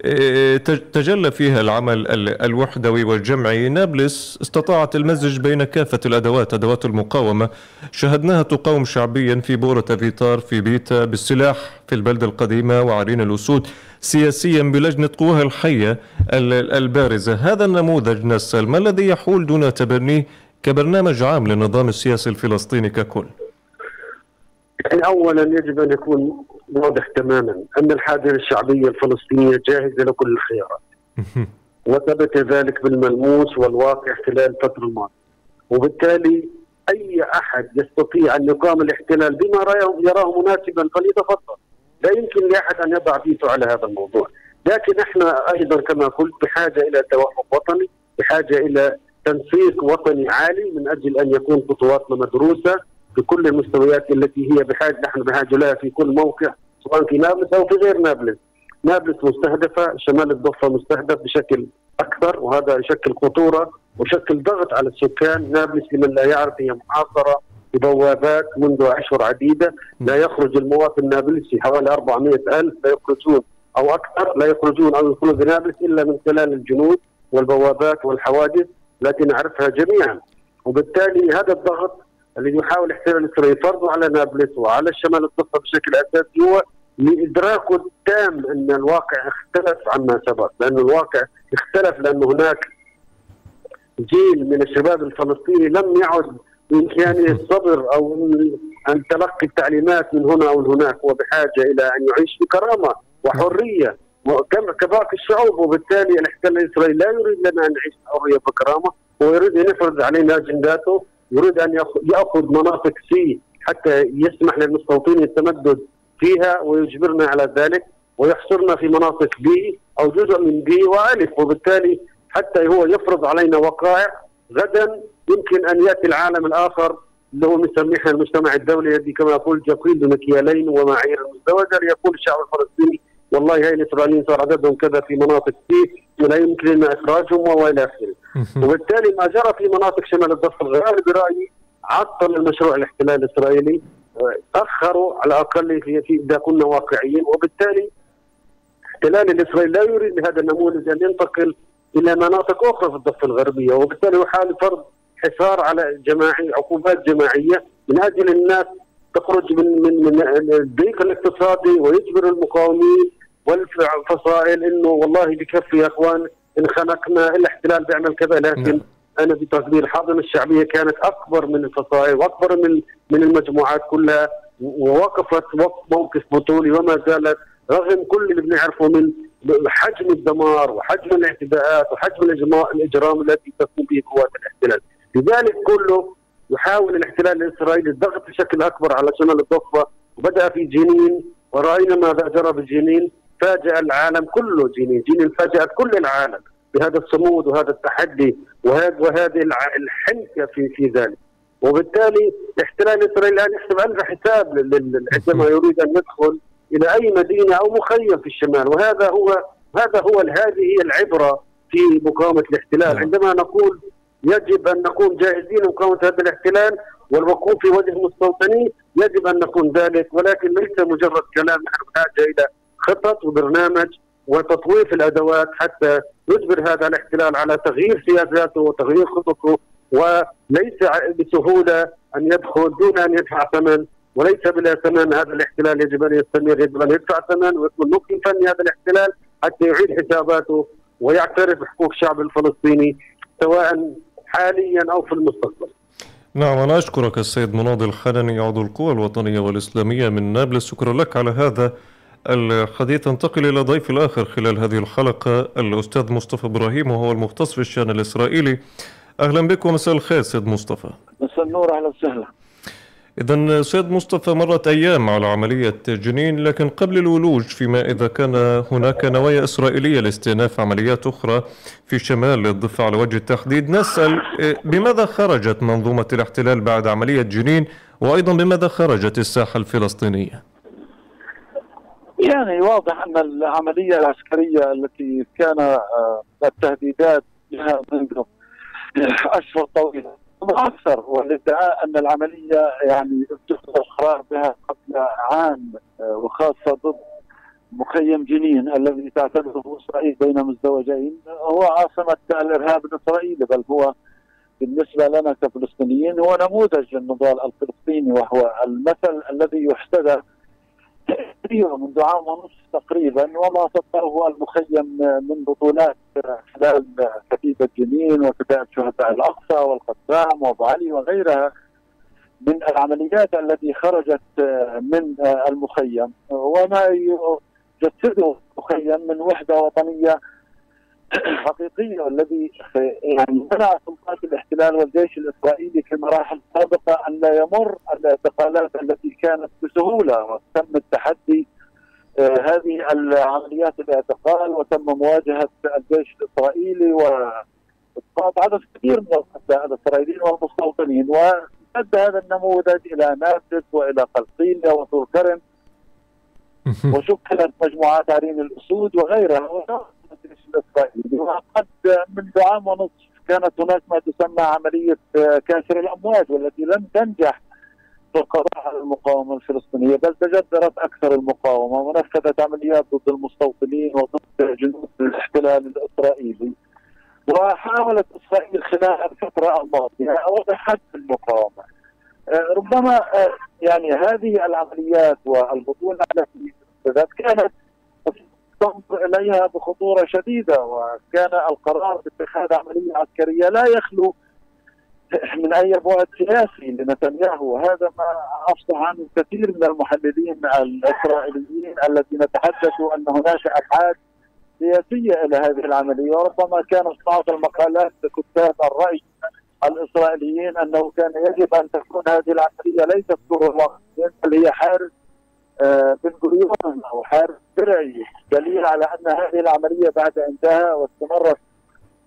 آه، 0.06 0.58
تجلى 0.94 1.32
فيها 1.32 1.62
العمل 1.62 2.06
الوحدوي 2.42 3.04
والجمعي؟ 3.04 3.70
نابلس 3.70 4.40
استطاعت 4.42 4.96
المزج 4.96 5.40
بين 5.40 5.64
كافة 5.64 6.00
الأدوات 6.06 6.54
أدوات 6.54 6.86
المقاومة. 6.86 7.50
شاهدناها 7.92 8.42
تقاوم 8.42 8.86
شعبيا 8.86 9.36
في 9.36 9.56
بورة 9.56 9.82
فيتار 10.00 10.40
في 10.40 10.62
بيتا 10.62 11.06
بالسلاح 11.06 11.58
في 11.88 11.96
البلدة 11.96 12.26
القديمة 12.26 12.82
وعرين 12.82 13.22
الأسود 13.22 13.68
سياسيا 14.02 14.64
بلجنة 14.64 15.10
قواها 15.18 15.42
الحية 15.42 16.00
البارزة. 16.34 17.34
هذا 17.34 17.66
النموذج 17.66 18.26
نسل 18.26 18.68
ما 18.68 18.78
الذي 18.78 19.08
يحول 19.08 19.46
دون 19.46 19.74
تبنيه 19.74 20.26
كبرنامج 20.64 21.24
عام 21.24 21.48
للنظام 21.48 21.90
السياسي 21.90 22.30
الفلسطيني 22.30 22.90
ككل. 22.90 23.26
يعني 24.86 25.06
اولا 25.06 25.42
يجب 25.42 25.80
أن 25.80 25.92
يكون 25.92 26.46
واضح 26.76 27.08
تماما 27.16 27.64
أن 27.80 27.92
الحاضنه 27.92 28.32
الشعبية 28.32 28.88
الفلسطينية 28.88 29.62
جاهزة 29.68 30.04
لكل 30.04 30.38
الخيارات. 30.38 30.82
وثبت 31.88 32.38
ذلك 32.38 32.84
بالملموس 32.84 33.58
والواقع 33.58 34.14
خلال 34.28 34.40
الفترة 34.40 34.84
الماضيه 34.84 35.14
وبالتالي 35.70 36.50
أي 36.90 37.24
أحد 37.34 37.70
يستطيع 37.76 38.36
أن 38.36 38.44
يقام 38.44 38.82
الاحتلال 38.82 39.36
بما 39.36 39.62
يراه 40.00 40.42
مناسبا 40.42 40.90
فليتفضل. 40.96 41.56
لا 42.04 42.10
يمكن 42.18 42.48
لأحد 42.52 42.76
أن 42.76 42.92
يضع 42.92 43.20
فيتو 43.20 43.48
على 43.48 43.66
هذا 43.66 43.86
الموضوع. 43.86 44.28
لكن 44.66 45.00
إحنا 45.00 45.54
أيضا 45.54 45.82
كما 45.82 46.08
قلت 46.08 46.34
بحاجة 46.44 46.80
إلى 46.80 47.04
توافق 47.12 47.46
وطني 47.52 47.90
بحاجة 48.20 48.58
إلى 48.58 48.98
تنسيق 49.26 49.84
وطني 49.84 50.30
عالي 50.30 50.72
من 50.76 50.88
أجل 50.88 51.20
أن 51.20 51.32
يكون 51.32 51.64
خطواتنا 51.70 52.16
مدروسة 52.16 52.76
في 53.16 53.22
كل 53.22 53.48
المستويات 53.48 54.12
التي 54.12 54.52
هي 54.52 54.64
بحاجة 54.64 55.02
نحن 55.06 55.24
بحاجة 55.24 55.56
لها 55.56 55.74
في 55.74 55.90
كل 55.90 56.16
موقع 56.16 56.54
سواء 56.84 57.06
في 57.06 57.18
نابلس 57.18 57.54
أو 57.54 57.68
في 57.68 57.76
غير 57.76 57.98
نابلس. 57.98 58.38
نابلس 58.84 59.18
مستهدفة، 59.24 59.94
شمال 59.98 60.32
الضفة 60.32 60.70
مستهدف 60.70 61.22
بشكل 61.22 61.68
أكثر 62.00 62.40
وهذا 62.40 62.78
يشكل 62.78 63.14
خطورة 63.24 63.72
ويشكل 64.00 64.44
ضغط 64.44 64.74
على 64.74 64.90
السكان، 64.90 65.52
نابلس 65.52 65.84
لمن 65.94 66.16
لا 66.16 66.26
يعرف 66.26 66.54
هي 66.60 66.74
محاصرة 66.74 67.42
ببوابات 67.74 68.46
منذ 68.58 68.82
اشهر 68.82 69.24
عديدة، 69.24 69.76
لا 70.00 70.16
يخرج 70.16 70.58
المواطن 70.58 71.04
النابلسي 71.04 71.62
حوالي 71.62 71.92
400 71.92 72.34
ألف 72.34 72.74
لا 72.86 72.92
يخرجون 72.92 73.42
أو 73.78 73.90
أكثر 73.96 74.38
لا 74.38 74.46
يخرجون 74.46 74.96
أو 74.96 75.12
يدخلون 75.12 75.34
بنابلس 75.34 75.76
إلا 75.82 76.04
من 76.04 76.18
خلال 76.26 76.54
الجنود 76.54 76.98
والبوابات 77.32 78.06
والحواجز 78.06 78.66
التي 79.02 79.24
نعرفها 79.24 79.68
جميعا. 79.68 80.20
وبالتالي 80.66 81.36
هذا 81.36 81.54
الضغط 81.54 82.02
الذي 82.38 82.58
يحاول 82.58 82.92
إحتلال 82.92 83.26
الإسرائيلي 83.26 83.62
فرضه 83.62 83.92
على 83.92 84.08
نابلس 84.08 84.58
وعلى 84.58 84.90
الشمال 84.90 85.24
الضفه 85.26 85.60
بشكل 85.60 85.92
أساسي 85.96 86.42
هو 86.42 86.62
لادراكه 86.98 87.76
التام 87.76 88.46
أن 88.52 88.72
الواقع 88.72 89.28
اختلف 89.28 89.78
عما 89.88 90.22
سبق، 90.28 90.52
لأن 90.60 90.78
الواقع 90.78 91.22
اختلف 91.54 92.00
لأن 92.00 92.24
هناك 92.24 92.66
جيل 94.00 94.50
من 94.50 94.62
الشباب 94.62 95.04
الفلسطيني 95.04 95.70
لم 95.70 95.94
يعد 96.02 96.38
بإمكانه 96.70 97.32
الصبر 97.32 97.94
أو 97.94 98.32
أن 98.90 99.04
تلقي 99.10 99.48
التعليمات 99.48 100.14
من 100.14 100.32
هنا 100.32 100.50
أو 100.50 100.72
هناك 100.72 100.98
هو 101.06 101.14
بحاجة 101.14 101.72
إلى 101.72 101.84
أن 101.84 102.08
يعيش 102.10 102.38
بكرامة 102.42 102.94
وحرية. 103.24 103.98
كباقي 104.82 105.14
الشعوب 105.14 105.60
وبالتالي 105.60 106.20
الاحتلال 106.20 106.58
الاسرائيلي 106.58 106.98
لا 106.98 107.12
يريد 107.12 107.40
لنا 107.40 107.66
أن 107.68 107.74
نعيش 107.74 107.94
حريه 108.06 108.38
بكرامة 108.38 108.92
هو 109.24 109.34
يريد 109.34 109.58
أن 109.58 109.70
يفرض 109.70 110.02
علينا 110.02 110.36
أجنداته 110.36 111.04
يريد 111.32 111.60
أن 111.60 111.74
ياخذ 112.14 112.44
مناطق 112.46 112.94
C 113.14 113.40
حتى 113.62 114.02
يسمح 114.02 114.58
للمستوطنين 114.58 115.24
التمدد 115.24 115.80
فيها 116.20 116.62
ويجبرنا 116.62 117.26
على 117.26 117.54
ذلك 117.58 117.86
ويحصرنا 118.18 118.76
في 118.76 118.88
مناطق 118.88 119.30
B 119.40 119.80
أو 120.00 120.08
جزء 120.08 120.42
من 120.42 120.62
B 120.62 120.84
وألف. 120.84 121.30
وبالتالي 121.40 122.00
حتى 122.30 122.68
هو 122.68 122.86
يفرض 122.86 123.26
علينا 123.26 123.58
وقائع 123.58 124.22
غدا 124.54 125.02
يمكن 125.30 125.68
أن 125.68 125.86
يأتي 125.86 126.08
العالم 126.08 126.46
الآخر 126.46 126.98
اللي 127.34 127.48
هو 127.48 127.58
مسميه 127.58 127.98
المجتمع 128.08 128.54
الدولي 128.54 128.90
الذي 128.90 129.12
كما 129.14 129.32
يقول 129.32 129.64
يكيل 129.68 129.98
بمكيالين 130.00 130.70
ومعايير 130.70 131.20
مزدوجه 131.34 131.80
ليقول 131.84 132.14
الشعب 132.16 132.38
الفلسطيني 132.46 133.02
والله 133.32 133.56
هاي 133.56 133.74
الإسرائيليين 133.74 134.24
صار 134.28 134.42
عددهم 134.42 134.76
كذا 134.76 135.02
في 135.02 135.16
مناطق 135.16 135.54
سي 135.72 136.04
ولا 136.24 136.36
يمكن 136.36 136.68
لنا 136.68 136.94
إخراجهم 136.94 137.40
والى 137.40 137.84
آخره. 137.84 138.16
وبالتالي 138.66 139.16
ما 139.20 139.28
جرى 139.28 139.54
في 139.58 139.68
مناطق 139.68 140.06
شمال 140.06 140.32
الضفة 140.32 140.62
الغربي 140.62 141.02
برأيي 141.08 141.52
عطل 141.84 142.36
المشروع 142.36 142.76
الاحتلال 142.76 143.24
الإسرائيلي 143.24 143.82
اخروا 144.56 145.14
على 145.14 145.34
الأقل 145.34 145.82
في, 145.82 146.02
في 146.02 146.14
إذا 146.26 146.38
كنا 146.38 146.66
واقعيين. 146.66 147.24
وبالتالي 147.36 147.90
احتلال 148.86 149.32
الاسرائيلي 149.32 149.72
لا 149.72 149.84
يريد 149.84 150.16
بهذا 150.16 150.42
النموذج 150.42 150.90
أن 150.90 150.98
ينتقل 151.02 151.56
إلى 151.96 152.16
مناطق 152.16 152.64
أخرى 152.66 152.90
في 152.90 152.96
الضفة 152.96 153.26
الغربية. 153.28 153.74
وبالتالي 153.74 154.22
يحاول 154.22 154.56
فرض 154.62 154.84
حصار 155.18 155.62
على 155.62 156.02
جماعي 156.06 156.52
عقوبات 156.58 157.06
جماعية 157.08 157.66
من 157.88 158.04
أجل 158.04 158.30
الناس 158.30 158.66
تخرج 159.16 159.54
من 159.54 159.82
من 159.82 160.04
من 160.04 160.54
الضيق 160.54 161.02
الاقتصادي 161.02 161.80
ويجبر 161.80 162.28
المقاومين 162.30 163.12
والفصائل 163.46 164.64
إنه 164.64 164.90
والله 164.90 165.26
بكفي 165.26 165.78
يا 165.78 165.88
إخوان 165.88 166.28
انخنقنا 166.60 167.36
الاحتلال 167.36 167.86
بيعمل 167.86 168.16
كذا 168.16 168.40
لكن 168.40 168.62
نعم. 168.64 168.82
أنا 169.20 169.34
بتقدير 169.34 169.84
الحاضنة 169.84 170.20
الشعبية 170.20 170.64
كانت 170.64 170.96
أكبر 171.04 171.46
من 171.46 171.66
الفصائل 171.66 172.16
وأكبر 172.16 172.58
من 172.58 172.82
من 173.12 173.24
المجموعات 173.24 173.82
كلها 173.90 174.30
ووقفت 174.62 175.44
موقف 175.92 176.24
بطولي 176.32 176.72
وما 176.72 177.04
زالت 177.08 177.38
رغم 177.72 178.04
كل 178.04 178.32
اللي 178.32 178.42
بنعرفه 178.42 178.88
من 178.88 179.12
حجم 179.68 180.12
الدمار 180.12 180.72
وحجم 180.72 181.16
الاعتداءات 181.16 181.86
وحجم 181.92 182.30
الإجرام 182.76 183.22
التي 183.22 183.54
تقوم 183.60 183.86
به 183.92 184.02
قوات 184.12 184.30
الاحتلال 184.40 184.82
لذلك 185.16 185.56
كله 185.68 186.16
يحاول 186.50 186.96
الاحتلال 186.96 187.44
الإسرائيلي 187.44 187.90
الضغط 187.90 188.28
بشكل 188.28 188.62
أكبر 188.62 188.96
على 188.98 189.12
شمال 189.22 189.40
الضفة 189.40 189.86
وبدأ 190.18 190.50
في 190.50 190.64
جنين 190.66 191.24
ورأينا 191.52 191.96
ماذا 191.96 192.28
جرى 192.28 192.52
بجنين 192.52 193.12
فاجأ 193.42 193.80
العالم 193.80 194.26
كله 194.26 194.70
جنين 194.78 195.04
جنين 195.10 195.30
فاجأت 195.40 195.70
كل 195.76 195.92
العالم 195.98 196.40
بهذا 196.74 196.98
الصمود 196.98 197.48
وهذا 197.48 197.70
التحدي 197.70 198.38
وهذه 198.64 199.42
الحنكة 199.78 200.46
في 200.54 200.70
في 200.70 200.92
ذلك. 200.96 201.18
وبالتالي 201.62 202.34
احتلال 202.64 203.12
إسرائيل 203.12 203.34
الآن 203.34 203.54
يحسب 203.54 203.92
الف 203.92 204.04
حساب 204.04 204.48
عندما 205.14 205.46
يريد 205.46 205.80
أن 205.80 205.90
يدخل 205.90 206.40
إلى 206.74 206.94
أي 206.94 207.14
مدينة 207.18 207.56
أو 207.56 207.74
مخيم 207.74 208.18
في 208.22 208.28
الشمال. 208.28 208.68
وهذا 208.68 209.10
هو 209.10 209.44
هذا 209.78 210.02
هو 210.02 210.20
هذه 210.20 210.60
هي 210.60 210.82
العبرة 210.86 211.44
في 211.72 211.78
مقاومة 212.04 212.44
الاحتلال. 212.52 212.94
نعم. 212.96 212.98
عندما 212.98 213.34
نقول 213.34 213.80
يجب 214.24 214.68
أن 214.68 214.78
نكون 214.82 215.18
جاهزين 215.18 215.58
لمقاومة 215.64 216.00
هذا 216.04 216.18
الاحتلال 216.22 216.78
والوقوف 217.12 217.56
في 217.62 217.68
وجه 217.68 217.90
المستوطنين 217.90 218.70
يجب 218.96 219.28
أن 219.28 219.36
نكون 219.36 219.72
ذلك 219.72 220.14
ولكن 220.14 220.48
ليس 220.48 220.80
مجرد 220.80 221.22
كلام 221.36 221.60
نحن 221.68 221.84
بحاجه 221.94 222.30
إلى 222.30 222.46
خطط 222.90 223.26
وبرنامج 223.26 223.88
وتطوير 224.28 224.94
الأدوات 224.94 225.50
حتى 225.60 226.00
يجبر 226.30 226.60
هذا 226.62 226.88
الاحتلال 226.88 227.36
على 227.36 227.58
تغيير 227.66 228.04
سياساته 228.10 228.62
وتغيير 228.62 229.06
خططه 229.06 229.58
وليس 229.92 230.80
بسهولة 231.20 231.82
أن 232.16 232.26
يدخل 232.26 232.72
دون 232.80 233.00
أن 233.00 233.14
يدفع 233.14 233.50
ثمن 233.54 233.86
وليس 234.16 234.48
بلا 234.56 234.76
ثمن 234.76 235.14
هذا 235.14 235.34
الاحتلال 235.34 235.82
يجب 235.82 236.04
أن 236.04 236.14
يستمر 236.14 236.62
يجب 236.62 236.82
أن 236.82 236.92
يدفع 236.92 237.20
ثمن 237.30 237.58
ويكون 237.58 237.90
مكلفا 237.90 238.30
لهذا 238.30 238.58
الاحتلال 238.60 239.10
حتى 239.44 239.66
يعيد 239.66 240.02
حساباته 240.02 240.68
ويعترف 241.02 241.60
بحقوق 241.60 241.92
الشعب 241.92 242.22
الفلسطيني 242.22 242.98
سواء 243.44 243.94
حاليا 244.26 244.82
أو 244.92 245.02
في 245.02 245.12
المستقبل. 245.12 245.68
نعم 246.34 246.58
أنا 246.58 246.78
أشكرك 246.78 247.18
السيد 247.18 247.54
مناضل 247.54 247.90
الحنني 247.90 248.40
عضو 248.40 248.62
القوى 248.62 248.92
الوطنية 248.92 249.40
والإسلامية 249.40 250.10
من 250.10 250.34
نابلس 250.34 250.66
شكرا 250.66 250.94
لك 250.94 251.18
على 251.18 251.30
هذا 251.30 251.74
الحديث 252.28 253.08
انتقل 253.08 253.46
إلى 253.46 253.62
ضيف 253.62 253.90
الآخر 253.90 254.26
خلال 254.26 254.60
هذه 254.60 254.78
الحلقة 254.78 255.40
الأستاذ 255.58 256.14
مصطفى 256.14 256.46
إبراهيم 256.46 256.92
وهو 256.92 257.12
المختص 257.12 257.54
في 257.54 257.62
الشأن 257.62 257.90
الإسرائيلي. 257.90 258.60
أهلا 259.20 259.48
بك 259.48 259.66
ومساء 259.66 259.96
الخير 259.96 260.22
سيد 260.22 260.48
مصطفى. 260.48 260.90
مساء 261.22 261.44
النور 261.44 261.78
أهلا 261.78 261.88
وسهلا. 261.88 262.28
إذا 263.22 263.62
سيد 263.62 263.92
مصطفى 263.92 264.32
مرت 264.32 264.68
أيام 264.68 265.10
على 265.10 265.28
عملية 265.28 265.76
جنين 265.88 266.44
لكن 266.44 266.70
قبل 266.70 266.98
الولوج 266.98 267.42
فيما 267.42 267.82
إذا 267.92 268.08
كان 268.08 268.64
هناك 268.72 269.06
نوايا 269.06 269.44
إسرائيلية 269.44 270.00
لاستئناف 270.00 270.60
عمليات 270.60 271.08
أخرى 271.08 271.44
في 271.88 272.00
شمال 272.00 272.48
الضفة 272.48 272.84
على 272.84 272.98
وجه 272.98 273.18
التحديد 273.18 273.70
نسأل 273.70 274.22
بماذا 274.66 275.06
خرجت 275.06 275.64
منظومة 275.64 276.06
الاحتلال 276.14 276.62
بعد 276.62 276.88
عملية 276.88 277.22
جنين؟ 277.22 277.66
وأيضا 278.02 278.34
بماذا 278.34 278.68
خرجت 278.68 279.18
الساحة 279.18 279.58
الفلسطينية؟ 279.58 280.44
يعني 282.20 282.62
واضح 282.62 283.04
أن 283.04 283.18
العملية 283.18 284.00
العسكرية 284.00 284.72
التي 284.72 285.26
كان 285.38 285.60
آه، 285.60 286.24
التهديدات 286.46 287.24
لها 287.52 287.82
منذ 287.92 288.24
أشهر 289.26 289.66
طويلة. 289.76 290.16
أكثر 290.44 291.00
والادعاء 291.00 291.86
أن 291.86 291.98
العملية 291.98 292.72
يعني 292.84 293.28
اتخذ 293.32 293.74
القرار 293.78 294.24
بها 294.32 294.56
قبل 294.70 294.98
عام 295.32 295.74
آه، 296.02 296.18
وخاصة 296.18 296.78
ضد 296.86 296.96
مخيم 297.72 298.24
جنين 298.24 298.76
الذي 298.76 299.10
تعتبره 299.16 299.78
إسرائيل 299.78 300.16
بين 300.22 300.44
مزدوجين 300.44 301.20
هو 301.28 301.64
عاصمة 301.64 302.18
الإرهاب 302.32 302.86
الإسرائيلي 302.86 303.46
بل 303.46 303.64
هو 303.72 303.94
بالنسبة 304.62 305.08
لنا 305.08 305.34
كفلسطينيين 305.34 306.20
هو 306.20 306.38
نموذج 306.42 306.96
للنضال 306.96 307.36
الفلسطيني 307.46 308.12
وهو 308.12 308.54
المثل 308.68 309.22
الذي 309.32 309.68
يحتذى 309.72 310.22
منذ 311.52 312.02
عام 312.02 312.28
ونصف 312.28 312.56
تقريبا 312.74 313.24
وما 313.24 313.70
سطره 313.74 314.28
المخيم 314.28 314.98
من 315.30 315.44
بطولات 315.44 315.96
خلال 316.56 316.86
كتيبة 317.32 317.70
جنين 317.78 318.26
وكتائب 318.26 318.68
شهداء 318.76 319.12
الأقصى 319.12 319.60
والقسام 319.60 320.42
وأبو 320.42 320.66
علي 320.66 320.92
وغيرها 320.92 321.52
من 322.48 322.64
العمليات 322.64 323.34
التي 323.34 323.74
خرجت 323.74 324.22
من 324.82 325.16
المخيم. 325.50 326.14
وما 326.30 326.86
يجسده 326.86 328.36
المخيم 328.58 329.08
من 329.08 329.22
وحدة 329.22 329.56
وطنية 329.62 330.20
حقيقية 331.46 332.02
والذي 332.02 332.52
يعني 333.04 333.48
منع 333.52 333.78
سلطات 333.86 334.24
الاحتلال 334.24 334.76
والجيش 334.76 335.18
الإسرائيلي 335.18 335.82
في 335.82 335.96
مراحل 335.96 336.42
سابقة 336.54 337.08
أن 337.08 337.20
لا 337.20 337.34
يمر 337.34 337.78
الاعتقالات 337.94 338.76
التي 338.76 339.10
كانت 339.10 339.50
بسهولة 339.64 340.24
وتم 340.24 340.76
التحدي 340.76 341.48
آه، 342.20 342.42
هذه 342.42 342.92
العمليات 342.92 343.80
الاعتقال 343.80 344.52
وتم 344.52 344.86
مواجهة 344.86 345.50
الجيش 345.78 346.18
الإسرائيلي 346.22 346.94
وإسقاط 346.94 348.40
عدد 348.40 348.60
كبير 348.76 349.02
من 349.02 349.14
القتلى 349.14 349.66
الإسرائيليين 349.66 350.20
والمستوطنين. 350.22 351.08
وامتد 351.10 351.96
هذا 351.96 352.20
النموذج 352.20 352.80
إلى 352.94 353.16
نابلس 353.22 353.64
وإلى 353.72 354.06
قلقيلية 354.16 354.72
وطول 354.72 355.08
كرم 355.14 355.42
وشكلت 356.96 357.54
مجموعات 357.64 358.12
عرين 358.12 358.42
الأسود 358.42 358.96
وغيرها. 358.96 359.86
الجيش 360.12 360.40
الاسرائيلي 360.50 361.20
وقد 361.20 361.68
منذ 362.18 362.32
عام 362.52 362.68
ونصف. 362.68 363.10
كانت 363.28 363.62
هناك 363.62 363.84
ما 363.88 364.00
تسمى 364.00 364.42
عملية 364.42 364.98
كاسر 365.48 365.80
الامواج 365.80 366.32
والتي 366.32 366.62
لم 366.62 366.88
تنجح 366.94 367.42
في 368.14 368.20
القضاء 368.20 368.68
على 368.68 368.78
المقاومة 368.78 369.36
الفلسطينية 369.36 369.96
بل 369.96 370.16
تجذرت 370.16 370.78
أكثر 370.78 371.14
المقاومة. 371.14 371.78
ونفذت 371.78 372.42
عمليات 372.42 372.86
ضد 372.96 373.10
المستوطنين 373.10 373.92
وضد 373.96 374.56
جنود 374.58 374.90
الاحتلال 375.00 375.74
الإسرائيلي. 375.78 376.54
وحاولت 377.28 378.06
إسرائيل 378.16 378.64
خلال 378.64 379.12
الفترة 379.12 379.62
الماضية 379.62 380.26
وضع 380.32 380.56
حد 380.56 380.80
المقاومة. 380.96 381.64
ربما 382.58 383.02
يعني 383.62 383.92
هذه 383.92 384.46
العمليات 384.46 385.18
والبطولة 385.26 386.00
التي 386.18 386.54
كانت 387.18 387.52
تنظر 388.60 389.06
إليها 389.06 389.48
بخطورة 389.48 390.06
شديدة 390.06 390.64
وكان 390.64 391.40
القرار 391.50 392.02
باتخاذ 392.06 392.54
عملية 392.54 392.94
عسكرية 392.96 393.50
لا 393.50 393.66
يخلو 393.66 394.16
من 395.38 395.54
أي 395.54 395.72
بعد 395.72 396.08
سياسي 396.18 396.72
لنتنياهو 396.72 397.46
وهذا 397.46 397.90
ما 397.98 398.06
أفصح 398.48 398.78
عنه 398.78 399.08
كثير 399.16 399.52
من 399.56 399.64
المحللين 399.64 400.42
الإسرائيليين 400.46 401.76
الذين 401.90 402.32
تحدثوا 402.34 402.96
أن 402.96 403.06
هناك 403.10 403.48
ابعاد 403.48 403.96
سياسية 404.60 405.26
إلى 405.26 405.38
هذه 405.38 405.66
العملية 405.66 406.12
وربما 406.12 406.62
كانت 406.72 406.98
بعض 407.08 407.30
المقالات 407.30 407.94
لكتاب 408.04 408.56
الرأي 408.64 409.02
الإسرائيليين 409.64 410.58
أنه 410.58 410.92
كان 410.98 411.12
يجب 411.28 411.54
أن 411.54 411.72
تكون 411.72 412.04
هذه 412.08 412.32
العملية 412.32 412.96
ليست 412.96 413.20
دور 413.30 413.44
الواقعين 413.44 414.12
بل 414.24 414.38
هي 414.38 414.52
حارس 414.52 414.92
بن 416.04 416.12
غوريون 416.24 416.82
أو 416.94 417.04
حارس 417.04 417.36
درعي 417.58 418.04
دليل 418.32 418.66
على 418.66 418.86
أن 418.86 419.12
هذه 419.12 419.40
العملية 419.40 419.90
بعد 419.96 420.20
انتهاء 420.20 420.80
واستمرت 420.80 421.38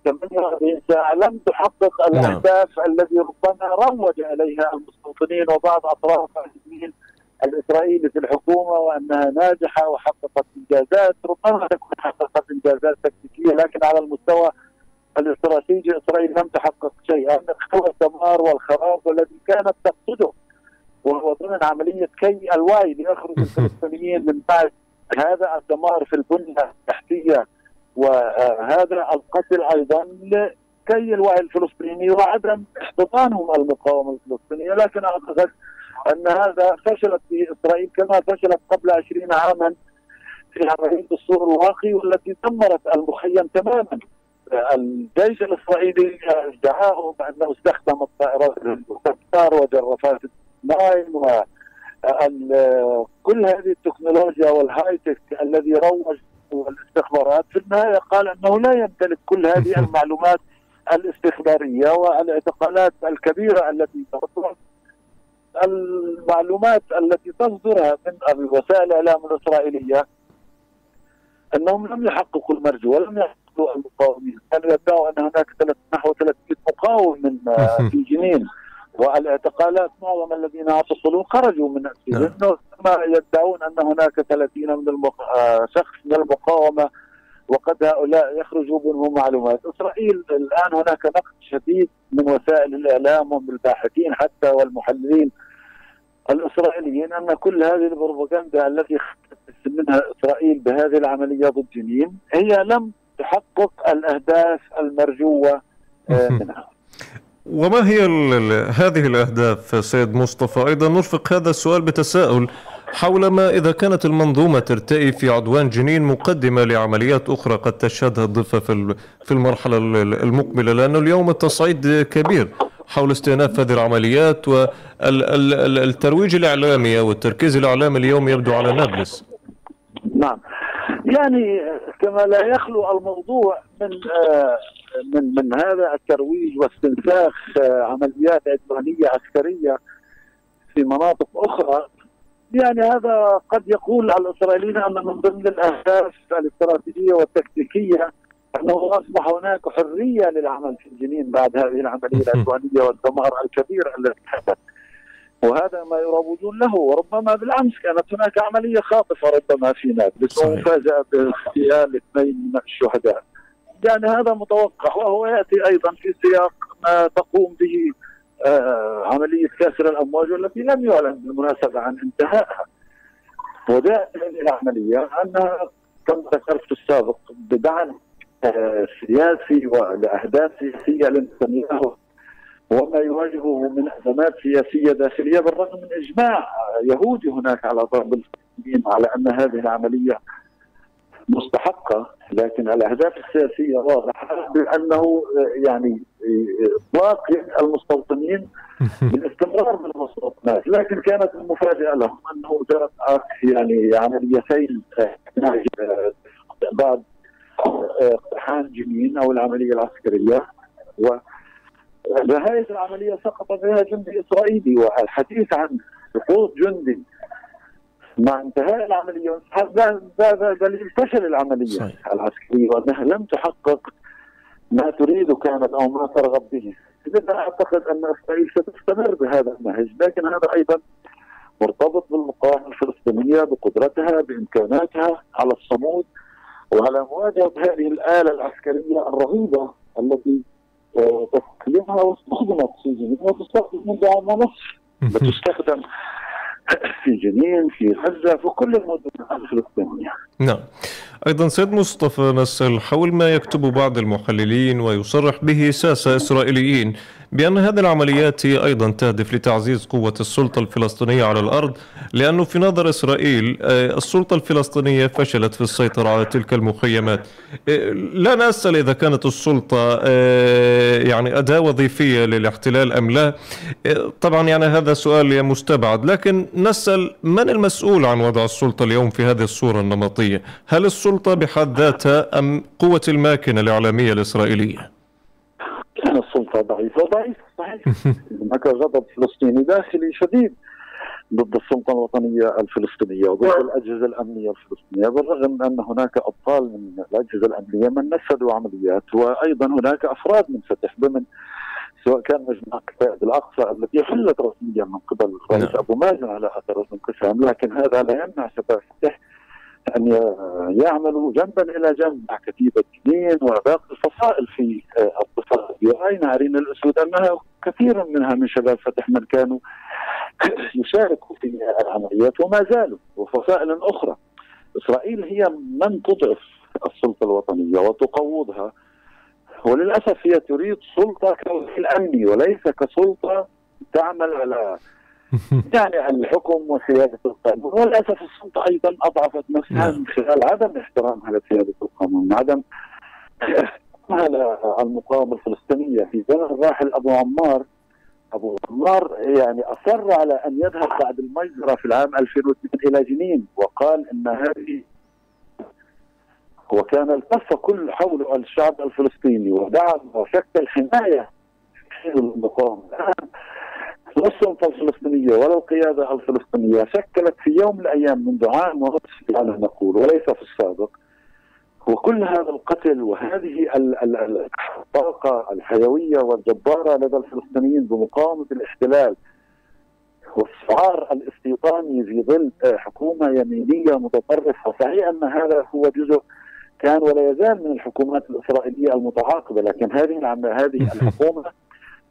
48 0.05 0.81
ساعة 0.91 1.13
لم 1.13 1.39
تحقق 1.45 2.13
نعم. 2.13 2.25
الأهداف 2.25 2.77
نعم. 2.77 2.85
الذي 2.91 3.19
ربما 3.19 3.67
روج 3.67 4.19
اليها 4.19 4.71
المستوطنين 4.73 5.45
وبعض 5.55 5.85
أطراف 5.85 6.29
الدين 6.55 6.93
الإسرائيلي 7.43 8.09
في 8.09 8.19
الحكومة 8.19 8.71
وأنها 8.79 9.31
ناجحة 9.31 9.89
وحققت 9.89 10.45
إنجازات 10.57 11.15
ربما 11.25 11.67
تكون 11.67 11.91
حققت 11.97 12.51
إنجازات 12.51 12.97
تكتيكية 13.03 13.53
لكن 13.53 13.79
على 13.83 13.99
المستوى 13.99 14.51
الاستراتيجي 15.17 15.97
إسرائيل 15.97 16.31
لم 16.31 16.47
تحقق 16.47 16.93
شيئا 17.11 17.39
هو 17.75 17.87
الدمار 17.87 18.41
والخراب 18.41 18.99
والذي 19.05 19.37
كانت 19.47 19.75
تقصده 19.83 20.31
وهو 21.03 21.33
ضمن 21.33 21.59
عملية 21.63 22.09
كي 22.19 22.49
الوعي 22.55 22.93
ليخرج 22.93 23.39
الفلسطينيين 23.39 24.25
من 24.25 24.41
بعد 24.49 24.71
هذا 25.17 25.57
الدمار 25.57 26.05
في 26.05 26.15
البنية 26.15 26.71
التحتية. 26.79 27.47
وهذا 27.95 29.09
القتل 29.13 29.63
أيضا 29.75 30.07
لكي 30.23 31.13
الوعي 31.13 31.39
الفلسطيني 31.39 32.11
وعدم 32.11 32.63
احتضانهم 32.81 33.55
المقاومة 33.55 34.17
الفلسطينية. 34.25 34.73
لكن 34.73 35.05
أعتقد 35.05 35.49
أن 36.13 36.27
هذا 36.27 36.75
فشلت 36.85 37.21
في 37.29 37.47
إسرائيل 37.51 37.89
كما 37.97 38.21
فشلت 38.21 38.59
قبل 38.69 38.91
20 38.91 39.33
عاما 39.33 39.75
في 40.53 40.59
عمليه 40.79 41.05
السور 41.11 41.43
الواقي 41.43 41.93
والتي 41.93 42.35
دمرت 42.43 42.81
المخيم 42.95 43.47
تماما. 43.53 43.99
الجيش 44.73 45.41
الإسرائيلي 45.41 46.19
ادعاه 46.27 47.15
بأنه 47.19 47.51
استخدم 47.51 48.03
الطائرات 48.03 48.57
الهليكوبتر 48.57 49.53
وجرافات 49.53 50.21
النايم 50.63 51.15
و 51.15 51.43
كل 53.23 53.45
هذه 53.45 53.71
التكنولوجيا 53.71 54.49
والهاي 54.49 54.99
تك 55.05 55.21
الذي 55.41 55.73
روج 55.73 56.17
الاستخبارات 56.53 57.45
في 57.49 57.59
النهاية 57.59 57.97
قال 57.97 58.27
أنه 58.27 58.59
لا 58.59 58.73
يمتلك 58.73 59.17
كل 59.25 59.45
هذه 59.47 59.79
المعلومات 59.83 60.39
الاستخبارية 60.93 61.91
والاعتقالات 61.91 62.93
الكبيرة 63.03 63.69
التي 63.69 64.05
تصدر 64.11 64.55
المعلومات 65.63 66.83
التي 67.01 67.31
تصدرها 67.39 67.97
من 68.35 68.45
وسائل 68.45 68.83
الإعلام 68.83 69.25
الإسرائيلية 69.25 70.07
أنهم 71.55 71.87
لم 71.87 72.05
يحققوا 72.05 72.55
المرجو 72.55 72.95
ولم 72.95 73.17
يحققوا 73.17 73.75
المقاومين، 73.75 74.37
كانوا 74.51 74.73
يدعوا 74.73 75.09
أن 75.09 75.13
هناك 75.19 75.47
نحو 75.93 76.13
300 76.13 76.35
مقاوم 76.69 77.21
من 77.23 77.37
في 77.91 78.03
جنين. 78.03 78.47
والاعتقالات 78.99 79.91
معظم 80.01 80.33
الذين 80.33 80.69
اعتقلوا 80.69 81.23
خرجوا 81.23 81.69
من 81.69 81.87
السجن 81.87 82.33
نعم. 82.41 82.57
ما 82.85 82.97
يدعون 83.03 83.63
أن 83.63 83.85
هناك 83.85 84.21
30 84.21 84.49
من 84.55 84.89
المق... 84.89 85.21
آه، 85.21 85.67
شخص 85.75 85.95
من 86.05 86.15
المقاومة 86.15 86.89
وقد 87.47 87.83
هؤلاء 87.83 88.39
يخرجوا 88.39 88.79
منهم 88.83 89.13
معلومات، 89.13 89.59
إسرائيل 89.65 90.23
الآن 90.29 90.73
هناك 90.73 91.05
نقد 91.05 91.33
شديد 91.41 91.89
من 92.11 92.29
وسائل 92.29 92.75
الإعلام 92.75 93.31
ومن 93.31 93.49
الباحثين 93.49 94.13
حتى 94.13 94.49
والمحللين 94.49 95.31
الإسرائيليين 96.29 97.13
أن 97.13 97.33
كل 97.33 97.63
هذه 97.63 97.87
البروباغندا 97.87 98.67
التي 98.67 98.97
منها 99.65 100.01
إسرائيل 100.17 100.59
بهذه 100.59 100.97
العملية 100.97 101.49
ضد 101.49 101.65
جنين 101.75 102.19
هي 102.33 102.63
لم 102.63 102.91
تحقق 103.19 103.89
الأهداف 103.89 104.59
المرجوة 104.79 105.61
آه، 106.09 106.29
منها. 106.41 106.69
وما 107.45 107.87
هي 107.89 108.05
هذه 108.69 109.07
الأهداف 109.07 109.85
سيد 109.85 110.15
مصطفى؟ 110.15 110.67
أيضا 110.67 110.87
نرفق 110.87 111.33
هذا 111.33 111.49
السؤال 111.49 111.81
بتساؤل 111.81 112.47
حول 112.93 113.27
ما 113.27 113.49
إذا 113.49 113.71
كانت 113.71 114.05
المنظومة 114.05 114.59
ترتئي 114.59 115.11
في 115.11 115.29
عدوان 115.29 115.69
جنين 115.69 116.01
مقدمة 116.01 116.63
لعمليات 116.63 117.29
أخرى 117.29 117.55
قد 117.55 117.73
تشهدها 117.73 118.25
الضفة 118.25 118.59
في 119.25 119.31
المرحلة 119.31 119.77
المقبلة 119.77 120.73
لأنه 120.73 120.99
اليوم 120.99 121.29
التصعيد 121.29 122.01
كبير 122.01 122.47
حول 122.87 123.11
استئناف 123.11 123.59
هذه 123.59 123.73
العمليات 123.73 124.47
والترويج 124.47 126.35
الإعلامي 126.35 126.99
والتركيز 126.99 127.57
الإعلامي 127.57 127.97
اليوم 127.97 128.29
يبدو 128.29 128.53
على 128.53 128.73
نابلس. 128.73 129.25
نعم. 130.15 130.39
يعني 131.05 131.61
كما 132.01 132.21
لا 132.21 132.45
يخلو 132.45 132.97
الموضوع 132.97 133.57
من 133.81 133.89
آه، 133.91 134.57
من 135.13 135.35
من 135.35 135.53
هذا 135.53 135.93
الترويج 135.93 136.57
واستنساخ 136.59 137.33
آه، 137.61 137.81
عمليات 137.83 138.41
عدوانية 138.47 139.07
عسكرية 139.07 139.77
في 140.73 140.83
مناطق 140.83 141.29
أخرى 141.35 141.87
يعني 142.53 142.81
هذا 142.81 143.39
قد 143.49 143.63
يقول 143.67 144.11
على 144.11 144.29
الاسرائيليين 144.29 144.77
أن 144.77 144.93
من 144.93 145.21
ضمن 145.21 145.47
الأهداف 145.47 146.13
الاستراتيجية 146.31 147.13
والتكتيكية 147.13 148.11
أنه 148.61 148.89
أصبح 148.91 149.27
هناك 149.27 149.69
حرية 149.69 150.29
للعمل 150.29 150.77
في 150.83 150.89
جنين 151.01 151.31
بعد 151.31 151.57
هذه 151.57 151.79
العملية 151.79 152.21
العدوانية 152.33 152.81
والدمار 152.81 153.31
الكبير 153.45 153.83
الذي 153.99 154.15
حدث. 154.25 154.57
وهذا 155.43 155.83
ما 155.83 155.97
يروجون 155.97 156.59
له 156.59 156.75
وربما 156.75 157.35
بالأمس 157.35 157.73
كانت 157.83 158.13
هناك 158.13 158.33
عملية 158.37 158.81
خاطفة 158.81 159.29
ربما 159.29 159.73
في 159.73 159.87
نابلس 159.87 160.43
ومفاجاه 160.45 161.05
باغتيال 161.11 161.95
اثنين 161.95 162.51
من 162.53 162.59
الشهداء. 162.65 163.23
يعني 163.85 164.07
هذا 164.07 164.33
متوقع 164.33 164.95
وهو 164.95 165.25
يأتي 165.25 165.65
أيضا 165.67 165.91
في 165.91 166.13
سياق 166.21 166.53
ما 166.83 167.07
تقوم 167.07 167.55
به 167.59 167.91
آه 168.45 169.03
عملية 169.05 169.47
كسر 169.47 169.89
الأمواج 169.89 170.31
والتي 170.31 170.59
لم 170.59 170.85
يعلن 170.85 171.13
بالمناسبة 171.13 171.79
عن 171.79 171.97
انتهائها. 172.03 172.65
وداء 173.69 174.11
هذه 174.15 174.41
العملية 174.41 175.09
انها 175.23 175.69
كما 176.07 176.23
ذكرت 176.33 176.63
في 176.63 176.71
السابق 176.71 177.17
بدعم 177.29 177.99
آه 178.43 178.87
سياسي 179.07 179.67
ولاهداف 179.67 180.51
سياسيه 180.59 181.09
لنتنياهو 181.09 181.95
وما 182.71 182.99
يواجهه 182.99 183.69
من 183.69 183.89
أزمات 183.91 184.33
سياسية 184.43 184.91
داخلية 184.91 185.39
بالرغم 185.39 185.79
من 185.81 185.87
إجماع 186.03 186.47
يهودي 186.83 187.29
هناك 187.29 187.65
على 187.65 187.81
ضرب 187.81 188.13
الفلسطينيين 188.13 188.83
على 188.85 189.07
أن 189.17 189.27
هذه 189.27 189.59
العملية 189.59 190.19
مستحقة 191.29 192.09
لكن 192.31 192.69
الأهداف 192.69 193.13
السياسية 193.17 193.77
واضحة 193.77 194.53
بانه 194.53 195.23
يعني 195.65 196.03
اطلاق 196.93 197.23
المستوطنين 197.61 198.49
بالاستمرار 199.01 199.75
بالمستوطنات 199.75 200.67
لكن 200.67 201.01
كانت 201.01 201.35
المفاجأة 201.35 201.95
لهم 201.95 202.17
أنه 202.35 202.61
جرت 202.71 202.91
يعني 203.43 203.91
عمليتين 203.95 204.81
بعد 206.73 207.03
اقتحام 208.01 208.67
جنين 208.67 209.17
أو 209.17 209.31
العملية 209.31 209.71
العسكرية. 209.73 210.45
و 210.97 211.07
نهاية 212.27 212.67
العملية 212.69 213.19
سقط 213.23 213.51
بها 213.51 213.81
جندي 213.83 214.19
إسرائيلي 214.19 214.75
والحديث 214.75 215.53
عن 215.53 215.77
سقوط 216.13 216.53
جندي 216.57 216.99
مع 218.17 218.41
انتهاء 218.41 218.85
العملية. 218.85 219.39
هذا 219.51 220.53
دليل 220.53 220.89
فشل 220.97 221.25
العملية. 221.25 221.65
صحيح. 221.65 222.07
العسكرية 222.13 222.69
وأنها 222.69 223.03
لم 223.03 223.23
تحقق 223.23 223.89
ما 224.71 224.91
تريد 224.91 225.33
كانت 225.33 225.73
أو 225.73 225.89
ما 225.89 226.07
ترغب 226.07 226.49
به. 226.51 226.75
إذا 227.07 227.33
أعتقد 227.33 227.81
أن 227.87 228.01
إسرائيل 228.05 228.47
ستستمر 228.49 229.15
بهذا 229.15 229.57
النهج 229.59 229.87
لكن 230.01 230.25
هذا 230.25 230.47
أيضا 230.55 230.77
مرتبط 231.61 232.07
بالمقاومة 232.11 232.67
الفلسطينية 232.67 233.41
بقدرتها 233.43 234.21
بإمكاناتها 234.21 235.23
على 235.35 235.51
الصمود 235.51 236.05
وعلى 236.73 237.07
مواجهة 237.11 237.53
هذه 237.57 237.87
الآلة 237.87 238.31
العسكرية 238.31 239.07
الرهيبة 239.07 239.73
التي 239.99 240.41
تسليمها 241.63 242.01
واستخدمت 242.01 242.69
في 242.83 242.93
جنين 242.93 243.17
وتستخدم 243.21 243.83
منذ 243.85 244.05
عام 244.05 244.29
ونصف. 244.29 244.79
بتستخدم 245.01 245.81
في 247.03 247.15
جنين 247.15 247.67
في 247.77 247.87
غزه 247.87 248.37
في 248.37 248.47
كل 248.47 248.75
المدن 248.75 249.11
الفلسطينيه. 249.31 250.13
نعم. 250.39 250.59
أيضا 251.27 251.47
سيد 251.47 251.73
مصطفى 251.73 252.21
نسأل 252.21 252.81
حول 252.81 253.13
ما 253.13 253.35
يكتب 253.35 253.61
بعض 253.61 253.97
المحللين 253.97 254.79
ويصرح 254.79 255.45
به 255.45 255.71
ساسة 255.71 256.15
إسرائيليين 256.15 256.93
بأن 257.33 257.57
هذه 257.57 257.79
العمليات 257.79 258.45
أيضا 258.45 258.91
تهدف 258.91 259.33
لتعزيز 259.33 259.85
قوة 259.85 260.13
السلطة 260.19 260.59
الفلسطينية 260.59 261.23
على 261.23 261.39
الأرض 261.39 261.77
لأنه 262.13 262.43
في 262.43 262.59
نظر 262.59 262.89
إسرائيل 262.89 263.57
آه، 263.61 263.97
السلطة 263.97 264.33
الفلسطينية 264.33 265.07
فشلت 265.07 265.55
في 265.55 265.61
السيطرة 265.61 266.09
على 266.09 266.25
تلك 266.25 266.53
المخيمات. 266.53 267.27
آه، 267.69 267.89
لا 268.13 268.35
نسأل 268.35 268.75
إذا 268.75 268.93
كانت 268.93 269.25
السلطة 269.25 269.99
آه، 270.03 270.99
يعني 270.99 271.37
أداة 271.37 271.59
وظيفية 271.59 272.25
للاحتلال 272.25 272.93
أم 272.93 273.11
لا. 273.11 273.35
طبعا 274.21 274.47
يعني 274.47 274.65
هذا 274.65 274.93
سؤال 274.93 275.43
مستبعد 275.43 276.05
لكن 276.05 276.47
نسأل 276.55 277.15
من 277.23 277.49
المسؤول 277.49 278.05
عن 278.05 278.21
وضع 278.21 278.45
السلطة 278.45 278.83
اليوم 278.85 279.09
في 279.09 279.23
هذه 279.23 279.43
الصورة 279.43 279.81
النمطية؟ 279.81 280.41
هل 280.67 280.85
السلطة 280.85 281.33
بحد 281.33 281.79
ذاتها 281.79 282.39
أم 282.39 282.63
قوة 282.79 283.01
الماكنة 283.07 283.61
الإعلامية 283.61 284.13
الإسرائيلية؟ 284.13 285.02
كان 286.53 286.61
السلطه 286.61 286.75
ضعيفه 286.75 287.05
ضعيفه 287.05 287.43
صحيح 287.57 287.81
هناك 288.41 288.67
غضب 288.81 289.05
فلسطيني 289.15 289.63
داخلي 289.63 290.13
شديد 290.13 290.55
ضد 291.33 291.55
السلطه 291.55 291.91
الوطنيه 291.91 292.55
الفلسطينيه 292.59 293.29
وضد. 293.29 293.45
الأجهزة 293.45 294.05
الأمنية 294.05 294.49
الفلسطينيه 294.49 295.07
بالرغم 295.09 295.63
أن 295.63 295.79
هناك 295.79 296.17
أبطال 296.17 296.63
من 296.63 297.03
الأجهزة 297.11 297.47
الأمنية 297.47 297.89
من 297.89 298.09
نفذوا 298.09 298.53
عمليات 298.53 299.15
وأيضا 299.15 299.65
هناك 299.65 300.05
أفراد 300.05 300.45
من 300.49 300.59
فتح 300.69 300.95
ضمن 300.99 301.23
سواء 302.05 302.21
كان 302.21 302.41
مجمع 302.41 302.81
قائد 303.01 303.23
الأقصى 303.23 303.71
التي 303.71 304.03
حلت 304.03 304.41
رسميا 304.41 304.85
من 304.85 304.99
قبل 305.07 305.25
الرئيس 305.25 305.69
نعم. 305.69 305.77
أبو 305.77 305.95
مازن 305.95 306.29
على 306.29 306.47
أثر 306.47 306.81
الانقسام 306.81 307.41
لكن 307.41 307.71
هذا 307.71 308.03
لا 308.03 308.13
يمنع 308.13 308.49
شباب 308.57 308.81
فتح 309.01 309.19
أن 309.97 310.07
يعملوا 310.81 311.33
جنبا 311.33 311.61
إلى 311.61 311.93
جنب 311.93 312.25
مع 312.29 312.37
كتيبة 312.37 312.83
جنين 313.05 313.37
وباقي 313.41 313.83
الفصائل 313.91 314.47
في 314.47 314.83
الضفه 314.99 315.75
راينا 316.03 316.27
عرين 316.27 316.55
الأسود؟ 316.55 316.99
أنها 316.99 317.37
كثير 317.63 318.05
منها 318.05 318.35
من 318.35 318.47
شباب 318.47 318.77
فتح 318.79 319.09
من 319.09 319.25
كانوا 319.25 319.59
يشاركوا 320.85 321.35
في 321.35 321.59
العمليات 321.81 322.39
وما 322.39 322.65
زالوا 322.71 322.97
وفصائل 323.15 323.79
أخرى. 323.81 324.15
إسرائيل 324.77 325.23
هي 325.23 325.43
من 325.79 326.01
تضعف 326.01 326.39
السلطة 326.85 327.23
الوطنية 327.23 327.79
وتقوضها. 327.79 328.71
وللأسف 329.65 330.17
هي 330.23 330.39
تريد 330.39 330.77
سلطة 330.95 331.35
كوكيل 331.43 332.27
وليس 332.27 332.63
كسلطة 332.63 333.47
تعمل 333.93 334.33
على 334.33 334.77
يعني 335.73 336.09
الحكم 336.09 336.63
وسيادة 336.67 337.19
القانون 337.25 337.73
وللأسف 337.73 338.17
السلطه 338.21 338.63
أيضا 338.69 338.95
أضعفت 339.03 339.43
نفسها 339.49 339.91
نعم. 339.91 339.99
من 339.99 340.07
خلال 340.07 340.43
عدم 340.51 340.77
احترامها 340.77 341.31
لسياده 341.31 341.73
القانون 341.81 342.33
عدم 342.33 342.61
على 344.09 344.57
المقاومة 344.79 345.33
الفلسطينية 345.33 346.09
في 346.11 346.23
زمن 346.29 346.41
الراحل 346.41 346.93
أبو 346.93 347.09
عمار 347.11 347.63
أبو 348.33 348.55
عمار 348.69 349.17
يعني 349.19 349.61
أصر 349.61 350.13
على 350.19 350.33
أن 350.33 350.59
يذهب 350.63 350.89
بعد 351.01 351.19
المجزرة 351.19 351.75
في 351.75 351.85
العام 351.85 352.15
2002 352.15 352.55
إلى 352.85 353.03
جنين 353.03 353.45
وقال 353.55 354.09
إن 354.09 354.27
هذه 354.27 354.83
وكان 356.71 357.11
التف 357.11 357.53
كل 357.53 357.91
حول 357.91 358.27
الشعب 358.35 358.81
الفلسطيني 358.81 359.51
ودعم 359.51 359.99
وشكل 360.13 360.67
حمايه 360.67 361.29
المقاومة 362.05 362.83
الآن 362.87 363.29
لا 364.17 364.27
السلطه 364.27 364.67
الفلسطينية 364.67 365.35
ولا 365.35 365.53
القياده 365.53 366.13
الفلسطينيه 366.13 366.85
شكلت 366.85 367.35
في 367.43 367.57
يوم 367.61 367.75
من 367.75 367.81
الأيام 367.81 368.25
منذ 368.27 368.49
عام 368.49 368.81
ونصف 368.81 369.35
على 369.35 369.51
نقول 369.51 369.97
وليس 369.97 370.23
في 370.23 370.41
السابق 370.41 370.89
وكل 371.87 372.23
هذا 372.23 372.49
القتل 372.49 373.01
وهذه 373.01 373.67
الطاقة 374.77 375.47
الحيوية 375.51 376.17
والجبارة 376.17 376.97
لدى 376.97 377.17
الفلسطينيين 377.17 377.83
بمقاومة 377.83 378.45
الاحتلال 378.51 379.15
والشعار 380.37 381.07
الاستيطاني 381.11 382.03
في 382.03 382.23
ظل 382.23 382.51
حكومة 382.65 383.29
يمينية 383.29 383.97
متطرفة 383.97 384.73
صحيح 384.81 385.07
أن 385.07 385.23
هذا 385.23 385.65
هو 385.75 385.81
جزء 385.81 386.21
كان 386.79 387.01
ولا 387.01 387.31
يزال 387.31 387.63
من 387.63 387.71
الحكومات 387.71 388.29
الإسرائيلية 388.29 388.93
المتعاقبة 388.93 389.61
لكن 389.61 389.91
هذه 389.91 390.33
هذه 390.45 390.83
الحكومة 390.95 391.43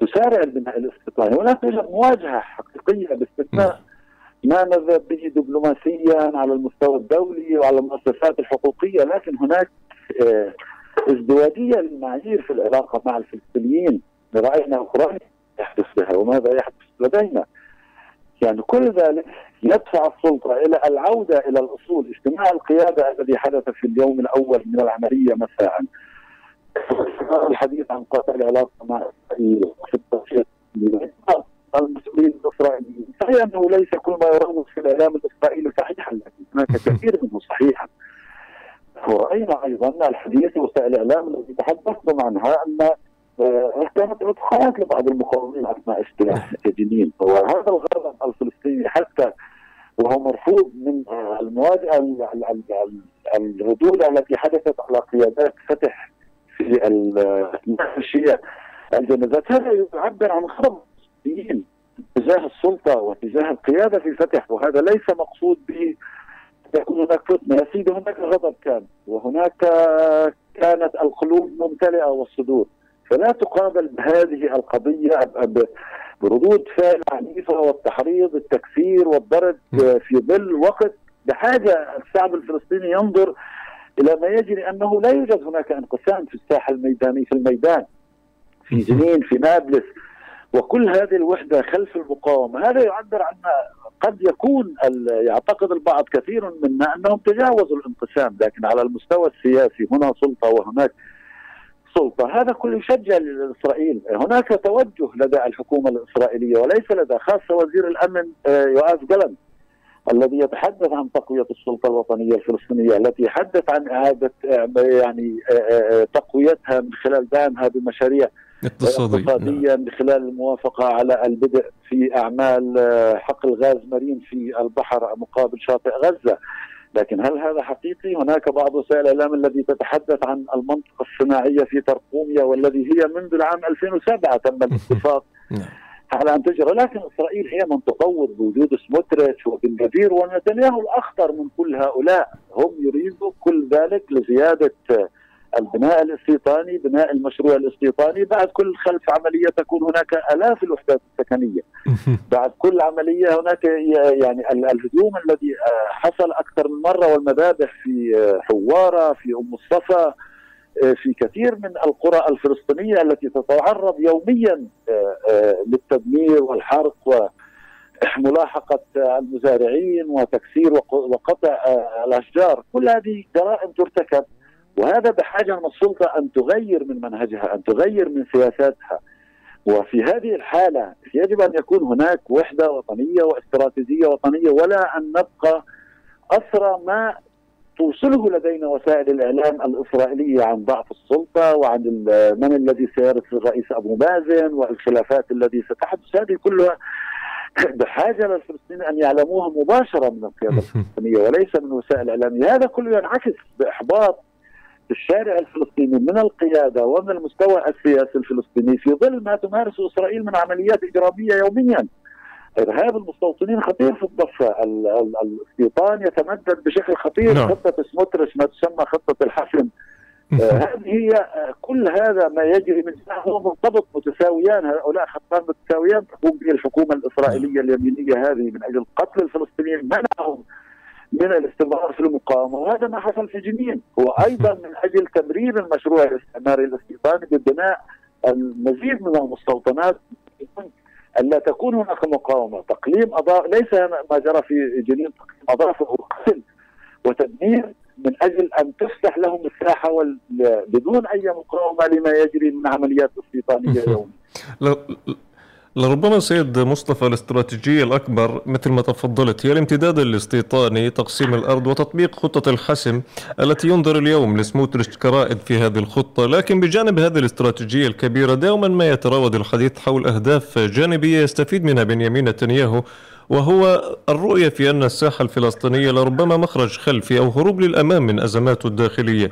تسارع 0.06 0.42
البناء 0.42 0.78
الاستيطاني 0.78 1.36
ولا 1.36 1.52
توجد 1.52 1.90
مواجهة 1.90 2.40
حقيقية 2.40 3.14
باستثناء 3.14 3.80
ما 4.44 4.64
نذهب 4.64 5.08
به 5.08 5.32
دبلوماسيا 5.36 6.36
على 6.36 6.52
المستوى 6.52 6.96
الدولي 6.96 7.58
وعلى 7.58 7.78
المؤسسات 7.78 8.38
الحقوقية 8.38 9.04
لكن 9.04 9.36
هناك 9.36 9.70
آه، 10.26 10.52
ازدواجية 11.08 11.80
للمعايير 11.80 12.42
في 12.42 12.52
العلاقة 12.52 13.02
مع 13.06 13.16
الفلسطينيين. 13.16 14.02
رأينا 14.36 14.76
أوكرانيا 14.76 15.18
يحدث 15.60 15.86
بها 15.96 16.16
وماذا 16.16 16.54
يحدث 16.54 16.74
لدينا. 17.00 17.44
يعني 18.42 18.62
كل 18.62 18.84
ذلك 18.84 19.24
يدفع 19.62 20.12
السلطة 20.16 20.56
إلى 20.56 20.80
العودة 20.86 21.38
إلى 21.38 21.60
الأصول. 21.60 22.06
اجتماع 22.16 22.50
القيادة 22.50 23.14
الذي 23.18 23.38
حدث 23.38 23.70
في 23.70 23.86
اليوم 23.86 24.20
الأول 24.20 24.62
من 24.66 24.80
العملية 24.80 25.34
مساء. 25.34 25.80
الحديث 27.50 27.90
عن 27.90 28.04
قطع 28.04 28.34
العلاقه 28.34 28.70
مع 28.84 29.02
إسرائيل 29.30 29.72
في 29.88 29.94
التوفيق 29.94 30.46
المسؤولين 31.76 32.34
الإسرائيليين 32.44 33.06
صحيح 33.20 33.42
أنه 33.42 33.70
ليس 33.70 33.88
كل 33.88 34.12
ما 34.12 34.26
يروج 34.34 34.66
في 34.74 34.80
الإعلام 34.80 35.14
الإسرائيلي 35.16 35.72
صحيحا 35.80 36.14
لكن 36.14 36.44
هناك 36.54 36.66
كثير 36.66 37.20
منه 37.22 37.40
صحيحا. 37.40 37.88
ورأينا 39.08 39.64
أيضا 39.64 40.08
الحديث 40.08 40.56
وسائل 40.56 40.94
الإعلام 40.94 41.34
التي 41.34 41.54
تحدثتم 41.54 42.20
عنها 42.20 42.56
أن 42.66 42.88
آه، 43.40 43.90
كانت 43.94 44.22
ادخالات 44.22 44.80
لبعض 44.80 45.08
المقاومين 45.08 45.66
اثناء 45.66 46.00
اجتياح 46.00 46.54
جنين 46.66 47.12
وهذا 47.20 47.68
الغرض 47.68 48.14
الفلسطيني 48.24 48.88
حتى 48.88 49.32
وهو 49.98 50.20
مرفوض 50.20 50.72
من 50.74 51.04
آه، 51.08 51.40
المواجهة 51.40 52.18
الردود 53.34 54.02
التي 54.02 54.36
حدثت 54.36 54.74
على 54.80 54.98
قيادات 54.98 55.54
فتح 55.68 56.11
في 56.56 57.98
الشيعة 57.98 58.38
الجنازات 58.94 59.52
هذا 59.52 59.86
يعبر 59.94 60.32
عن 60.32 60.44
غضب 60.44 60.78
الفلسطينيين 60.98 61.64
تجاه 62.14 62.46
السلطة 62.46 62.96
وتجاه 62.96 63.50
القيادة 63.50 63.98
في 63.98 64.12
فتح 64.12 64.50
وهذا 64.50 64.80
ليس 64.80 65.10
مقصود 65.10 65.58
به. 65.68 65.94
يكون 66.76 66.96
هناك 66.96 67.20
فتنة 67.32 67.56
يا 67.56 67.66
سيدي 67.72 67.92
هناك 67.92 68.20
غضب 68.20 68.54
كان 68.62 68.84
وهناك 69.06 69.54
كانت 70.54 70.94
القلوب 71.02 71.50
ممتلئة 71.58 72.06
والصدور. 72.06 72.66
فلا 73.10 73.32
تقابل 73.32 73.88
بهذه 73.88 74.56
القضية 74.56 75.18
بردود 76.22 76.64
فعل 76.76 77.00
عنيفة 77.12 77.60
والتحريض 77.60 78.34
التكفير 78.34 79.08
والضرب 79.08 79.56
في 79.78 80.16
ظل 80.16 80.54
وقت. 80.54 80.94
بحاجة 81.26 81.88
الشعب 82.02 82.34
الفلسطيني 82.34 82.90
ينظر 82.90 83.34
إلى 83.98 84.16
ما 84.20 84.26
يجري 84.26 84.70
أنه 84.70 85.00
لا 85.00 85.10
يوجد 85.10 85.42
هناك 85.42 85.72
انقسام 85.72 86.26
في 86.26 86.34
الساحة 86.34 86.72
الميدانيه 86.72 87.24
في 87.24 87.32
الميدان 87.32 87.84
في 88.68 88.76
جنين 88.76 89.20
في 89.20 89.34
نابلس 89.34 89.84
وكل 90.52 90.88
هذه 90.88 91.16
الوحدة 91.16 91.62
خلف 91.62 91.96
المقاومة. 91.96 92.68
هذا 92.68 92.84
يعبر 92.84 93.22
عن 93.22 93.34
قد 94.00 94.22
يكون 94.22 94.74
يعتقد 95.08 95.72
البعض 95.72 96.04
كثير 96.04 96.52
منا 96.62 96.96
أنهم 96.96 97.18
تجاوزوا 97.18 97.76
الانقسام 97.76 98.36
لكن 98.40 98.66
على 98.66 98.82
المستوى 98.82 99.30
السياسي 99.36 99.88
هنا 99.92 100.12
سلطة 100.20 100.48
وهناك 100.48 100.92
سلطة. 101.98 102.40
هذا 102.40 102.52
كله 102.52 102.78
يشجع 102.78 103.18
لإسرائيل. 103.18 104.02
هناك 104.10 104.60
توجه 104.64 105.10
لدى 105.16 105.44
الحكومة 105.46 105.90
الإسرائيلية 105.90 106.58
وليس 106.58 106.90
لدى 106.90 107.18
خاصة 107.18 107.54
وزير 107.54 107.88
الأمن 107.88 108.28
آه، 108.46 108.64
يؤاف 108.64 109.04
جلن. 109.04 109.34
الذي 110.12 110.38
يتحدث 110.38 110.92
عن 110.92 111.12
تقوية 111.12 111.46
السلطة 111.50 111.86
الوطنية 111.86 112.34
الفلسطينية 112.34 112.96
التي 112.96 113.22
يتحدث 113.22 113.70
عن 113.70 113.88
إعادة 113.88 114.32
آه، 114.44 114.70
يعني 114.76 115.36
تقويتها 116.14 116.80
من 116.80 116.92
خلال 116.92 117.28
دعمها 117.28 117.68
بمشاريع 117.68 118.28
اقتصادية, 118.64 119.18
اقتصادية 119.18 119.76
من 119.76 119.90
خلال 119.90 120.16
الموافقة 120.16 120.84
على 120.84 121.22
البدء 121.26 121.64
في 121.88 122.16
أعمال 122.16 122.74
حقل 123.20 123.54
غاز 123.64 123.78
مرين 123.90 124.20
في 124.30 124.60
البحر 124.60 125.14
مقابل 125.16 125.60
شاطئ 125.60 125.90
غزة 126.04 126.38
لكن 126.94 127.20
هل 127.20 127.38
هذا 127.38 127.62
حقيقي؟ 127.62 128.14
هناك 128.14 128.52
بعض 128.52 128.74
وسائل 128.74 129.00
الاعلام 129.00 129.34
التي 129.34 129.62
تتحدث 129.62 130.26
عن 130.26 130.44
المنطقة 130.54 131.06
الصناعية 131.12 131.64
في 131.64 131.80
ترقوميا 131.80 132.42
والذي 132.42 132.78
هي 132.78 133.06
منذ 133.16 133.34
العام 133.34 133.60
2007 133.70 134.36
تم 134.36 134.56
الاتفاق 134.62 135.24
نعم. 135.50 135.68
على 136.12 136.34
أن 136.34 136.42
تجرى، 136.42 136.70
لكن 136.74 137.00
إسرائيل 137.14 137.46
هي 137.46 137.58
من 137.70 137.84
تطور 137.84 138.26
بوجود 138.26 138.68
سموتريتش 138.88 139.46
وبن 139.46 139.76
جفير 139.76 140.12
ونتنياهو 140.12 140.80
الأخطر 140.80 141.32
من 141.32 141.48
كل 141.56 141.76
هؤلاء، 141.76 142.28
هم 142.54 142.74
يريدوا 142.80 143.32
كل 143.40 143.68
ذلك 143.72 144.04
لزيادة 144.10 144.74
البناء 145.58 146.02
الاستيطاني 146.02 146.78
بناء 146.78 147.12
المشروع 147.12 147.56
الاستيطاني 147.56 148.24
بعد 148.24 148.46
كل 148.46 148.76
خلف 148.76 149.02
عملية 149.18 149.46
تكون 149.56 149.82
هناك 149.82 150.14
آلاف 150.32 150.62
الوحدات 150.62 151.00
السكنية. 151.12 151.60
بعد 152.32 152.52
كل 152.58 152.80
عملية 152.80 153.40
هناك 153.40 153.64
يعني 154.22 154.42
الهجوم 154.52 155.12
الذي 155.28 155.52
آه، 155.52 155.88
حصل 155.92 156.32
أكثر 156.32 156.68
من 156.68 156.82
مرة 156.82 157.12
والمذابح 157.12 157.72
في 157.82 158.16
آه، 158.16 158.40
حوارة 158.42 159.12
في 159.12 159.32
أم 159.32 159.54
الصفا 159.54 160.14
في 160.94 161.14
كثير 161.20 161.54
من 161.56 161.70
القرى 161.86 162.20
الفلسطينية 162.30 163.02
التي 163.02 163.28
تتعرض 163.28 164.00
يوميا 164.00 164.66
للتدمير 165.66 166.44
والحرق 166.44 166.96
و 167.06 167.26
ملاحقة 168.18 168.80
المزارعين 168.96 170.04
وتكسير 170.08 170.72
وقطع 170.92 171.58
الأشجار 172.06 172.64
كل 172.72 172.88
هذه 172.88 173.24
جرائم 173.36 173.70
ترتكب 173.70 174.24
وهذا 174.76 175.10
بحاجة 175.10 175.56
من 175.56 175.66
السلطة 175.66 176.18
أن 176.18 176.32
تغير 176.32 176.84
من 176.84 177.00
منهجها، 177.00 177.54
أن 177.54 177.64
تغير 177.64 178.08
من 178.08 178.24
سياساتها. 178.34 178.98
وفي 179.66 180.02
هذه 180.02 180.34
الحالة 180.34 180.94
يجب 181.14 181.40
أن 181.40 181.52
يكون 181.58 181.82
هناك 181.82 182.30
وحدة 182.30 182.70
وطنية 182.70 183.22
واستراتيجية 183.22 184.06
وطنية 184.06 184.50
ولا 184.50 184.96
أن 184.98 185.08
نبقى 185.08 185.64
أسرى 186.30 186.80
ما 186.86 187.14
توصله 187.78 188.30
لدينا 188.30 188.66
وسائل 188.66 189.10
الإعلام 189.10 189.62
الإسرائيلية 189.62 190.44
عن 190.44 190.64
ضعف 190.64 190.90
السلطة 190.90 191.56
وعن 191.56 191.82
من 192.38 192.52
الذي 192.52 192.88
سيرث 192.96 193.32
الرئيس 193.32 193.64
أبو 193.72 193.96
مازن 193.96 194.52
والخلافات 194.52 195.30
التي 195.30 195.62
ستحدث 195.62 196.16
هذه 196.16 196.36
كلها 196.44 196.76
بحاجة 197.78 198.26
للفلسطينيين 198.26 198.82
أن 198.88 198.98
يعلموها 198.98 199.48
مباشرة 199.48 200.10
من 200.10 200.24
القيادة 200.24 200.56
الفلسطينية 200.56 201.18
وليس 201.18 201.56
من 201.62 201.72
وسائل 201.72 202.10
الاعلام، 202.10 202.44
هذا 202.44 202.66
كله 202.66 202.98
ينعكس 202.98 203.32
بإحباط 203.58 204.24
الشارع 204.90 205.38
الفلسطيني 205.38 205.98
من 205.98 206.18
القيادة 206.18 206.84
ومن 206.84 207.10
المستوى 207.10 207.62
السياسي 207.68 208.18
الفلسطيني 208.18 208.78
في 208.78 208.90
ظل 208.90 209.22
ما 209.22 209.36
تمارسه 209.36 209.86
إسرائيل 209.86 210.24
من 210.24 210.36
عمليات 210.36 210.80
إجرامية 210.84 211.34
يوميا. 211.34 211.86
إرهاب 212.58 212.96
المستوطنين 212.96 213.60
خطير 213.60 213.94
في 213.94 214.02
الضفة. 214.02 214.54
الاستيطان 215.22 216.02
يتمدد 216.02 216.62
بشكل 216.64 216.94
خطير. 216.94 217.34
نعم. 217.34 217.48
خطة 217.48 217.84
سموترش 217.92 218.36
ما 218.36 218.46
تسمى 218.46 218.84
خطة 218.86 219.24
الحسم 219.24 219.68
آه 220.32 220.52
هذه 220.52 220.86
هي 220.86 221.10
آه 221.10 221.54
كل 221.62 221.88
هذا 221.88 222.28
ما 222.28 222.42
يجري 222.42 222.82
من 222.82 222.92
هو 223.10 223.40
مرتبط 223.40 223.86
متساويان. 223.94 224.66
هؤلاء 224.66 225.06
خطان 225.06 225.42
متساويان. 225.48 226.06
تقوم 226.06 226.38
به 226.38 226.50
الحكومة 226.52 226.94
الإسرائيلية 226.94 227.60
اليمينية 227.60 228.30
هذه 228.30 228.50
من 228.50 228.64
أجل 228.64 228.84
قتل 228.96 229.22
الفلسطينيين. 229.22 229.80
منعهم 229.84 230.44
من 231.12 231.32
الاستمرار 231.32 231.92
في 231.92 232.00
المقاومة. 232.00 232.58
وهذا 232.58 232.88
ما 232.88 233.00
حصل 233.00 233.28
في 233.28 233.40
جنين. 233.40 233.82
هو 233.98 234.04
أيضا 234.26 234.54
من 234.54 234.70
أجل 234.84 235.06
تمرير 235.06 235.58
المشروع 235.58 236.02
الاستعماري 236.02 236.64
الاستيطاني 236.64 237.26
ببناء 237.30 237.80
المزيد 238.28 239.02
من 239.02 239.16
المستوطنات. 239.16 239.96
الا 241.20 241.38
تكون 241.38 241.74
هناك 241.74 242.04
مقاومة. 242.04 242.62
تقليم 242.68 243.14
اضاء 243.14 243.50
ليس 243.50 243.74
ما 244.10 244.18
جرى 244.18 244.42
في 244.42 244.82
جنين 244.88 245.10
تقليم 245.14 245.42
أضافه 245.48 245.84
قتل 245.86 246.40
وتدمير 247.06 247.74
من 247.98 248.12
أجل 248.22 248.48
أن 248.60 248.72
تفتح 248.76 249.18
لهم 249.18 249.40
الساحة 249.46 249.90
بدون 250.68 251.06
أي 251.06 251.22
مقاومة 251.26 251.86
لما 251.86 252.10
يجري 252.10 252.50
من 252.50 252.66
عمليات 252.66 253.10
استيطانية 253.24 253.82
يوميا. 253.88 254.76
لربما 255.76 256.20
سيد 256.20 256.58
مصطفى 256.58 257.06
الاستراتيجية 257.06 257.84
الأكبر 257.84 258.42
مثل 258.46 258.70
ما 258.70 258.82
تفضلت 258.82 259.46
هي 259.46 259.52
الامتداد 259.52 259.98
الاستيطاني 259.98 260.90
تقسيم 260.90 261.34
الأرض 261.34 261.66
وتطبيق 261.66 262.14
خطة 262.14 262.50
الحسم 262.50 263.02
التي 263.40 263.68
ينظر 263.68 263.98
اليوم 263.98 264.36
لسموتريتش 264.36 264.96
كرائد 264.96 265.38
في 265.38 265.58
هذه 265.58 265.78
الخطة. 265.78 266.26
لكن 266.26 266.60
بجانب 266.60 266.98
هذه 266.98 267.18
الاستراتيجية 267.18 267.86
الكبيرة 267.86 268.34
دوما 268.34 268.68
ما 268.68 268.90
يتراود 268.90 269.34
الحديث 269.34 269.78
حول 269.78 270.06
أهداف 270.06 270.58
جانبية 270.58 271.22
يستفيد 271.22 271.64
منها 271.64 271.82
بنيامين 271.82 272.28
نتنياهو 272.28 272.82
وهو 273.28 273.82
الرؤية 274.08 274.48
في 274.48 274.70
أن 274.70 274.82
الساحة 274.82 275.22
الفلسطينية 275.22 275.90
لربما 275.90 276.36
مخرج 276.36 276.78
خلفي 276.78 277.18
أو 277.18 277.30
هروب 277.30 277.60
للأمام 277.60 278.02
من 278.06 278.20
أزماته 278.20 278.66
الداخلية. 278.66 279.30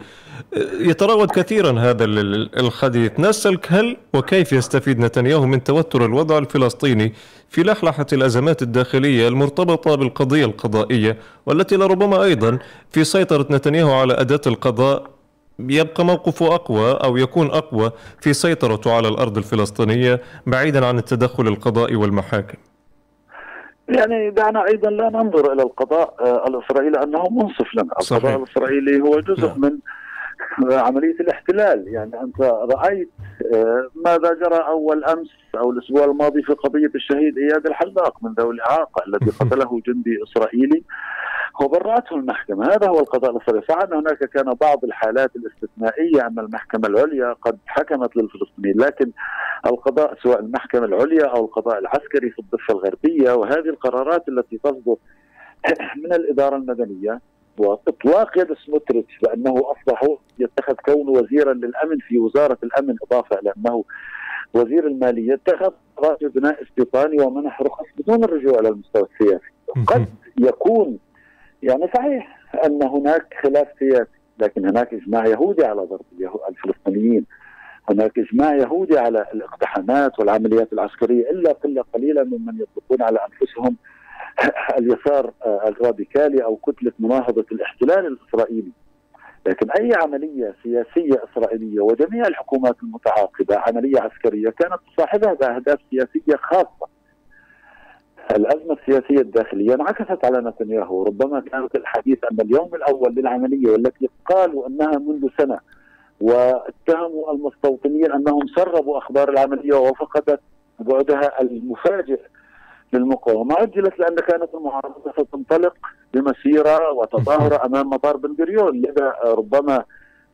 يتراود 0.81 1.31
كثيرا 1.31 1.81
هذا 1.81 2.05
الحديث 2.05 3.21
نسألك 3.21 3.73
هل 3.73 3.97
وكيف 4.15 4.53
يستفيد 4.53 4.99
نتنياهو 4.99 5.47
من 5.47 5.65
توتر 5.65 6.05
الوضع 6.05 6.39
الفلسطيني 6.39 7.13
في 7.49 7.63
لحلحة 7.63 8.07
الأزمات 8.13 8.63
الداخلية 8.63 9.29
المرتبطة 9.29 9.95
بالقضية 9.95 10.45
القضائية 10.45 11.17
والتي 11.47 11.77
لربما 11.77 12.23
أيضا 12.23 12.59
في 12.91 13.05
سيطرة 13.05 13.47
نتنياهو 13.51 13.93
على 13.93 14.13
أداة 14.21 14.41
القضاء 14.47 15.11
يبقى 15.59 16.05
موقفه 16.05 16.55
أقوى 16.55 16.93
أو 16.93 17.17
يكون 17.17 17.47
أقوى 17.47 17.91
في 18.21 18.33
سيطرته 18.33 18.93
على 18.93 19.09
الأرض 19.09 19.39
الفلسطينية 19.39 20.21
بعيدا 20.47 20.87
عن 20.87 20.99
التدخل 20.99 21.47
القضائي 21.49 21.97
والمحاكم 21.97 22.59
يعني 23.89 24.31
دعنا 24.31 24.67
أيضا 24.67 24.91
لا 24.91 25.11
ننظر 25.11 25.53
إلى 25.53 25.63
القضاء 25.63 26.15
آه، 26.21 26.45
الإسرائيلي 26.49 27.03
أنه 27.03 27.29
منصف 27.31 27.75
لنا، 27.75 27.95
صحيح. 28.01 28.25
القضاء 28.25 28.43
الإسرائيلي 28.43 29.01
هو 29.01 29.21
جزء 29.21 29.47
نعم. 29.47 29.61
من 29.61 29.79
عملية 30.71 31.21
الاحتلال، 31.21 31.89
يعني 31.89 32.21
أنت 32.21 32.41
رأيت 32.75 33.11
آه، 33.55 33.89
ماذا 33.95 34.35
جرى 34.35 34.59
أول 34.69 35.05
أمس 35.05 35.29
أو 35.59 35.71
الأسبوع 35.71 36.05
الماضي 36.05 36.43
في 36.43 36.53
قضية 36.53 36.91
الشهيد 36.95 37.39
إياد 37.39 37.67
الحلاق 37.67 38.17
من 38.23 38.33
ذوي 38.33 38.55
الإعاقة 38.55 39.03
الذي 39.07 39.31
قتله 39.41 39.81
جندي 39.87 40.19
إسرائيلي؟ 40.23 40.83
وبرأته 41.61 42.17
المحكمة. 42.17 42.67
هذا 42.67 42.89
هو 42.89 43.01
القضاء 43.01 43.31
الإسرائيلي 43.31 43.85
أن 43.85 43.93
هناك 43.93 44.19
كان 44.19 44.55
بعض 44.61 44.85
الحالات 44.85 45.31
الاستثنائية 45.37 46.27
أن 46.27 46.39
المحكمة 46.39 46.89
العليا 46.89 47.33
قد 47.33 47.59
حكمت 47.67 48.17
للفلسطينيين 48.17 48.81
لكن 48.81 49.11
القضاء 49.67 50.19
سواء 50.23 50.41
المحكمة 50.41 50.85
العليا 50.85 51.27
أو 51.27 51.45
القضاء 51.45 51.79
العسكري 51.79 52.31
في 52.31 52.39
الضفة 52.39 52.75
الغربية 52.75 53.33
وهذه 53.33 53.69
القرارات 53.69 54.29
التي 54.29 54.59
تصدر 54.65 54.97
من 56.05 56.13
الإدارة 56.13 56.57
المدنية 56.57 57.21
واطلاق 57.61 58.39
يد 58.39 58.53
سموتريتش 58.67 59.23
لأنه 59.23 59.55
أصبح 59.55 60.05
يتخذ 60.39 60.75
كونه 60.75 61.11
وزيرا 61.11 61.53
للأمن 61.55 61.99
في 61.99 62.19
وزارة 62.19 62.59
الأمن 62.63 62.97
إضافة 63.03 63.39
إلى 63.39 63.53
أنه 63.57 63.85
وزير 64.55 64.87
المالية 64.87 65.35
اتخذ 65.35 65.73
قرار 65.97 66.17
بناء 66.23 66.63
استيطاني 66.63 67.23
ومنح 67.23 67.63
رخص 67.63 67.85
بدون 67.99 68.25
الرجوع 68.25 68.59
إلى 68.59 68.69
المستوى 68.69 69.09
السياسي. 69.13 69.51
قد 69.87 70.07
يكون 70.41 70.99
يعني 71.63 71.89
صحيح 71.97 72.39
أن 72.65 72.83
هناك 72.83 73.35
خلاف 73.43 73.69
سياسي 73.79 74.21
لكن 74.39 74.67
هناك 74.69 74.95
إجماع 74.95 75.27
يهودي 75.27 75.65
على 75.65 75.81
ضرب 75.83 76.05
الفلسطينيين. 76.49 77.27
هناك 77.91 78.19
إجماع 78.19 78.55
يهودي 78.57 78.99
على 78.99 79.27
الإقتحامات 79.35 80.19
والعمليات 80.19 80.73
العسكرية 80.73 81.31
إلا 81.31 81.53
قلة 81.53 81.85
قليلة 81.95 82.25
ممن 82.25 82.55
يطلقون 82.61 83.03
على 83.03 83.19
أنفسهم 83.31 83.77
اليسار 84.79 85.33
الراديكالي 85.47 86.45
أو 86.45 86.57
كتلة 86.57 86.93
مناهضة 86.99 87.47
الاحتلال 87.53 88.07
الإسرائيلي 88.07 88.73
لكن 89.47 89.71
أي 89.71 89.91
عملية 90.03 90.55
سياسية 90.63 91.25
إسرائيلية 91.33 91.81
وجميع 91.81 92.27
الحكومات 92.27 92.77
المتعاقبة 92.83 93.57
عملية 93.59 94.01
عسكرية 94.01 94.51
كانت 94.51 94.79
تصاحبها 94.97 95.35
بأهداف 95.35 95.79
سياسية 95.91 96.37
خاصة. 96.37 96.91
الأزمة 98.37 98.77
السياسية 98.81 99.21
الداخلية 99.21 99.75
انعكست 99.75 100.25
على 100.25 100.51
نتنياهو، 100.51 101.03
ربما 101.03 101.41
كانت 101.41 101.77
الحديث 101.77 102.19
ان 102.33 102.41
اليوم 102.41 102.75
الأول 102.75 103.15
للعملية 103.15 103.71
والتي 103.71 104.09
قالوا 104.27 104.67
أنها 104.67 104.99
منذ 104.99 105.29
سنة 105.39 105.59
واتهموا 106.21 107.33
المستوطنين 107.33 108.13
أنهم 108.13 108.47
سربوا 108.57 108.99
أخبار 108.99 109.31
العملية 109.31 109.75
وفقدت 109.75 110.41
بعدها 110.81 111.43
المفاجئ 111.43 112.21
للمقاومة. 112.93 113.55
اجلت 113.59 113.99
لأن 113.99 114.17
كانت 114.17 114.55
المعارضه 114.55 115.13
ستنطلق 115.13 115.75
بمسيرة 116.15 116.93
وتظاهرة 116.93 117.61
أمام 117.67 117.91
مطار 117.91 118.17
بن 118.17 118.37
غوريون 118.39 118.81
لذا 118.81 119.15
ربما 119.25 119.85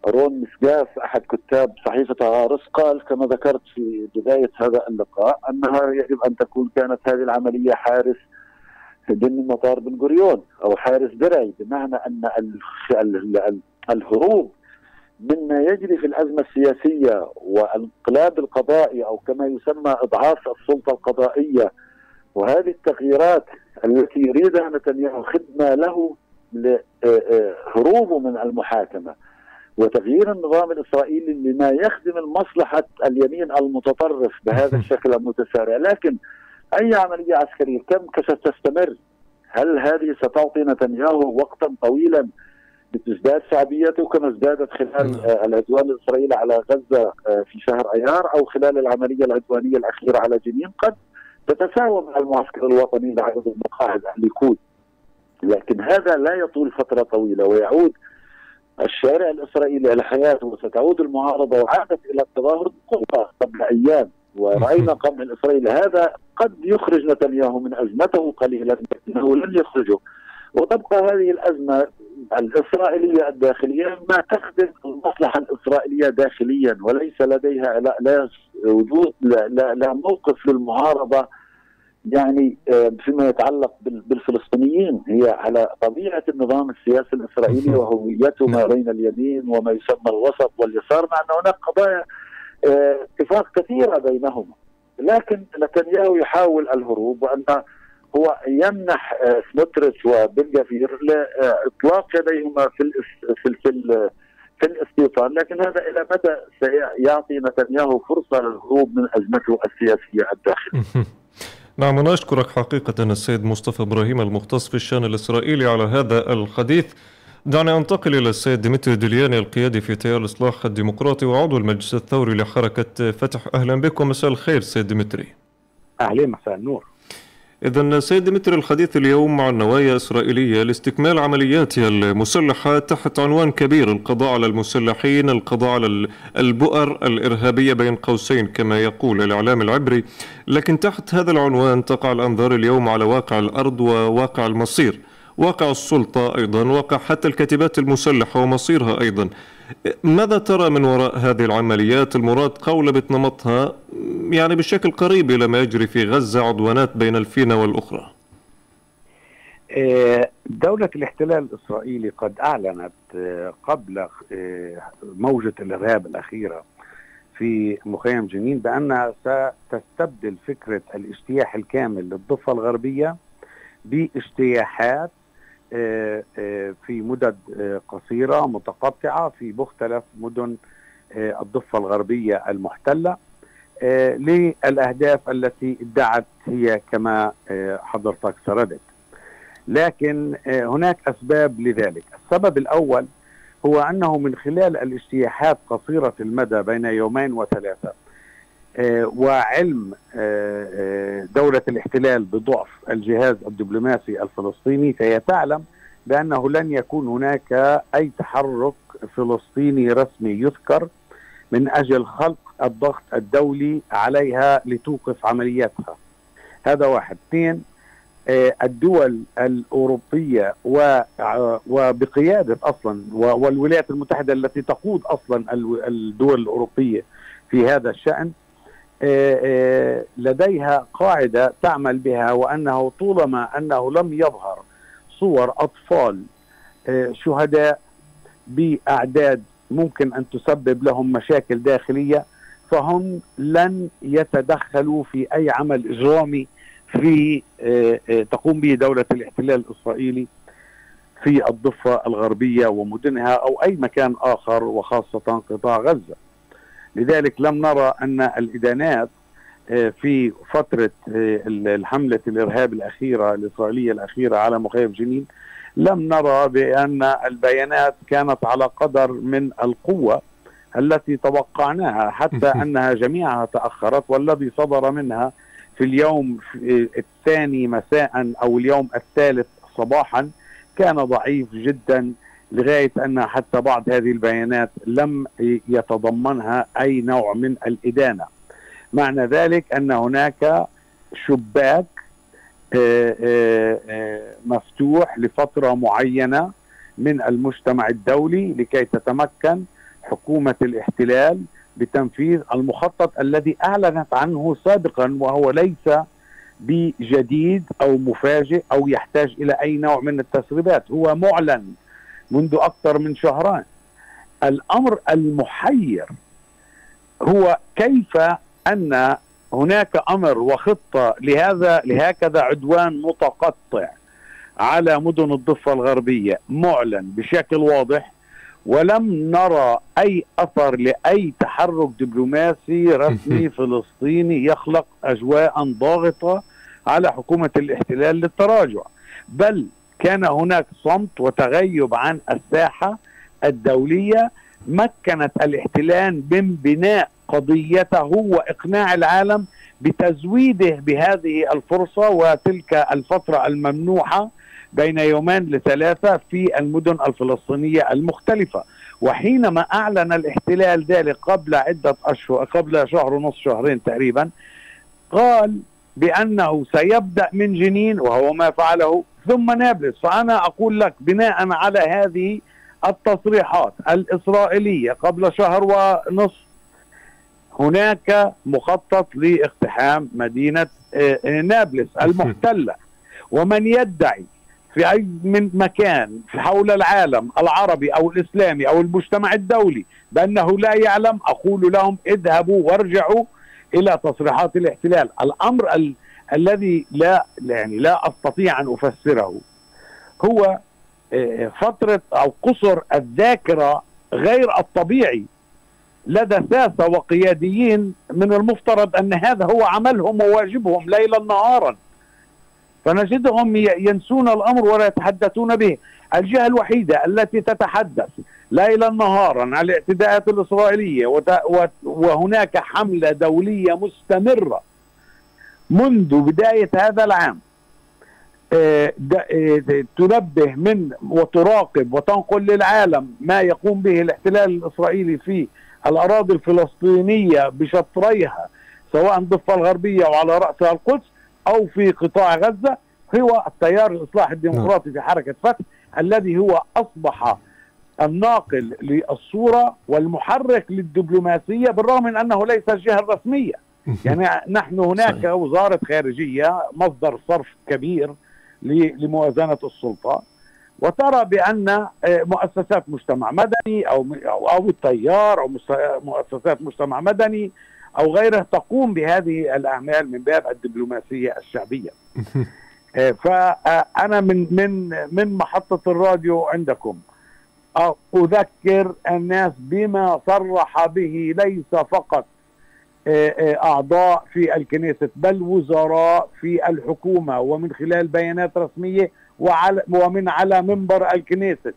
رون 0.08 0.40
مسقاف 0.40 0.98
أحد 0.98 1.20
كتاب 1.20 1.74
صحيفة 1.86 2.16
غارس 2.22 2.60
قال 2.74 3.04
كما 3.04 3.26
ذكرت 3.26 3.60
في 3.74 4.08
بداية 4.14 4.50
هذا 4.56 4.80
اللقاء 4.88 5.40
أنها 5.50 5.92
يجب 5.92 6.18
أن 6.26 6.36
تكون 6.36 6.70
كانت 6.76 7.00
هذه 7.08 7.22
العملية 7.22 7.72
حارس 7.72 8.16
ضمن 9.12 9.46
مطار 9.46 9.80
بن 9.80 9.98
غوريون 10.00 10.42
أو 10.64 10.76
حارس 10.76 11.10
درعي 11.14 11.54
بمعنى 11.58 11.96
أن 11.96 12.20
الهروب 13.90 14.52
مما 15.20 15.60
يجري 15.60 15.96
في 15.96 16.06
الأزمة 16.06 16.44
السياسية 16.48 17.28
والانقلاب 17.36 18.38
القضائي 18.38 19.04
أو 19.04 19.16
كما 19.16 19.46
يسمى 19.46 19.94
إضعاف 20.02 20.38
السلطة 20.48 20.90
القضائية 20.90 21.72
وهذه 22.36 22.70
التغييرات 22.70 23.44
التي 23.84 24.20
يريدها 24.20 24.68
نتنياهو 24.68 25.22
خدمة 25.22 25.74
له 25.74 26.16
لهروبه 26.52 28.18
من 28.18 28.36
المحاكمة 28.38 29.14
وتغيير 29.76 30.32
النظام 30.32 30.72
الإسرائيلي 30.72 31.32
لما 31.32 31.68
يخدم 31.68 32.18
المصلحة 32.18 32.84
اليمين 33.06 33.52
المتطرف 33.52 34.32
بهذا 34.44 34.76
الشكل 34.82 35.14
المتسارع، 35.14 35.76
لكن 35.76 36.16
أي 36.80 36.94
عملية 36.94 37.34
عسكرية 37.34 37.78
كم 37.78 38.22
ستستمر؟ 38.22 38.96
هل 39.48 39.78
هذه 39.78 40.16
ستعطي 40.22 40.60
نتنياهو 40.60 41.36
وقتا 41.36 41.74
طويلا 41.82 42.28
لتزداد 42.94 43.42
شعبيته 43.50 44.06
كما 44.06 44.28
ازدادت 44.28 44.72
خلال 44.72 45.10
نعم. 45.10 45.44
العدوان 45.44 45.90
الإسرائيلي 45.90 46.34
على 46.34 46.62
غزة 46.70 47.12
في 47.26 47.60
شهر 47.60 47.94
أيار 47.94 48.34
أو 48.34 48.44
خلال 48.44 48.78
العملية 48.78 49.24
العدوانية 49.24 49.76
الأخيرة 49.76 50.18
على 50.18 50.38
جنين 50.38 50.72
قد 50.78 50.94
تتساوى 51.46 52.02
مع 52.02 52.16
المعسكر 52.16 52.66
الوطني 52.66 53.14
لعدد 53.14 53.46
المقاعد 53.46 54.02
الليكود 54.16 54.56
لكن 55.42 55.80
هذا 55.80 56.16
لا 56.16 56.34
يطول 56.34 56.70
فترة 56.70 57.02
طويلة 57.02 57.44
ويعود 57.44 57.92
الشارع 58.80 59.30
الإسرائيلي 59.30 59.92
إلى 59.92 60.02
حياته 60.02 60.46
وستعود 60.46 61.00
المعارضة 61.00 61.62
وعادت 61.62 62.00
إلى 62.06 62.22
التظاهر 62.22 62.70
بقوة 62.88 63.30
قبل 63.42 63.62
أيام. 63.62 64.10
ورأينا 64.36 64.92
قمع 65.04 65.22
الإسرائيلي 65.22 65.70
هذا 65.70 66.12
قد 66.36 66.54
يخرج 66.64 67.04
نتنياهو 67.04 67.58
من 67.58 67.74
أزمته 67.74 68.32
قليلا 68.36 68.76
لكنه 68.92 69.36
لن 69.36 69.58
يخرجه. 69.58 69.98
وتبقى 70.56 70.98
هذه 70.98 71.30
الأزمة 71.30 71.86
الإسرائيلية 72.38 73.28
الداخلية 73.28 73.98
ما 74.08 74.16
تخدم 74.32 74.68
المصلحة 74.84 75.40
الإسرائيلية 75.40 76.08
داخليا 76.08 76.78
وليس 76.82 77.20
لديها 77.20 77.80
لا, 77.80 77.96
لا 78.00 78.28
وجود 78.64 79.12
لا, 79.20 79.48
لا, 79.48 79.74
لا 79.74 79.92
موقف 79.92 80.46
للمعارضة 80.46 81.28
يعني 82.12 82.56
آه، 82.72 82.92
فيما 83.04 83.28
يتعلق 83.28 83.72
بالفلسطينيين. 83.80 85.02
هي 85.08 85.30
على 85.30 85.68
طبيعة 85.80 86.22
النظام 86.28 86.70
السياسي 86.70 87.08
الإسرائيلي 87.12 87.76
وهويته 87.76 88.46
ما 88.46 88.58
نعم. 88.58 88.68
بين 88.68 88.88
اليمين 88.88 89.48
وما 89.48 89.72
يسمى 89.72 90.08
الوسط 90.08 90.52
واليسار 90.58 91.08
مع 91.10 91.16
أن 91.20 91.40
هناك 91.40 91.54
قضايا 91.54 92.04
آه، 92.68 93.06
اتفاق 93.20 93.46
كثيرة 93.58 93.98
بينهما. 93.98 94.54
لكن 94.98 95.44
نتنياهو 95.62 96.16
يحاول 96.16 96.68
الهروب 96.68 97.22
وأن 97.22 97.44
هو 98.16 98.36
يمنح 98.48 99.12
آه، 99.26 99.42
سموتريتش 99.52 100.04
وبن 100.04 100.50
غفير 100.54 100.98
لإطلاق 101.02 102.06
يديهما 102.14 102.68
في 102.68 102.92
في 103.42 103.54
في 103.62 104.10
في 104.60 104.66
الاستيطان. 104.66 105.32
لكن 105.32 105.60
هذا 105.60 105.80
إلى 105.90 106.06
مدى 106.10 106.36
سيعطي 106.60 107.38
نتنياهو 107.38 107.98
فرصة 107.98 108.42
للهروب 108.42 108.98
من 108.98 109.06
أزمته 109.14 109.58
السياسية 109.66 110.28
الداخلية. 110.32 111.06
نعم 111.78 111.98
أنا 111.98 112.14
أشكرك 112.14 112.50
حقيقة 112.50 113.02
السيد 113.02 113.44
مصطفى 113.44 113.82
إبراهيم 113.82 114.20
المختص 114.20 114.68
في 114.68 114.74
الشأن 114.74 115.04
الإسرائيلي 115.04 115.66
على 115.66 115.82
هذا 115.82 116.32
الحديث. 116.32 116.94
دعني 117.46 117.76
أنتقل 117.76 118.14
إلى 118.14 118.28
السيد 118.28 118.60
ديمتري 118.60 118.96
دلياني 118.96 119.38
القيادي 119.38 119.80
في 119.80 119.96
تيار 119.96 120.20
الإصلاح 120.20 120.64
الديمقراطي 120.64 121.26
وعضو 121.26 121.56
المجلس 121.56 121.94
الثوري 121.94 122.34
لحركة 122.34 123.10
فتح. 123.10 123.48
أهلا 123.54 123.80
بكم 123.80 124.08
مساء 124.08 124.30
الخير 124.30 124.60
سيد 124.60 124.86
ديمتري. 124.86 125.26
أهلا 126.00 126.26
مساء 126.26 126.54
النور. 126.54 126.84
إذا 127.66 128.00
سيد 128.00 128.24
ديمتري 128.24 128.56
الحديث 128.56 128.96
اليوم 128.96 129.40
عن 129.40 129.58
نوايا 129.58 129.96
إسرائيلية 129.96 130.62
لاستكمال 130.62 131.18
عملياتها 131.18 131.88
المسلحة 131.88 132.78
تحت 132.78 133.18
عنوان 133.18 133.50
كبير 133.50 133.92
القضاء 133.92 134.32
على 134.34 134.46
المسلحين 134.46 135.30
القضاء 135.30 135.70
على 135.70 136.08
البؤر 136.36 137.06
الإرهابية 137.06 137.72
بين 137.72 137.96
قوسين 137.96 138.46
كما 138.46 138.82
يقول 138.82 139.22
الإعلام 139.22 139.62
العبري. 139.62 140.04
لكن 140.48 140.80
تحت 140.80 141.14
هذا 141.14 141.30
العنوان 141.30 141.84
تقع 141.84 142.12
الأنظار 142.12 142.54
اليوم 142.54 142.88
على 142.88 143.04
واقع 143.04 143.38
الأرض 143.38 143.80
وواقع 143.80 144.46
المصير. 144.46 145.00
واقع 145.38 145.70
السلطة 145.70 146.38
أيضا 146.38 146.64
واقع 146.64 146.98
حتى 146.98 147.28
الكتيبات 147.28 147.78
المسلحة 147.78 148.40
ومصيرها 148.40 149.00
أيضا. 149.00 149.28
ماذا 150.04 150.38
ترى 150.38 150.70
من 150.70 150.84
وراء 150.84 151.18
هذه 151.18 151.44
العمليات؟ 151.44 152.16
المراد 152.16 152.50
قولبة 152.50 153.02
نمطها 153.10 153.72
يعني 154.30 154.56
بشكل 154.56 154.90
قريب 154.90 155.30
إلى 155.30 155.46
ما 155.46 155.60
يجري 155.60 155.86
في 155.86 156.04
غزة 156.04 156.48
عدوانات 156.48 156.96
بين 156.96 157.16
الفينة 157.16 157.60
والأخرى. 157.62 158.12
آه، 159.70 160.30
دولة 160.46 160.90
الاحتلال 160.96 161.48
الإسرائيلي 161.52 162.08
قد 162.08 162.40
أعلنت 162.40 162.92
آه، 163.14 163.54
قبل 163.62 164.08
آه، 164.32 164.82
موجة 165.02 165.54
الإرهاب 165.60 166.06
الأخيرة 166.06 166.64
في 167.38 167.78
مخيم 167.86 168.26
جنين 168.26 168.58
بأنها 168.58 169.14
ستستبدل 169.20 170.36
فكرة 170.46 170.82
الاجتياح 170.94 171.54
الكامل 171.54 172.04
للضفة 172.04 172.52
الغربية 172.52 173.16
بإجتياحات 173.84 175.10
في 176.86 177.00
مدد 177.02 177.36
آه، 177.60 177.80
قصيرة 177.88 178.46
متقطعة 178.46 179.28
في 179.38 179.54
مختلف 179.58 180.04
مدن 180.20 180.56
الضفة 181.16 181.78
الغربية 181.78 182.44
المحتلة 182.48 183.16
للأهداف 184.18 185.30
التي 185.30 185.78
ادعت 185.80 186.24
هي 186.46 186.80
كما 186.92 187.32
حضرتك 187.82 188.34
سردت. 188.46 188.80
لكن 189.68 190.36
هناك 190.46 190.98
أسباب 191.08 191.60
لذلك. 191.60 192.04
السبب 192.24 192.58
الأول 192.58 193.06
هو 193.66 193.80
أنه 193.80 194.18
من 194.18 194.34
خلال 194.36 194.76
الاجتياحات 194.76 195.58
قصيرة 195.70 196.14
المدى 196.20 196.62
بين 196.62 196.84
يومين 196.84 197.32
وثلاثة 197.32 197.88
آه، 197.88 198.05
وعلم 199.16 199.92
آه، 200.16 200.68
آه، 200.74 201.28
دولة 201.34 201.62
الاحتلال 201.68 202.24
بضعف 202.24 202.68
الجهاز 202.90 203.36
الدبلوماسي 203.46 204.22
الفلسطيني 204.22 204.92
فهي 204.92 205.20
تعلم 205.20 205.64
بأنه 206.06 206.50
لن 206.50 206.72
يكون 206.72 207.06
هناك 207.08 207.82
أي 207.94 208.10
تحرك 208.18 208.74
فلسطيني 209.16 209.88
رسمي 209.88 210.30
يذكر 210.30 210.88
من 211.52 211.68
أجل 211.70 212.04
خلق 212.04 212.36
الضغط 212.62 213.02
الدولي 213.14 213.80
عليها 213.90 214.62
لتوقف 214.66 215.26
عملياتها. 215.26 215.96
هذا 216.66 216.86
واحد. 216.86 217.16
اثنين 217.28 217.62
الدول 218.62 219.22
الأوروبية 219.38 220.54
وبقيادة 221.66 222.58
أصلا 222.62 223.04
والولايات 223.12 223.90
المتحدة 223.90 224.32
التي 224.32 224.62
تقود 224.62 225.02
أصلا 225.04 225.44
الدول 225.88 226.40
الأوروبية 226.40 227.04
في 227.50 227.68
هذا 227.68 227.90
الشأن 227.90 228.16
آه، 228.16 228.30
آه، 228.30 228.45
لديها 230.16 230.86
قاعدة 230.94 231.52
تعمل 231.62 231.98
بها 231.98 232.32
وأنه 232.32 232.92
طولما 232.98 233.58
أنه 233.58 233.92
لم 233.92 234.12
يظهر 234.12 234.58
صور 235.20 235.52
أطفال 235.58 236.22
آه، 236.88 237.12
شهداء 237.12 237.80
بأعداد 238.46 239.42
ممكن 239.70 240.14
أن 240.14 240.24
تسبب 240.30 240.84
لهم 240.84 241.12
مشاكل 241.12 241.62
داخلية 241.62 242.24
فهم 242.70 243.20
لن 243.38 243.88
يتدخلوا 244.02 245.04
في 245.04 245.26
أي 245.34 245.50
عمل 245.50 245.88
إجرامي 245.88 246.46
في 246.92 247.42
آه، 247.60 248.00
آه، 248.10 248.22
تقوم 248.22 248.60
به 248.60 248.74
دولة 248.74 249.04
الاحتلال 249.12 249.64
الإسرائيلي 249.68 250.26
في 251.22 251.48
الضفة 251.50 252.02
الغربية 252.06 252.66
ومدنها 252.66 253.34
أو 253.34 253.62
أي 253.62 253.76
مكان 253.76 254.14
آخر 254.20 254.64
وخاصة 254.64 255.42
قطاع 255.50 255.76
غزة. 255.76 256.14
لذلك 256.96 257.40
لم 257.40 257.66
نرى 257.66 257.94
أن 258.02 258.20
الإدانات 258.20 259.08
آه، 259.70 259.88
في 259.88 260.32
فترة 260.50 260.90
الحملة 261.66 262.20
الإرهاب 262.26 262.72
الأخيرة 262.72 263.34
الإسرائيلية 263.34 263.92
الأخيرة 263.92 264.36
على 264.36 264.58
مخيم 264.58 264.92
جنين 264.92 265.26
لم 265.76 266.00
نرى 266.00 266.48
بأن 266.48 267.02
البيانات 267.02 267.94
كانت 268.06 268.38
على 268.44 268.64
قدر 268.64 269.12
من 269.12 269.50
القوة 269.62 270.22
التي 270.76 271.16
توقعناها 271.16 272.10
حتى 272.10 272.46
أنها 272.62 272.92
جميعها 272.92 273.44
تأخرت 273.44 274.04
والذي 274.08 274.50
صدر 274.58 274.90
منها 274.90 275.32
في 275.76 275.84
اليوم 275.84 276.38
الثاني 276.98 277.66
مساء 277.66 278.32
أو 278.42 278.58
اليوم 278.58 278.88
الثالث 278.96 279.46
صباحا 279.76 280.30
كان 280.76 280.96
ضعيف 280.96 281.52
جدا 281.52 282.12
لغاية 282.52 282.92
أن 283.04 283.26
حتى 283.26 283.60
بعض 283.60 283.88
هذه 283.88 284.10
البيانات 284.10 284.70
لم 284.86 285.26
يتضمنها 285.68 286.66
أي 286.80 287.00
نوع 287.00 287.34
من 287.34 287.56
الإدانة. 287.66 288.24
معنى 288.92 289.26
ذلك 289.26 289.64
أن 289.72 289.90
هناك 289.92 290.66
شباك 291.26 291.84
آه، 292.74 293.16
آه، 293.20 293.80
آه، 293.88 294.34
مفتوح 294.46 295.18
لفترة 295.18 295.74
معينة 295.74 296.50
من 296.98 297.22
المجتمع 297.22 297.88
الدولي 297.88 298.52
لكي 298.52 298.84
تتمكن 298.84 299.64
حكومة 300.02 300.54
الاحتلال 300.62 301.42
بتنفيذ 301.76 302.40
المخطط 302.54 303.20
الذي 303.20 303.56
أعلنت 303.64 304.14
عنه 304.14 304.56
سابقا 304.64 305.16
وهو 305.20 305.50
ليس 305.50 305.98
بجديد 306.60 307.64
أو 307.82 307.98
مفاجئ 307.98 308.62
أو 308.72 308.88
يحتاج 308.88 309.34
إلى 309.38 309.52
أي 309.52 309.76
نوع 309.76 310.00
من 310.00 310.20
التسريبات 310.20 310.90
هو 310.90 311.14
معلن 311.14 311.64
منذ 312.30 312.54
أكثر 312.60 312.98
من 312.98 313.16
شهران 313.16 313.64
الأمر 314.44 314.98
المحير 315.10 316.06
هو 317.22 317.58
كيف 317.76 318.18
أن 318.66 319.16
هناك 319.52 320.02
أمر 320.10 320.38
وخطة 320.38 321.14
لهذا 321.20 321.82
لهكذا 321.84 322.40
عدوان 322.40 323.02
متقطع 323.02 323.88
على 324.58 325.00
مدن 325.00 325.32
الضفة 325.32 325.72
الغربية 325.72 326.40
معلن 326.48 327.12
بشكل 327.16 327.56
واضح 327.56 328.12
ولم 328.66 329.30
نرى 329.30 329.78
أي 329.98 330.24
أثر 330.38 330.76
لأي 330.76 331.32
تحرك 331.40 331.88
دبلوماسي 332.00 332.86
رسمي 332.86 333.48
فلسطيني 333.56 334.44
يخلق 334.44 334.86
أجواء 335.04 335.64
ضاغطة 335.64 336.42
على 336.86 337.12
حكومة 337.12 337.50
الاحتلال 337.56 338.16
للتراجع. 338.16 338.82
بل 339.28 339.66
كان 339.98 340.24
هناك 340.24 340.66
صمت 340.84 341.20
وتغيب 341.20 341.94
عن 341.94 342.20
الساحة 342.30 342.98
الدولية 343.44 344.30
مكنت 344.68 345.32
الاحتلال 345.42 346.22
من 346.30 346.54
بناء 346.54 347.10
قضيته 347.28 348.04
وإقناع 348.04 348.94
العالم 348.94 349.46
بتزويده 349.80 350.70
بهذه 350.70 351.52
الفرصة 351.52 352.08
وتلك 352.10 352.74
الفترة 352.92 353.46
الممنوحة 353.46 354.30
بين 354.72 354.98
يومين 354.98 355.42
لثلاثة 355.50 356.20
في 356.30 356.58
المدن 356.58 356.98
الفلسطينية 357.06 357.88
المختلفة. 357.92 358.64
وحينما 359.00 359.60
أعلن 359.60 360.12
الاحتلال 360.12 360.84
ذلك 360.84 361.16
قبل 361.22 361.54
عدة 361.54 361.96
أشهر 362.04 362.44
قبل 362.44 362.88
شهر 362.88 363.14
ونصف 363.14 363.38
شهرين 363.38 363.82
تقريبا 363.82 364.30
قال 365.10 365.58
بأنه 365.96 366.64
سيبدأ 366.76 367.28
من 367.32 367.54
جنين 367.54 368.00
وهو 368.00 368.32
ما 368.32 368.50
فعله 368.50 369.04
ثم 369.28 369.50
نابلس 369.58 369.94
فأنا 370.02 370.36
أقول 370.36 370.80
لك 370.80 370.94
بناء 371.00 371.52
على 371.52 371.78
هذه 371.78 372.40
التصريحات 372.86 373.74
الإسرائيلية 373.88 374.92
قبل 374.92 375.32
شهر 375.32 375.64
ونصف 375.64 376.46
هناك 377.60 378.32
مخطط 378.46 379.08
لاقتحام 379.14 380.08
مدينة 380.14 380.66
آه، 380.94 381.40
نابلس 381.40 381.88
المحتلة. 382.02 382.74
ومن 383.30 383.66
يدعي 383.66 384.24
في 384.74 384.90
أي 384.90 385.06
من 385.24 385.50
مكان 385.54 386.20
في 386.30 386.40
حول 386.40 386.70
العالم 386.70 387.30
العربي 387.38 387.88
أو 387.90 388.10
الإسلامي 388.10 388.68
أو 388.68 388.80
المجتمع 388.80 389.32
الدولي 389.32 389.84
بأنه 390.12 390.58
لا 390.58 390.74
يعلم 390.74 391.18
أقول 391.26 391.72
لهم 391.72 391.98
اذهبوا 392.06 392.70
وارجعوا 392.70 393.24
إلى 393.74 393.98
تصريحات 394.04 394.56
الاحتلال. 394.56 395.08
الأمر 395.22 395.74
ال 395.74 395.94
الذي 396.32 396.86
لا 396.90 397.26
يعني 397.44 397.78
لا 397.78 398.08
أستطيع 398.08 398.60
أن 398.60 398.72
أفسره 398.72 399.34
هو 400.24 400.58
آه، 401.12 401.52
فترة 401.60 402.00
أو 402.12 402.34
قصر 402.42 402.80
الذاكرة 402.94 403.82
غير 404.12 404.58
الطبيعي 404.58 405.24
لدى 406.06 406.38
ساسه 406.50 406.86
وقياديين 406.86 407.94
من 408.12 408.32
المفترض 408.32 408.96
أن 408.96 409.14
هذا 409.14 409.44
هو 409.44 409.62
عملهم 409.64 410.22
وواجبهم 410.22 410.90
ليلا 410.90 411.18
نهارا. 411.18 411.76
فنجدهم 412.84 413.56
ينسون 413.56 414.28
الأمر 414.28 414.64
ولا 414.68 414.86
يتحدثون 414.86 415.56
به. 415.56 415.76
الجهة 416.14 416.46
الوحيدة 416.46 417.04
التي 417.06 417.40
تتحدث 417.40 418.08
ليلا 418.50 418.90
نهارا 418.90 419.56
على 419.56 419.60
الاعتداءات 419.60 420.28
الإسرائيلية 420.28 421.22
وهناك 421.82 422.56
حملة 422.58 423.10
دولية 423.10 423.74
مستمرة 423.76 424.60
منذ 425.70 426.20
بداية 426.20 426.70
هذا 426.74 427.04
العام 427.04 427.40
آه، 428.52 428.92
آه، 429.32 429.84
تنبه 429.98 430.54
من 430.56 430.90
وتراقب 431.10 431.94
وتنقل 431.94 432.42
للعالم 432.42 433.14
ما 433.20 433.40
يقوم 433.40 433.82
به 433.82 434.00
الاحتلال 434.00 434.50
الإسرائيلي 434.50 435.18
في 435.18 435.48
الأراضي 435.86 436.34
الفلسطينية 436.34 437.48
بشطريها 437.48 438.48
سواء 438.92 439.18
الضفة 439.18 439.54
الغربية 439.54 440.06
وعلى 440.06 440.38
راسها 440.38 440.72
القدس 440.72 441.04
أو 441.48 441.66
في 441.66 441.90
قطاع 441.90 442.34
غزة 442.34 442.76
هو 443.20 443.44
التيار 443.46 443.92
الإصلاح 443.92 444.30
الديمقراطي 444.30 444.90
في 444.90 445.00
حركة 445.00 445.34
فتح 445.42 445.64
الذي 445.98 446.38
هو 446.38 446.62
أصبح 446.76 447.36
الناقل 448.00 448.76
للصورة 448.82 449.76
والمحرك 449.88 450.66
للدبلوماسية 450.70 451.70
بالرغم 451.70 452.04
من 452.04 452.16
أنه 452.16 452.46
ليس 452.46 452.62
الجهه 452.68 452.98
الرسميه 452.98 453.65
يعني 454.04 454.40
نحن 454.48 454.80
هناك 454.80 455.14
صحيح. 455.14 455.32
وزارة 455.32 455.80
خارجية 455.88 456.62
مصدر 456.72 457.18
صرف 457.28 457.46
كبير 457.68 458.14
لموازنة 458.62 459.58
السلطة 459.64 460.22
وترى 460.78 461.24
بأن 461.24 461.68
آه، 461.68 461.88
مؤسسات 462.04 462.84
مجتمع 462.88 463.30
مدني 463.32 463.82
أو 463.82 464.06
أو 464.24 464.68
التيار 464.68 465.40
أو 465.40 465.50
مؤسسات 466.04 466.62
مجتمع 466.62 467.00
مدني 467.00 467.50
أو 467.98 468.14
غيره 468.16 468.46
تقوم 468.52 468.94
بهذه 468.94 469.56
الأعمال 469.56 470.10
من 470.10 470.18
باب 470.18 470.46
الدبلوماسية 470.50 471.34
الشعبية. 471.38 471.90
آه، 472.96 473.10
فأنا 473.10 474.20
من 474.20 474.46
من 474.50 474.88
من 475.12 475.34
محطة 475.34 475.90
الراديو 475.90 476.44
عندكم 476.44 476.98
أذكر 478.14 478.92
الناس 479.10 479.52
بما 479.58 480.20
صرح 480.26 480.86
به 480.86 481.34
ليس 481.38 481.70
فقط 481.70 482.26
أعضاء 483.64 484.24
في 484.32 484.56
الكنيسة 484.56 485.08
بل 485.16 485.42
وزراء 485.42 486.28
في 486.40 486.68
الحكومة 486.68 487.40
ومن 487.40 487.72
خلال 487.72 488.06
بيانات 488.06 488.56
رسمية 488.56 489.10
ومن 489.88 490.28
على 490.28 490.62
منبر 490.62 491.14
الكنيسة. 491.14 491.72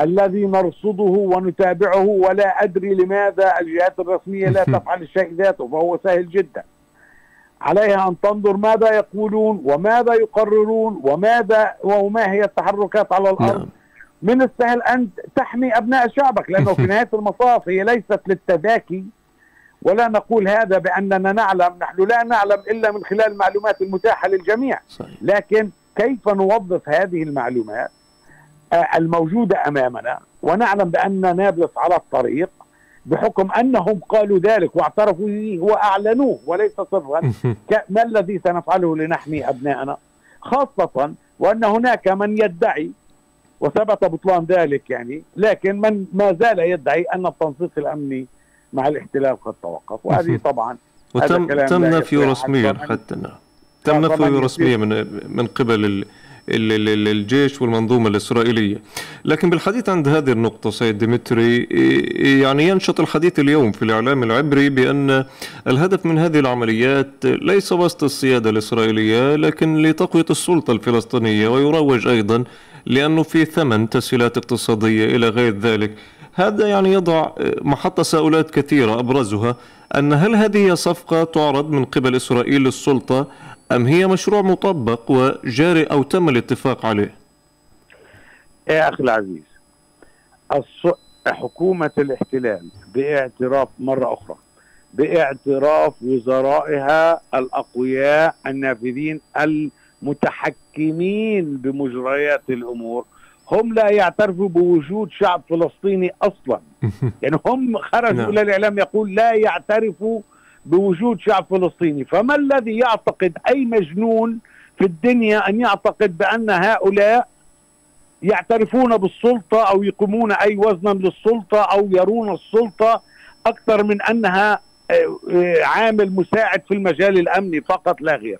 الذي 0.00 0.46
نرصده 0.46 1.02
ونتابعه 1.02 2.06
ولا 2.06 2.62
أدري 2.64 2.94
لماذا 2.94 3.54
الجهات 3.60 3.98
الرسمية 3.98 4.48
لا 4.48 4.64
تفعل 4.64 5.02
الشيء 5.02 5.34
ذاته 5.34 5.68
فهو 5.68 5.98
سهل 6.04 6.28
جدا. 6.28 6.64
عليها 7.60 8.08
أن 8.08 8.20
تنظر 8.22 8.56
ماذا 8.56 8.94
يقولون 8.94 9.62
وماذا 9.64 10.14
يقررون 10.14 11.00
وماذا 11.04 11.74
وما 11.84 12.32
هي 12.32 12.44
التحركات 12.44 13.12
على 13.12 13.30
الأرض. 13.30 13.58
نعم. 13.58 13.68
من 14.22 14.42
السهل 14.42 14.82
أن 14.82 15.08
تحمي 15.36 15.76
أبناء 15.76 16.08
شعبك 16.08 16.50
لأنه 16.50 16.74
في 16.74 16.82
نهاية 16.90 17.08
المطاف 17.14 17.68
هي 17.68 17.84
ليست 17.84 18.20
للتذاكي. 18.26 19.04
ولا 19.82 20.08
نقول 20.08 20.48
هذا 20.48 20.78
بأننا 20.78 21.32
نعلم 21.32 21.74
نحن 21.80 22.02
لا 22.02 22.22
نعلم 22.22 22.62
إلا 22.70 22.90
من 22.90 23.04
خلال 23.04 23.26
المعلومات 23.26 23.82
المتاحة 23.82 24.28
للجميع. 24.28 24.80
صحيح. 24.88 25.14
لكن 25.22 25.70
كيف 25.96 26.28
نوظف 26.28 26.88
هذه 26.88 27.22
المعلومات؟ 27.22 27.90
آه، 28.72 28.88
الموجودة 28.96 29.68
أمامنا 29.68 30.18
ونعلم 30.42 30.90
بأن 30.90 31.36
نابلس 31.36 31.70
على 31.76 31.96
الطريق 31.96 32.50
بحكم 33.06 33.52
أنهم 33.52 34.00
قالوا 34.08 34.38
ذلك 34.38 34.76
واعترفوا 34.76 35.26
به 35.26 35.58
وأعلنوه 35.60 36.38
وليس 36.46 36.72
سرا 36.90 37.20
ما 37.88 38.02
الذي 38.02 38.38
سنفعله 38.38 38.96
لنحمي 38.96 39.48
أبنائنا؟ 39.48 39.96
خاصة 40.40 41.12
وأن 41.38 41.64
هناك 41.64 42.08
من 42.08 42.38
يدعي 42.38 42.90
وثبت 43.60 44.04
بطلان 44.04 44.44
ذلك 44.44 44.90
يعني 44.90 45.22
لكن 45.36 45.80
من 45.80 46.06
ما 46.12 46.32
زال 46.32 46.58
يدعي 46.58 47.02
أن 47.02 47.26
التنسيق 47.26 47.70
الأمني 47.78 48.26
مع 48.72 48.88
الاحتلال 48.88 49.36
قد 49.44 49.54
توقف. 49.62 50.00
وهذه 50.04 50.40
طبعا 50.44 50.76
وتم 51.14 51.66
تم 51.66 51.84
نفيه 51.84 52.30
رسميا 52.30 52.72
حتى 52.88 53.14
نعم 53.14 53.32
تم 53.84 54.00
نفيه 54.00 54.38
رسميا 54.38 54.76
من 54.76 55.06
من 55.28 55.46
قبل 55.46 56.04
الجيش 56.48 57.62
والمنظومة 57.62 58.08
الإسرائيلية. 58.08 58.78
لكن 59.24 59.50
بالحديث 59.50 59.88
عند 59.88 60.08
هذه 60.08 60.32
النقطة 60.32 60.70
سيد 60.70 60.98
ديمتري 60.98 61.62
يعني 62.40 62.68
ينشط 62.68 63.00
الحديث 63.00 63.38
اليوم 63.38 63.72
في 63.72 63.82
الإعلام 63.82 64.22
العبري 64.22 64.68
بأن 64.70 65.24
الهدف 65.66 66.06
من 66.06 66.18
هذه 66.18 66.38
العمليات 66.38 67.10
ليس 67.24 67.72
بسط 67.72 68.04
السيادة 68.04 68.50
الإسرائيلية 68.50 69.36
لكن 69.36 69.82
لتقوية 69.82 70.24
السلطة 70.30 70.72
الفلسطينية 70.72 71.48
ويروج 71.48 72.08
أيضا 72.08 72.44
لأنه 72.86 73.22
في 73.22 73.44
ثمن 73.44 73.88
تسهيلات 73.88 74.36
اقتصادية 74.36 75.16
إلى 75.16 75.28
غير 75.28 75.58
ذلك. 75.58 75.94
هذا 76.34 76.68
يعني 76.68 76.92
يضع 76.92 77.30
محط 77.62 77.96
تساؤلات 77.98 78.50
كثيرة 78.50 79.00
أبرزها 79.00 79.56
أن 79.94 80.12
هل 80.12 80.36
هذه 80.36 80.74
صفقة 80.74 81.24
تعرض 81.24 81.70
من 81.70 81.84
قبل 81.84 82.16
إسرائيل 82.16 82.60
للسلطة 82.64 83.26
أم 83.72 83.86
هي 83.86 84.06
مشروع 84.06 84.42
مطبق 84.42 85.10
وجاري 85.10 85.84
أو 85.84 86.02
تم 86.02 86.28
الاتفاق 86.28 86.86
عليه؟ 86.86 87.14
يا 88.68 88.88
أخي 88.88 89.02
العزيز 89.02 89.42
حكومة 91.26 91.90
الاحتلال 91.98 92.68
باعتراف 92.94 93.68
مرة 93.78 94.12
أخرى 94.12 94.36
باعتراف 94.94 95.94
وزرائها 96.02 97.20
الأقوياء 97.34 98.34
النافذين 98.46 99.20
المتحكمين 100.02 101.56
بمجريات 101.56 102.42
الأمور 102.50 103.04
هم 103.52 103.74
لا 103.74 103.90
يعترفوا 103.90 104.48
بوجود 104.48 105.10
شعب 105.10 105.42
فلسطيني 105.50 106.10
أصلا. 106.22 106.60
يعني 107.22 107.38
هم 107.46 107.78
خرجوا 107.78 108.22
نعم. 108.22 108.30
إلى 108.30 108.42
الإعلام 108.42 108.78
يقول 108.78 109.14
لا 109.14 109.32
يعترفوا 109.32 110.20
بوجود 110.66 111.20
شعب 111.20 111.46
فلسطيني. 111.50 112.04
فما 112.04 112.34
الذي 112.34 112.78
يعتقد 112.78 113.38
أي 113.48 113.64
مجنون 113.64 114.38
في 114.78 114.84
الدنيا 114.84 115.48
أن 115.48 115.60
يعتقد 115.60 116.18
بأن 116.18 116.50
هؤلاء 116.50 117.28
يعترفون 118.22 118.96
بالسلطة 118.96 119.62
أو 119.62 119.82
يقومون 119.82 120.32
أي 120.32 120.56
وزنا 120.56 120.90
للسلطة 120.90 121.60
أو 121.60 121.88
يرون 121.90 122.34
السلطة 122.34 123.02
أكثر 123.46 123.82
من 123.82 124.02
أنها 124.02 124.60
آه، 124.90 125.18
آه، 125.30 125.64
عامل 125.64 126.12
مساعد 126.12 126.62
في 126.68 126.74
المجال 126.74 127.18
الأمني 127.18 127.60
فقط 127.60 128.00
لا 128.00 128.16
غير. 128.16 128.38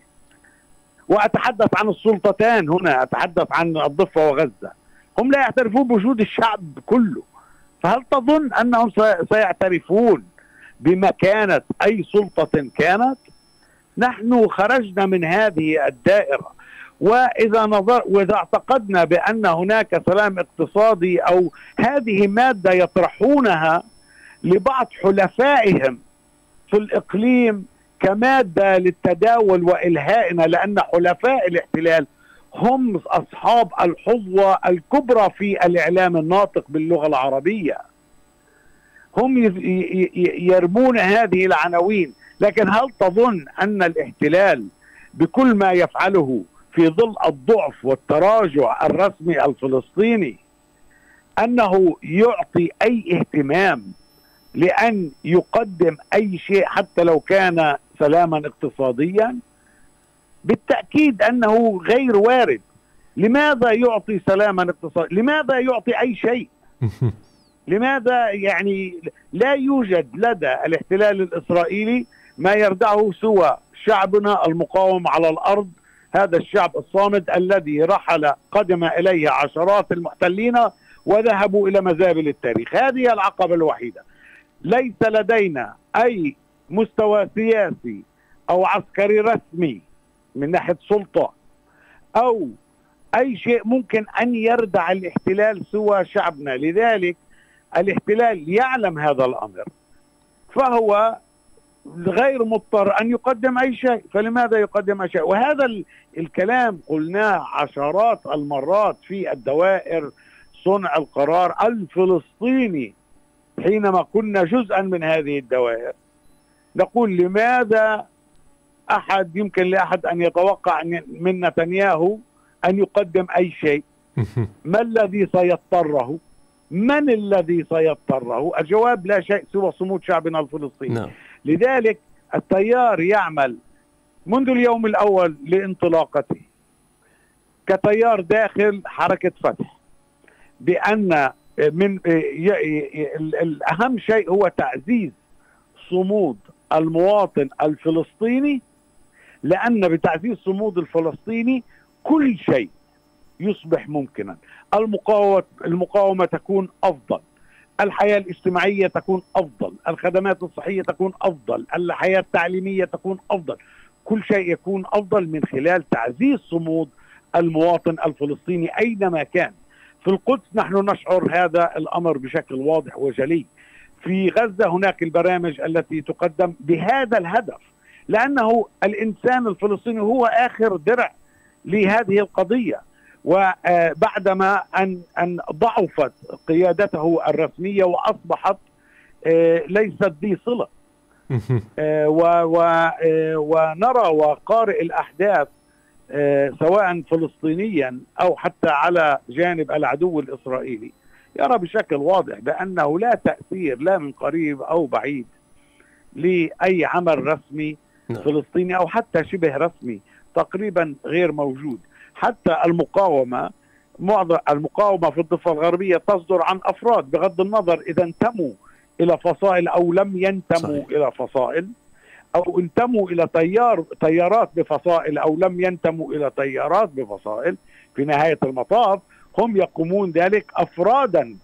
وأتحدث 1.08 1.68
عن 1.76 1.88
السلطتان 1.88 2.68
هنا 2.70 3.02
أتحدث 3.02 3.46
عن 3.50 3.76
الضفة 3.76 4.28
وغزة. 4.28 4.80
هم 5.21 5.31
لا 5.33 5.39
يعترفون 5.39 5.89
بوجود 5.89 6.21
الشعب 6.21 6.79
كله. 6.87 7.23
فهل 7.83 8.05
تظن 8.11 8.53
أنهم 8.53 8.93
سيعترفون 9.33 10.25
بمكانة 10.81 11.61
أي 11.83 12.05
سلطة 12.12 12.68
كانت؟ 12.79 13.18
نحن 13.99 14.49
خرجنا 14.49 15.07
من 15.07 15.25
هذه 15.25 15.87
الدائرة 15.87 16.53
وإذا 17.01 17.66
نظر 17.66 18.03
وإذا 18.07 18.35
اعتقدنا 18.35 19.05
بأن 19.05 19.47
هناك 19.47 20.03
سلام 20.07 20.39
اقتصادي 20.39 21.18
أو 21.18 21.53
هذه 21.79 22.27
مادة 22.27 22.73
يطرحونها 22.73 23.83
لبعض 24.45 24.89
حلفائهم 25.03 25.99
في 26.71 26.77
الإقليم 26.77 27.66
كمادة 28.01 28.79
للتداول 28.79 29.62
وإلهائنا 29.64 30.43
لأن 30.43 30.81
حلفاء 30.81 31.49
الاحتلال 31.49 32.07
هم 32.55 32.96
أصحاب 33.07 33.70
الحظوة 33.80 34.59
الكبرى 34.66 35.30
في 35.38 35.66
الإعلام 35.66 36.16
الناطق 36.16 36.64
باللغة 36.68 37.07
العربية. 37.07 37.78
هم 39.16 39.38
يرمون 40.38 40.98
هذه 40.98 41.46
العناوين. 41.46 42.12
لكن 42.40 42.68
هل 42.68 42.90
تظن 43.01 43.44
أن 43.62 43.82
الاحتلال 43.82 44.66
بكل 45.14 45.55
ما 45.55 45.72
يفعله 45.72 46.44
في 46.72 46.88
ظل 46.88 47.14
الضعف 47.26 47.84
والتراجع 47.84 48.86
الرسمي 48.86 49.44
الفلسطيني 49.44 50.36
أنه 51.38 51.96
يعطي 52.03 52.68
أي 52.82 53.05
اهتمام 53.12 53.82
لأن 54.55 55.11
يقدم 55.24 55.96
أي 56.14 56.38
شيء 56.38 56.64
حتى 56.66 57.03
لو 57.03 57.20
كان 57.20 57.76
سلاما 57.98 58.38
اقتصاديا؟ 58.38 59.36
بالتأكيد 60.45 61.22
أنه 61.22 61.80
غير 61.88 62.16
وارد. 62.16 62.61
لماذا 63.16 63.72
يعطي 63.72 64.20
سلاما 64.26 64.62
اقتصاديا 64.62 65.18
لماذا 65.22 65.59
يعطي 65.59 66.01
أي 66.01 66.14
شيء؟ 66.14 66.49
لماذا 67.68 68.30
يعني 68.30 68.95
لا 69.32 69.53
يوجد 69.53 70.09
لدى 70.14 70.55
الاحتلال 70.66 71.22
الإسرائيلي 71.22 72.07
ما 72.38 72.53
يردعه 72.53 73.11
سوى 73.20 73.57
شعبنا 73.84 74.47
المقاوم 74.47 75.09
على 75.09 75.28
الأرض 75.28 75.70
هذا 76.14 76.36
الشعب 76.36 76.76
الصامد 76.76 77.30
الذي 77.30 77.82
رحل 77.82 78.32
قدم 78.53 78.84
إليه 78.84 79.30
عشرات 79.30 79.93
المحتلين 79.93 80.55
وذهبوا 81.07 81.68
إلى 81.68 81.80
مزابل 81.80 82.28
التاريخ. 82.28 82.74
هذه 82.74 83.12
العقبة 83.12 83.55
الوحيدة. 83.55 84.05
ليس 84.62 85.03
لدينا 85.03 85.74
أي 85.97 86.36
مستوى 86.70 87.28
سياسي 87.34 88.03
أو 88.51 88.66
عسكري 88.66 89.20
رسمي 89.20 89.80
من 90.35 90.51
ناحية 90.51 90.78
سلطة 90.89 91.33
أو 92.16 92.49
أي 93.14 93.37
شيء 93.37 93.61
ممكن 93.64 94.07
أن 94.20 94.35
يردع 94.35 94.93
الاحتلال 94.93 95.66
سوى 95.72 96.05
شعبنا. 96.05 96.51
لذلك 96.51 97.16
الاحتلال 97.76 98.49
يعلم 98.49 98.99
هذا 98.99 99.24
الأمر. 99.24 99.64
فهو 100.55 101.16
غير 101.97 102.45
مضطر 102.45 103.01
أن 103.01 103.11
يقدم 103.11 103.59
أي 103.59 103.76
شيء. 103.76 104.05
فلماذا 104.12 104.59
يقدم 104.59 105.03
أي 105.03 105.09
شيء؟ 105.09 105.22
وهذا 105.22 105.83
الكلام 106.18 106.81
قلناه 106.87 107.47
عشرات 107.55 108.26
المرات 108.26 108.97
في 109.07 109.33
الدوائر 109.33 110.11
صنع 110.64 110.97
القرار 110.97 111.55
الفلسطيني 111.62 112.95
حينما 113.62 114.03
كنا 114.03 114.45
جزءا 114.45 114.81
من 114.81 115.05
هذه 115.05 115.39
الدوائر. 115.39 115.93
نقول 116.76 117.16
لماذا 117.16 118.07
أحد 118.91 119.36
يمكن 119.36 119.66
لأحد 119.66 120.07
أن 120.07 120.22
يتوقع 120.22 120.82
من 121.20 121.47
نتنياهو 121.47 122.18
أن 122.64 122.78
يقدم 122.78 123.26
أي 123.36 123.51
شيء. 123.51 123.84
ما 124.64 124.80
الذي 124.80 125.28
سيضطره؟ 125.32 126.18
من 126.70 127.11
الذي 127.11 127.66
سيضطره؟ 127.68 128.53
الجواب 128.61 129.07
لا 129.07 129.20
شيء 129.20 129.45
سوى 129.53 129.72
صمود 129.72 130.05
شعبنا 130.05 130.41
الفلسطيني. 130.41 130.95
نعم. 130.95 131.11
لذلك 131.45 131.99
التيار 132.34 133.01
يعمل 133.01 133.57
منذ 134.26 134.51
اليوم 134.51 134.86
الأول 134.86 135.36
لانطلاقته 135.47 136.41
كتيار 137.66 138.20
داخل 138.20 138.82
حركة 138.86 139.32
فتح 139.45 139.76
بأن 140.61 141.30
من 141.72 141.99
الأهم 143.43 143.99
شيء 143.99 144.30
هو 144.30 144.53
تعزيز 144.57 145.11
صمود 145.91 146.36
المواطن 146.72 147.49
الفلسطيني 147.62 148.62
لأن 149.43 149.88
بتعزيز 149.88 150.38
صمود 150.38 150.78
الفلسطيني 150.78 151.62
كل 152.05 152.38
شيء 152.38 152.68
يصبح 153.41 153.88
ممكنا. 153.88 154.36
المقاومة, 154.74 155.43
المقاومة 155.64 156.24
تكون 156.24 156.68
أفضل. 156.84 157.20
الحياة 157.80 158.18
الاجتماعية 158.18 158.86
تكون 158.86 159.22
أفضل. 159.36 159.72
الخدمات 159.88 160.43
الصحية 160.43 160.82
تكون 160.82 161.12
أفضل. 161.22 161.66
الحياة 161.76 162.20
التعليمية 162.20 162.84
تكون 162.84 163.18
أفضل. 163.30 163.57
كل 164.05 164.22
شيء 164.24 164.53
يكون 164.53 164.84
أفضل 164.86 165.26
من 165.26 165.45
خلال 165.45 165.91
تعزيز 165.91 166.38
صمود 166.38 166.88
المواطن 167.36 167.97
الفلسطيني 168.07 168.78
أينما 168.78 169.22
كان. 169.22 169.53
في 170.05 170.11
القدس 170.11 170.45
نحن 170.55 170.91
نشعر 170.91 171.28
هذا 171.32 171.70
الأمر 171.76 172.18
بشكل 172.18 172.55
واضح 172.55 172.99
وجلي. 172.99 173.47
في 174.03 174.28
غزة 174.28 174.68
هناك 174.68 175.03
البرامج 175.03 175.61
التي 175.61 176.01
تقدم 176.01 176.53
بهذا 176.61 177.18
الهدف. 177.18 177.61
لأنه 178.11 178.66
الإنسان 178.84 179.46
الفلسطيني 179.46 180.00
هو 180.00 180.26
آخر 180.26 180.76
درع 180.76 181.12
لهذه 181.64 182.18
القضية 182.18 182.80
وبعدما 183.24 184.62
ان 184.78 185.00
أن 185.18 185.38
ضعفت 185.52 186.12
قيادته 186.48 187.20
الرسمية 187.28 187.84
وأصبحت 187.84 188.56
آه، 189.26 189.62
ليست 189.68 190.12
ذي 190.22 190.38
صلة 190.44 190.66
آه، 191.78 192.94
آه، 193.02 193.36
ونرى 193.36 194.08
وقارئ 194.08 194.82
الأحداث 194.82 195.48
سواء 196.58 197.02
فلسطينيا 197.11 198.00
أو 198.20 198.36
حتى 198.36 198.68
على 198.68 199.18
جانب 199.28 199.70
العدو 199.70 200.20
الإسرائيلي 200.20 200.92
يرى 201.38 201.58
بشكل 201.58 201.96
واضح 201.96 202.38
بأنه 202.38 202.98
لا 202.98 203.20
تأثير 203.24 203.78
لا 203.78 203.98
من 203.98 204.12
قريب 204.12 204.62
أو 204.62 204.86
بعيد 204.86 205.26
لأي 206.12 206.84
عمل 206.84 207.26
رسمي. 207.26 207.76
فلسطيني 208.14 208.76
أو 208.76 208.88
حتى 208.88 209.24
شبه 209.24 209.56
رسمي 209.56 210.00
تقريبا 210.34 210.94
غير 211.06 211.32
موجود. 211.32 211.78
حتى 212.14 212.56
المقاومة 212.66 213.50
معظم 213.98 214.36
المقاومة 214.48 215.11
في 215.11 215.20
الضفة 215.20 215.52
الغربية 215.52 215.96
تصدر 215.96 216.42
عن 216.42 216.61
أفراد 216.64 217.11
بغض 217.11 217.40
النظر 217.40 217.80
إذا 217.88 218.02
انتموا 218.02 218.52
إلى 219.00 219.18
فصائل 219.18 219.68
أو 219.68 219.92
لم 219.92 220.12
ينتموا 220.16 220.76
صحيح. 220.76 220.86
إلى 220.90 221.11
فصائل 221.18 221.68
أو 222.34 222.58
انتموا 222.58 223.11
إلى 223.11 223.28
تيار 223.34 223.84
تيارات 224.00 224.50
بفصائل 224.56 225.18
أو 225.18 225.36
لم 225.36 225.61
ينتموا 225.61 226.12
إلى 226.12 226.30
تيارات 226.36 226.88
بفصائل. 226.88 227.56
في 227.94 228.04
نهاية 228.04 228.38
المطاف 228.42 229.00
هم 229.38 229.56
يقومون 229.56 230.11
ذلك 230.11 230.46
افرادا 230.56 231.36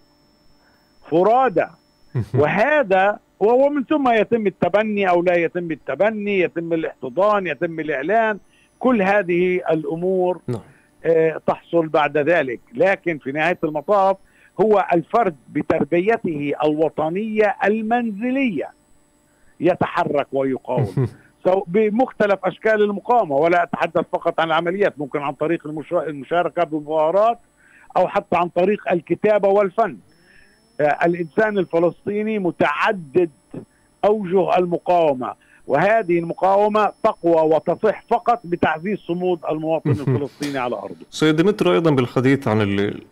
فرادى 1.11 1.65
وهذا 2.39 3.19
ومن 3.39 3.83
ثم 3.83 4.09
يتم 4.09 4.47
التبني 4.47 5.09
أو 5.09 5.23
لا 5.23 5.35
يتم 5.35 5.71
التبني 5.71 6.39
يتم 6.39 6.73
الاحتضان 6.73 7.47
يتم 7.47 7.79
الإعلان. 7.79 8.39
كل 8.79 9.01
هذه 9.01 9.61
الأمور 9.71 10.41
نعم. 10.47 10.61
آه، 11.05 11.41
تحصل 11.47 11.87
بعد 11.87 12.17
ذلك. 12.17 12.59
لكن 12.73 13.17
في 13.17 13.31
نهاية 13.31 13.57
المطاف 13.63 14.17
هو 14.61 14.85
الفرد 14.93 15.35
بتربيته 15.49 16.53
الوطنية 16.63 17.55
المنزلية 17.65 18.69
يتحرك 19.59 20.27
ويقاوم. 20.31 21.07
بمختلف 21.67 22.39
أشكال 22.45 22.81
المقاومة. 22.81 23.35
ولا 23.35 23.63
أتحدث 23.63 24.05
فقط 24.11 24.39
عن 24.39 24.47
العمليات 24.47 24.99
ممكن 24.99 25.19
عن 25.19 25.33
طريق 25.33 25.67
المشاركة 25.91 26.63
بالمظاهرات 26.63 27.37
أو 27.97 28.07
حتى 28.07 28.37
عن 28.37 28.47
طريق 28.47 28.91
الكتابة 28.91 29.49
والفن. 29.49 29.97
آه، 30.81 30.97
الإنسان 31.05 31.57
الفلسطيني 31.57 32.39
متعدد 32.39 33.29
أوجه 34.05 34.57
المقاومة 34.57 35.33
وهذه 35.67 36.19
المقاومة 36.19 36.91
تقوى 37.03 37.41
وتصح 37.55 38.03
فقط 38.09 38.41
بتعزيز 38.43 38.97
صمود 38.99 39.39
المواطن 39.51 39.91
الفلسطيني 39.91 40.57
على 40.57 40.75
أرضه. 40.75 40.95
سيد 41.11 41.35
ديمترو 41.35 41.73
أيضا 41.73 41.91
بالحديث 41.91 42.47
عن 42.47 42.61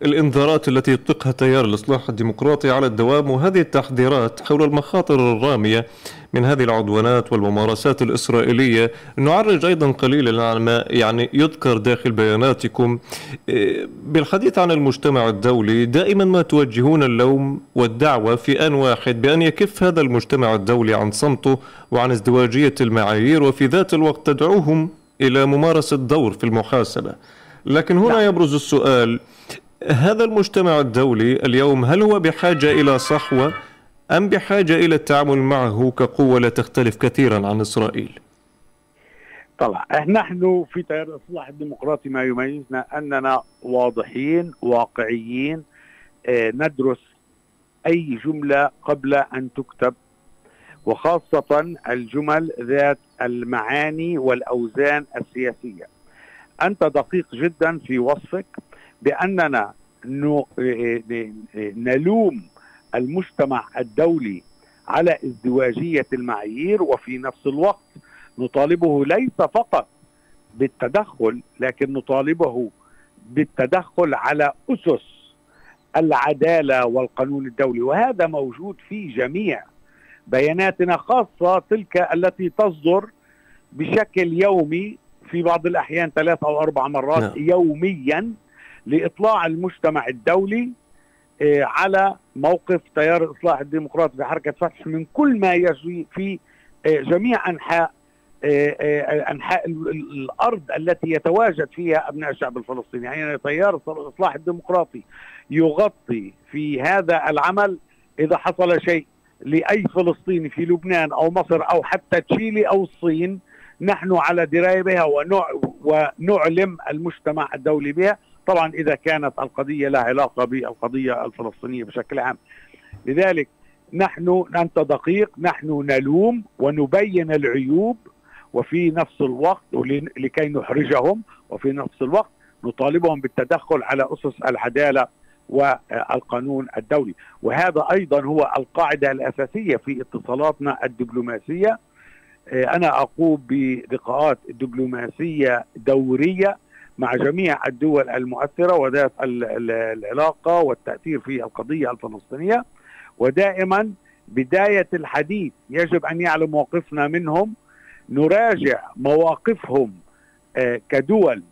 الإنذارات 0.02 0.68
التي 0.68 0.92
يطلقها 0.92 1.32
تيار 1.32 1.64
الإصلاح 1.64 2.08
الديمقراطي 2.08 2.70
على 2.70 2.86
الدوام 2.86 3.30
وهذه 3.30 3.60
التحذيرات 3.60 4.40
حول 4.40 4.62
المخاطر 4.62 5.14
الرامية 5.32 5.86
من 6.32 6.44
هذه 6.44 6.64
العدوانات 6.64 7.32
والممارسات 7.32 8.02
الإسرائيلية. 8.02 8.92
نعرج 9.16 9.64
أيضا 9.64 9.90
قليلا 9.90 10.42
على 10.42 10.60
ما 10.60 10.84
يعني 10.90 11.30
يذكر 11.32 11.78
داخل 11.78 12.12
بياناتكم. 12.12 12.98
إيه، 13.48 13.88
بالحديث 14.06 14.58
عن 14.58 14.70
المجتمع 14.70 15.28
الدولي 15.28 15.86
دائما 15.86 16.24
ما 16.24 16.42
توجهون 16.42 17.02
اللوم 17.02 17.60
والدعوة 17.74 18.36
في 18.36 18.66
آن 18.66 18.74
واحد 18.74 19.22
بأن 19.22 19.42
يكف 19.42 19.82
هذا 19.82 20.00
المجتمع 20.00 20.54
الدولي 20.54 20.94
عن 20.94 21.10
صمته 21.10 21.58
وعن 21.90 22.10
ازدواجية 22.10 22.74
المعايير 22.80 23.42
وفي 23.42 23.66
ذات 23.66 23.94
الوقت 23.94 24.26
تدعوهم 24.26 24.90
إلى 25.20 25.46
ممارسة 25.46 25.96
دور 25.96 26.32
في 26.32 26.44
المحاسبة. 26.44 27.14
لكن 27.66 27.98
هنا 27.98 28.14
نعم. 28.14 28.28
يبرز 28.28 28.54
السؤال 28.54 29.20
هذا 29.88 30.24
المجتمع 30.24 30.80
الدولي 30.80 31.32
اليوم 31.32 31.84
هل 31.84 32.02
هو 32.02 32.20
بحاجة 32.20 32.72
إلى 32.72 32.98
صحوة؟ 32.98 33.52
أم 34.10 34.28
بحاجة 34.28 34.74
إلى 34.74 34.94
التعامل 34.94 35.38
معه 35.38 35.90
كقوة 35.90 36.40
لا 36.40 36.48
تختلف 36.48 36.96
كثيرا 36.96 37.46
عن 37.48 37.60
إسرائيل؟ 37.60 38.20
طبعا 39.58 39.84
نحن 40.08 40.64
في 40.72 40.82
تيار 40.82 41.02
الإصلاح 41.02 41.48
الديمقراطي 41.48 42.08
ما 42.08 42.24
يميزنا 42.24 42.98
أننا 42.98 43.42
واضحين 43.62 44.52
واقعيين 44.62 45.62
آه، 46.26 46.50
ندرس 46.54 46.98
أي 47.86 48.18
جملة 48.24 48.70
قبل 48.82 49.14
أن 49.14 49.48
تكتب 49.56 49.94
وخاصة 50.86 51.76
الجمل 51.88 52.52
ذات 52.60 52.98
المعاني 53.22 54.18
والأوزان 54.18 55.04
السياسية. 55.16 55.86
أنت 56.62 56.84
دقيق 56.84 57.26
جدا 57.34 57.78
في 57.78 57.98
وصفك 57.98 58.46
بأننا 59.02 59.72
آه، 60.04 61.02
آه، 61.10 61.32
نلوم 61.56 62.42
المجتمع 62.96 63.64
الدولي 63.78 64.42
على 64.88 65.18
ازدواجية 65.24 66.06
المعايير 66.12 66.82
وفي 66.82 67.18
نفس 67.18 67.46
الوقت 67.46 67.78
نطالبه 68.38 69.04
ليس 69.04 69.36
فقط 69.38 69.86
بالتدخل 70.54 71.40
لكن 71.60 71.92
نطالبه 71.92 72.70
بالتدخل 73.30 74.14
على 74.14 74.52
أسس 74.70 75.16
العدالة 75.96 76.86
والقانون 76.86 77.46
الدولي 77.46 77.80
وهذا 77.80 78.26
موجود 78.26 78.76
في 78.88 79.08
جميع 79.08 79.64
بياناتنا 80.26 80.96
خاصة 80.96 81.62
تلك 81.70 82.08
التي 82.14 82.52
تصدر 82.58 83.10
بشكل 83.72 84.42
يومي 84.42 84.98
في 85.30 85.42
بعض 85.42 85.66
الأحيان 85.66 86.10
ثلاث 86.10 86.44
أو 86.44 86.60
أربع 86.60 86.88
مرات 86.88 87.22
نعم. 87.22 87.48
يوميا 87.48 88.32
لإطلاع 88.86 89.46
المجتمع 89.46 90.06
الدولي 90.08 90.70
آه، 91.42 91.64
على 91.64 92.16
موقف 92.36 92.80
تيار 92.94 93.24
الاصلاح 93.24 93.60
الديمقراطي 93.60 94.16
بحركه 94.16 94.50
فتح 94.50 94.86
من 94.86 95.06
كل 95.12 95.40
ما 95.40 95.54
يجري 95.54 96.06
في 96.14 96.38
آه، 96.86 97.00
جميع 97.00 97.48
أنحاء 97.50 97.90
آه، 98.44 99.30
أنحاء 99.30 99.66
الأرض 99.70 100.62
التي 100.76 101.10
يتواجد 101.10 101.68
فيها 101.74 102.08
أبناء 102.08 102.30
الشعب 102.30 102.58
الفلسطيني. 102.58 103.04
يعني 103.04 103.38
تيار 103.38 103.80
الاصلاح 103.88 104.34
الديمقراطي 104.34 105.02
يغطي 105.50 106.32
في 106.50 106.82
هذا 106.82 107.30
العمل 107.30 107.78
إذا 108.18 108.36
حصل 108.36 108.80
شيء 108.80 109.06
لأي 109.40 109.84
فلسطيني 109.94 110.48
في 110.48 110.64
لبنان 110.64 111.12
أو 111.12 111.30
مصر 111.30 111.62
أو 111.70 111.82
حتى 111.82 112.20
تشيلي 112.20 112.62
أو 112.62 112.84
الصين 112.84 113.40
نحن 113.80 114.16
على 114.16 114.46
دراية 114.46 114.82
بها 114.82 115.04
ونعلم 115.84 116.76
المجتمع 116.90 117.48
الدولي 117.54 117.92
بها. 117.92 118.18
طبعا 118.46 118.72
إذا 118.74 118.94
كانت 118.94 119.32
القضية 119.38 119.88
لها 119.88 120.00
علاقة 120.00 120.44
بالقضية 120.44 121.24
الفلسطينية 121.24 121.84
بشكل 121.84 122.18
عام. 122.18 122.38
لذلك 123.06 123.48
نحن 123.92 124.44
أنت 124.56 124.78
دقيق 124.78 125.30
نحن 125.38 125.86
نلوم 125.90 126.44
ونبين 126.58 127.32
العيوب 127.32 127.96
وفي 128.52 128.90
نفس 128.90 129.20
الوقت 129.20 129.62
لكي 130.16 130.48
نحرجهم 130.48 131.22
وفي 131.50 131.72
نفس 131.72 132.02
الوقت 132.02 132.30
نطالبهم 132.64 133.20
بالتدخل 133.20 133.82
على 133.82 134.08
أسس 134.12 134.42
العدالة 134.48 135.06
والقانون 135.48 136.66
الدولي. 136.76 137.14
وهذا 137.42 137.86
أيضا 137.92 138.24
هو 138.24 138.52
القاعدة 138.58 139.10
الأساسية 139.10 139.76
في 139.76 140.00
اتصالاتنا 140.00 140.78
الدبلوماسية. 140.84 141.78
أنا 142.52 142.88
أقوم 142.88 143.42
بلقاءات 143.48 144.38
دبلوماسية 144.48 145.64
دورية 145.76 146.56
مع 146.98 147.14
جميع 147.14 147.58
الدول 147.66 148.10
المؤثرة 148.10 148.74
وذات 148.74 149.12
العلاقة 149.22 150.60
والتأثير 150.60 151.20
في 151.20 151.44
القضية 151.44 151.90
الفلسطينية. 151.90 152.64
ودائما 153.18 153.92
بداية 154.28 154.88
الحديث 154.94 155.52
يجب 155.70 156.06
أن 156.06 156.20
يعلم 156.20 156.50
موقفنا 156.50 157.08
منهم. 157.08 157.54
نراجع 158.08 158.80
مواقفهم 158.96 159.92
آه، 160.56 160.80
كدول 160.88 161.42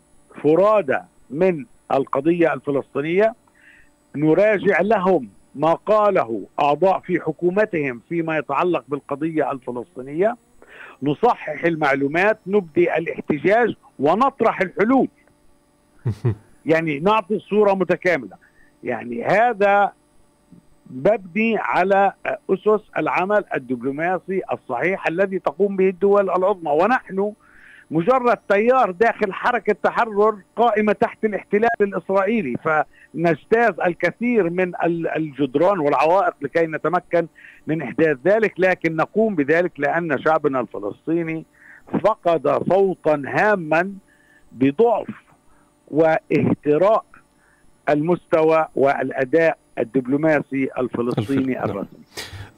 فرادى 0.43 0.99
من 1.29 1.65
القضية 1.91 2.53
الفلسطينية. 2.53 3.35
نراجع 4.15 4.81
لهم 4.81 5.29
ما 5.55 5.73
قاله 5.73 6.43
أعضاء 6.59 6.99
في 6.99 7.19
حكومتهم 7.19 8.01
فيما 8.09 8.37
يتعلق 8.37 8.83
بالقضية 8.87 9.51
الفلسطينية. 9.51 10.35
نصحح 11.03 11.63
المعلومات 11.65 12.39
نبدي 12.47 12.97
الاحتجاج 12.97 13.75
ونطرح 13.99 14.61
الحلول. 14.61 15.07
يعني 16.65 16.99
نعطي 16.99 17.39
صورة 17.39 17.73
متكاملة. 17.73 18.37
يعني 18.83 19.23
هذا 19.23 19.91
مبني 20.89 21.57
على 21.57 22.13
أسس 22.49 22.81
العمل 22.97 23.43
الدبلوماسي 23.55 24.41
الصحيح 24.53 25.07
الذي 25.07 25.39
تقوم 25.39 25.75
به 25.75 25.89
الدول 25.89 26.29
العظمى. 26.29 26.71
ونحن 26.71 27.33
مجرد 27.91 28.37
تيار 28.49 28.91
داخل 28.91 29.33
حركة 29.33 29.75
تحرر 29.83 30.37
قائمة 30.55 30.93
تحت 30.93 31.25
الاحتلال 31.25 31.69
الإسرائيلي. 31.81 32.55
فنجتاز 32.63 33.79
الكثير 33.79 34.49
من 34.49 34.71
الجدران 35.15 35.79
والعوائق 35.79 36.33
لكي 36.41 36.67
نتمكن 36.67 37.27
من 37.67 37.81
إحداث 37.81 38.17
ذلك 38.25 38.53
لكن 38.57 38.95
نقوم 38.95 39.35
بذلك 39.35 39.79
لأن 39.79 40.21
شعبنا 40.21 40.59
الفلسطيني 40.59 41.45
فقد 42.03 42.63
صوتا 42.69 43.23
هاما 43.25 43.93
بضعف 44.51 45.24
واهتراء 45.87 47.05
المستوى 47.89 48.67
والأداء 48.75 49.57
الدبلوماسي 49.79 50.67
الفلسطيني 50.79 51.53
نعم. 51.53 51.63
الرسمي. 51.63 51.99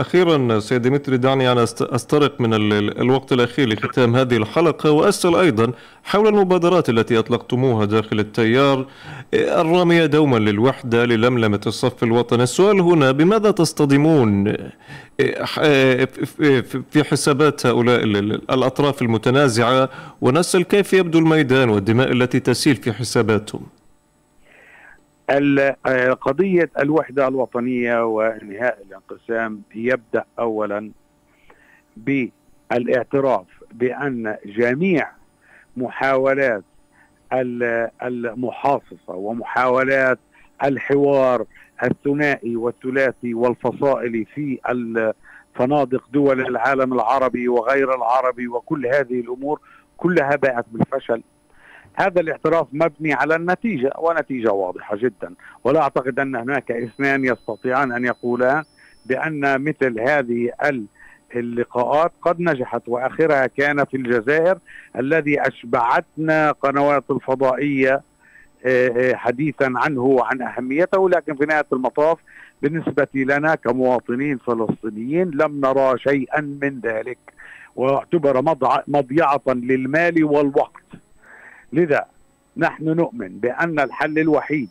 أخيرا 0.02 0.60
سيد 0.60 0.82
ديمتري 0.82 1.18
دعني 1.18 1.52
ان 1.52 1.58
استرق 1.82 2.42
من 2.42 2.54
الوقت 3.02 3.34
الأخير 3.34 3.70
لختام 3.70 4.16
هذه 4.16 4.38
الحلقة 4.38 4.92
وأسأل 4.92 5.36
أيضا 5.36 5.72
حول 6.04 6.28
المبادرات 6.28 6.90
التي 6.90 7.20
أطلقتموها 7.20 7.86
داخل 7.86 8.20
التيار 8.20 8.86
الراميه 9.34 10.06
دوما 10.06 10.38
للوحدة 10.38 11.06
للملمة 11.06 11.62
الصف 11.68 12.04
الوطني، 12.04 12.44
السؤال 12.44 12.80
هنا 12.82 13.12
بماذا 13.12 13.52
تصطدمون 13.52 14.54
في 16.92 17.04
حسابات 17.04 17.66
هؤلاء 17.66 18.04
الأطراف 18.04 19.02
المتنازعة 19.02 19.90
ونسال 20.22 20.64
كيف 20.64 20.94
يبدو 20.94 21.20
الميدان 21.20 21.70
والدماء 21.70 22.12
التي 22.12 22.40
تسيل 22.40 22.76
في 22.76 22.94
حساباتهم؟ 22.94 23.62
آه، 25.30 26.14
قضية 26.14 26.70
الوحدة 26.80 27.28
الوطنية 27.28 28.06
وانهاء 28.06 28.78
الانقسام 28.88 29.62
يبدأ 29.76 30.26
أولا 30.40 30.92
بالاعتراف 31.98 33.46
بأن 33.72 34.38
جميع 34.46 35.12
محاولات 35.78 36.64
المحاصصة 38.04 39.14
ومحاولات 39.14 40.20
الحوار 40.64 41.46
الثنائي 41.84 42.56
والثلاثي 42.56 43.34
والفصائلي 43.34 44.26
في 44.26 44.60
فنادق 45.56 46.04
دول 46.14 46.42
العالم 46.42 46.94
العربي 46.94 47.48
وغير 47.48 47.96
العربي 47.96 48.48
وكل 48.48 48.86
هذه 48.88 49.20
الأمور 49.20 49.60
كلها 49.98 50.36
باءت 50.36 50.66
بالفشل. 50.72 51.22
هذا 51.98 52.22
الاعتراف 52.22 52.68
مبني 52.74 53.14
على 53.14 53.36
النتيجة 53.36 53.92
ونتيجة 53.98 54.52
واضحة 54.52 54.96
جدا. 54.96 55.34
ولا 55.64 55.82
أعتقد 55.82 56.20
أن 56.20 56.36
هناك 56.36 56.72
اثنان 56.72 57.26
يستطيعان 57.26 57.92
أن 57.92 58.06
يقولا 58.06 58.64
بأن 59.06 59.62
مثل 59.62 60.00
هذه 60.00 60.52
اللقاءات 61.36 62.12
قد 62.22 62.40
نجحت 62.40 62.82
وأخرها 62.88 63.48
كان 63.48 63.86
في 63.86 63.98
الجزائر 63.98 64.58
الذي 64.96 65.42
أشبعتنا 65.42 66.52
قنوات 66.52 67.04
الفضائية 67.12 68.02
آه، 68.66 68.88
آه، 68.88 69.16
حديثا 69.16 69.74
عنه 69.76 70.02
وعن 70.02 70.42
أهميته 70.42 71.10
لكن 71.10 71.36
في 71.36 71.46
نهاية 71.46 71.66
المطاف 71.74 72.18
بالنسبة 72.62 73.08
لنا 73.16 73.56
كمواطنين 73.56 74.38
فلسطينيين 74.38 75.32
لم 75.32 75.62
نرى 75.62 75.98
شيئا 75.98 76.42
من 76.42 76.80
ذلك. 76.84 77.18
واعتبر 77.76 78.56
مضيعة 78.88 79.42
للمال 79.48 80.24
والوقت. 80.24 80.84
لذا 81.74 82.06
نحن 82.58 82.84
نؤمن 82.84 83.40
بأن 83.40 83.80
الحل 83.80 84.20
الوحيد 84.20 84.70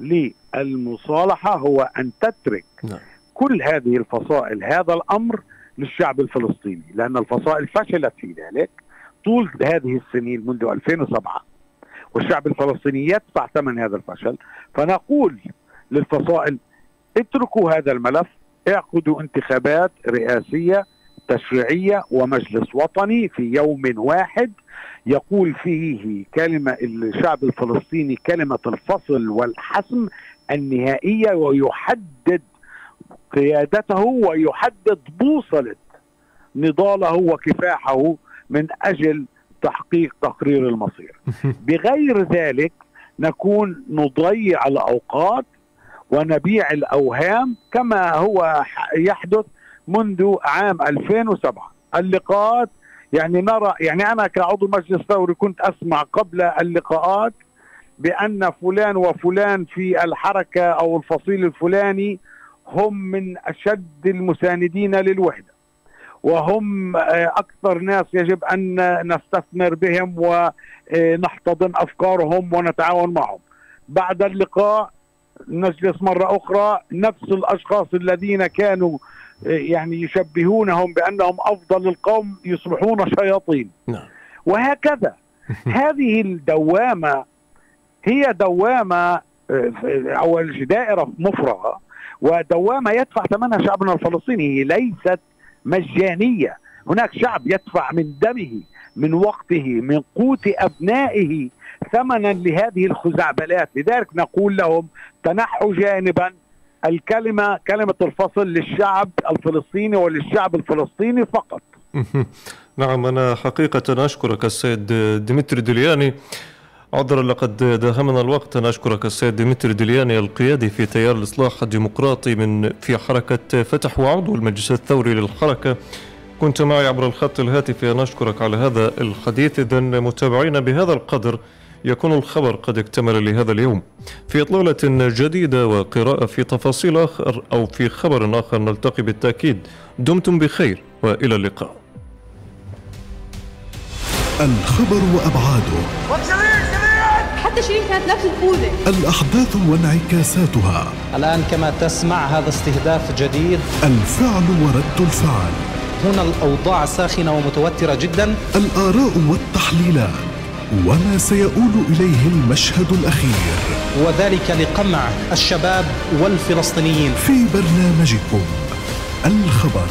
للمصالحة 0.00 1.58
هو 1.58 1.90
أن 1.98 2.10
تترك 2.20 2.64
نعم. 2.84 2.98
كل 3.34 3.62
هذه 3.62 3.96
الفصائل 3.96 4.64
هذا 4.64 4.94
الأمر 4.94 5.42
للشعب 5.78 6.20
الفلسطيني 6.20 6.82
لأن 6.94 7.16
الفصائل 7.16 7.68
فشلت 7.68 8.12
في 8.18 8.32
ذلك 8.32 8.70
طول 9.24 9.50
هذه 9.62 10.00
السنين 10.06 10.46
منذ 10.46 10.64
2007 10.64 11.44
والشعب 12.14 12.46
الفلسطيني 12.46 13.04
يدفع 13.04 13.46
ثمن 13.54 13.78
هذا 13.78 13.96
الفشل 13.96 14.36
فنقول 14.74 15.38
للفصائل 15.90 16.58
اتركوا 17.16 17.72
هذا 17.72 17.92
الملف 17.92 18.26
اعقدوا 18.68 19.20
انتخابات 19.20 19.92
رئاسية 20.08 20.84
تشريعية 21.28 22.02
ومجلس 22.10 22.74
وطني 22.74 23.28
في 23.28 23.42
يوم 23.42 23.82
واحد 23.96 24.52
يقول 25.06 25.54
فيه 25.54 26.24
كلمة 26.34 26.76
الشعب 26.82 27.44
الفلسطيني 27.44 28.16
كلمة 28.16 28.58
الفصل 28.66 29.28
والحسم 29.28 30.08
النهائية 30.50 31.32
ويحدد 31.34 32.42
قيادته 33.32 34.04
ويحدد 34.04 34.98
بوصلة 35.20 35.76
نضاله 36.56 37.14
وكفاحه 37.14 38.14
من 38.50 38.66
أجل 38.82 39.24
تحقيق 39.62 40.14
تقرير 40.22 40.68
المصير. 40.68 41.20
بغير 41.66 42.22
ذلك 42.32 42.72
نكون 43.18 43.84
نضيع 43.90 44.66
الأوقات 44.66 45.44
ونبيع 46.10 46.70
الأوهام 46.70 47.56
كما 47.72 48.14
هو 48.14 48.64
يحدث 48.96 49.44
منذ 49.88 50.34
عام 50.44 50.82
2007 50.82 51.72
اللقاءات 51.94 52.68
يعني 53.12 53.40
نرى 53.40 53.74
يعني 53.80 54.12
أنا 54.12 54.26
كعضو 54.26 54.68
مجلس 54.68 55.02
ثوري 55.08 55.34
كنت 55.34 55.60
أسمع 55.60 56.02
قبل 56.02 56.42
اللقاءات 56.42 57.32
بأن 57.98 58.50
فلان 58.62 58.96
وفلان 58.96 59.64
في 59.64 60.04
الحركة 60.04 60.62
أو 60.62 60.96
الفصيل 60.96 61.44
الفلاني 61.44 62.18
هم 62.66 62.94
من 62.94 63.36
أشد 63.38 64.06
المساندين 64.06 64.94
للوحدة. 64.94 65.58
وهم 66.22 66.96
آه، 66.96 67.32
أكثر 67.36 67.78
ناس 67.78 68.04
يجب 68.12 68.44
أن 68.44 68.76
نستثمر 69.14 69.74
بهم 69.74 70.14
ونحتضن 70.16 71.72
أفكارهم 71.74 72.54
ونتعاون 72.54 73.14
معهم. 73.14 73.38
بعد 73.88 74.22
اللقاء 74.22 74.90
نجلس 75.48 76.02
مرة 76.02 76.36
أخرى 76.36 76.78
نفس 76.92 77.22
الأشخاص 77.22 77.86
الذين 77.94 78.46
كانوا 78.46 78.98
يعني 79.42 80.02
يشبهونهم 80.02 80.92
بأنهم 80.92 81.36
أفضل 81.40 81.88
القوم 81.88 82.36
يصبحون 82.44 83.10
شياطين. 83.20 83.70
نعم. 83.86 84.06
وهكذا. 84.46 85.14
هذه 85.66 86.20
الدوامة 86.20 87.24
هي 88.04 88.32
دوامة 88.32 89.20
آه، 89.50 89.72
أو 90.06 90.42
دائرة 90.42 91.12
مفرغة 91.18 91.80
ودوامة 92.20 92.90
يدفع 92.90 93.22
ثمنها 93.22 93.66
شعبنا 93.66 93.92
الفلسطيني 93.92 94.58
هي 94.58 94.64
ليست 94.64 95.20
مجانية. 95.64 96.56
هناك 96.86 97.14
شعب 97.14 97.42
يدفع 97.46 97.92
من 97.92 98.14
دمه 98.22 98.60
من 98.96 99.14
وقته 99.14 99.64
من 99.64 100.02
قوت 100.14 100.46
أبنائه 100.46 101.48
ثمنا 101.92 102.32
لهذه 102.32 102.86
الخزعبلات. 102.86 103.68
لذلك 103.76 104.16
نقول 104.16 104.56
لهم 104.56 104.88
تنحوا 105.22 105.74
جانبا 105.74 106.32
الكلمة 106.86 107.58
كلمة 107.68 107.94
الفصل 108.02 108.46
للشعب 108.46 109.10
الفلسطيني 109.30 109.96
وللشعب 109.96 110.54
الفلسطيني 110.54 111.26
فقط. 111.26 111.62
نعم 112.76 113.06
أنا 113.06 113.34
حقيقة 113.34 114.04
أشكرك 114.04 114.44
السيد 114.44 114.92
ديمتري 115.26 115.60
دلياني 115.60 116.14
عذرا 116.94 117.22
لقد 117.22 117.56
داهمنا 117.56 118.20
الوقت. 118.20 118.56
أنا 118.56 118.68
أشكرك 118.68 119.04
السيد 119.04 119.36
ديمتري 119.36 119.72
دلياني 119.72 120.18
القيادي 120.18 120.70
في 120.70 120.86
تيار 120.86 121.16
الإصلاح 121.16 121.62
الديمقراطي 121.62 122.34
من 122.34 122.70
في 122.80 122.98
حركة 122.98 123.62
فتح 123.62 123.98
وعضو 123.98 124.34
المجلس 124.34 124.72
الثوري 124.72 125.14
للحركة. 125.14 125.76
كنت 126.40 126.62
معي 126.62 126.86
عبر 126.86 127.06
الخط 127.06 127.40
الهاتفي. 127.40 127.90
أنا 127.90 128.02
أشكرك 128.02 128.42
على 128.42 128.56
هذا 128.56 128.92
الحديث. 129.00 129.58
إذا 129.58 129.80
متابعينا 129.80 130.60
بهذا 130.60 130.92
القدر 130.92 131.38
يكون 131.84 132.12
الخبر 132.12 132.56
قد 132.56 132.78
اكتمل 132.78 133.24
لهذا 133.24 133.52
اليوم. 133.52 133.82
في 134.28 134.42
إطلالة 134.42 135.08
جديدة 135.08 135.66
وقراءة 135.66 136.26
في 136.26 136.44
تفاصيل 136.44 136.98
آخر 136.98 137.42
أو 137.52 137.66
في 137.66 137.88
خبر 137.88 138.38
آخر 138.38 138.58
نلتقي 138.58 139.02
بالتأكيد. 139.02 139.58
دمتم 139.98 140.38
بخير 140.38 140.82
وإلى 141.02 141.34
اللقاء. 141.34 141.76
الخبر 144.40 145.02
وأبعاده. 145.14 145.78
حتى 147.44 147.62
شيرين 147.62 147.82
كانت 147.88 148.08
نفس 148.08 148.24
الخوذة 148.24 148.70
الأحداث 148.86 149.56
وانعكاساتها. 149.68 150.92
الآن 151.16 151.44
كما 151.50 151.72
تسمع 151.80 152.26
هذا 152.26 152.48
استهداف 152.48 153.22
جديد. 153.22 153.60
الفعل 153.84 154.42
ورد 154.62 155.00
الفعل. 155.00 155.52
هنا 156.04 156.22
الأوضاع 156.22 156.86
ساخنة 156.86 157.36
ومتوترة 157.36 157.94
جدا. 157.94 158.34
الآراء 158.56 159.12
والتحليلات. 159.28 160.37
وما 160.86 161.18
سيؤول 161.18 161.70
إليه 161.88 162.26
المشهد 162.26 162.92
الأخير. 162.92 163.58
وذلك 164.04 164.50
لقمع 164.50 165.08
الشباب 165.32 165.84
والفلسطينيين. 166.20 167.12
في 167.14 167.32
برنامجكم 167.54 168.40
الخبر. 169.26 169.88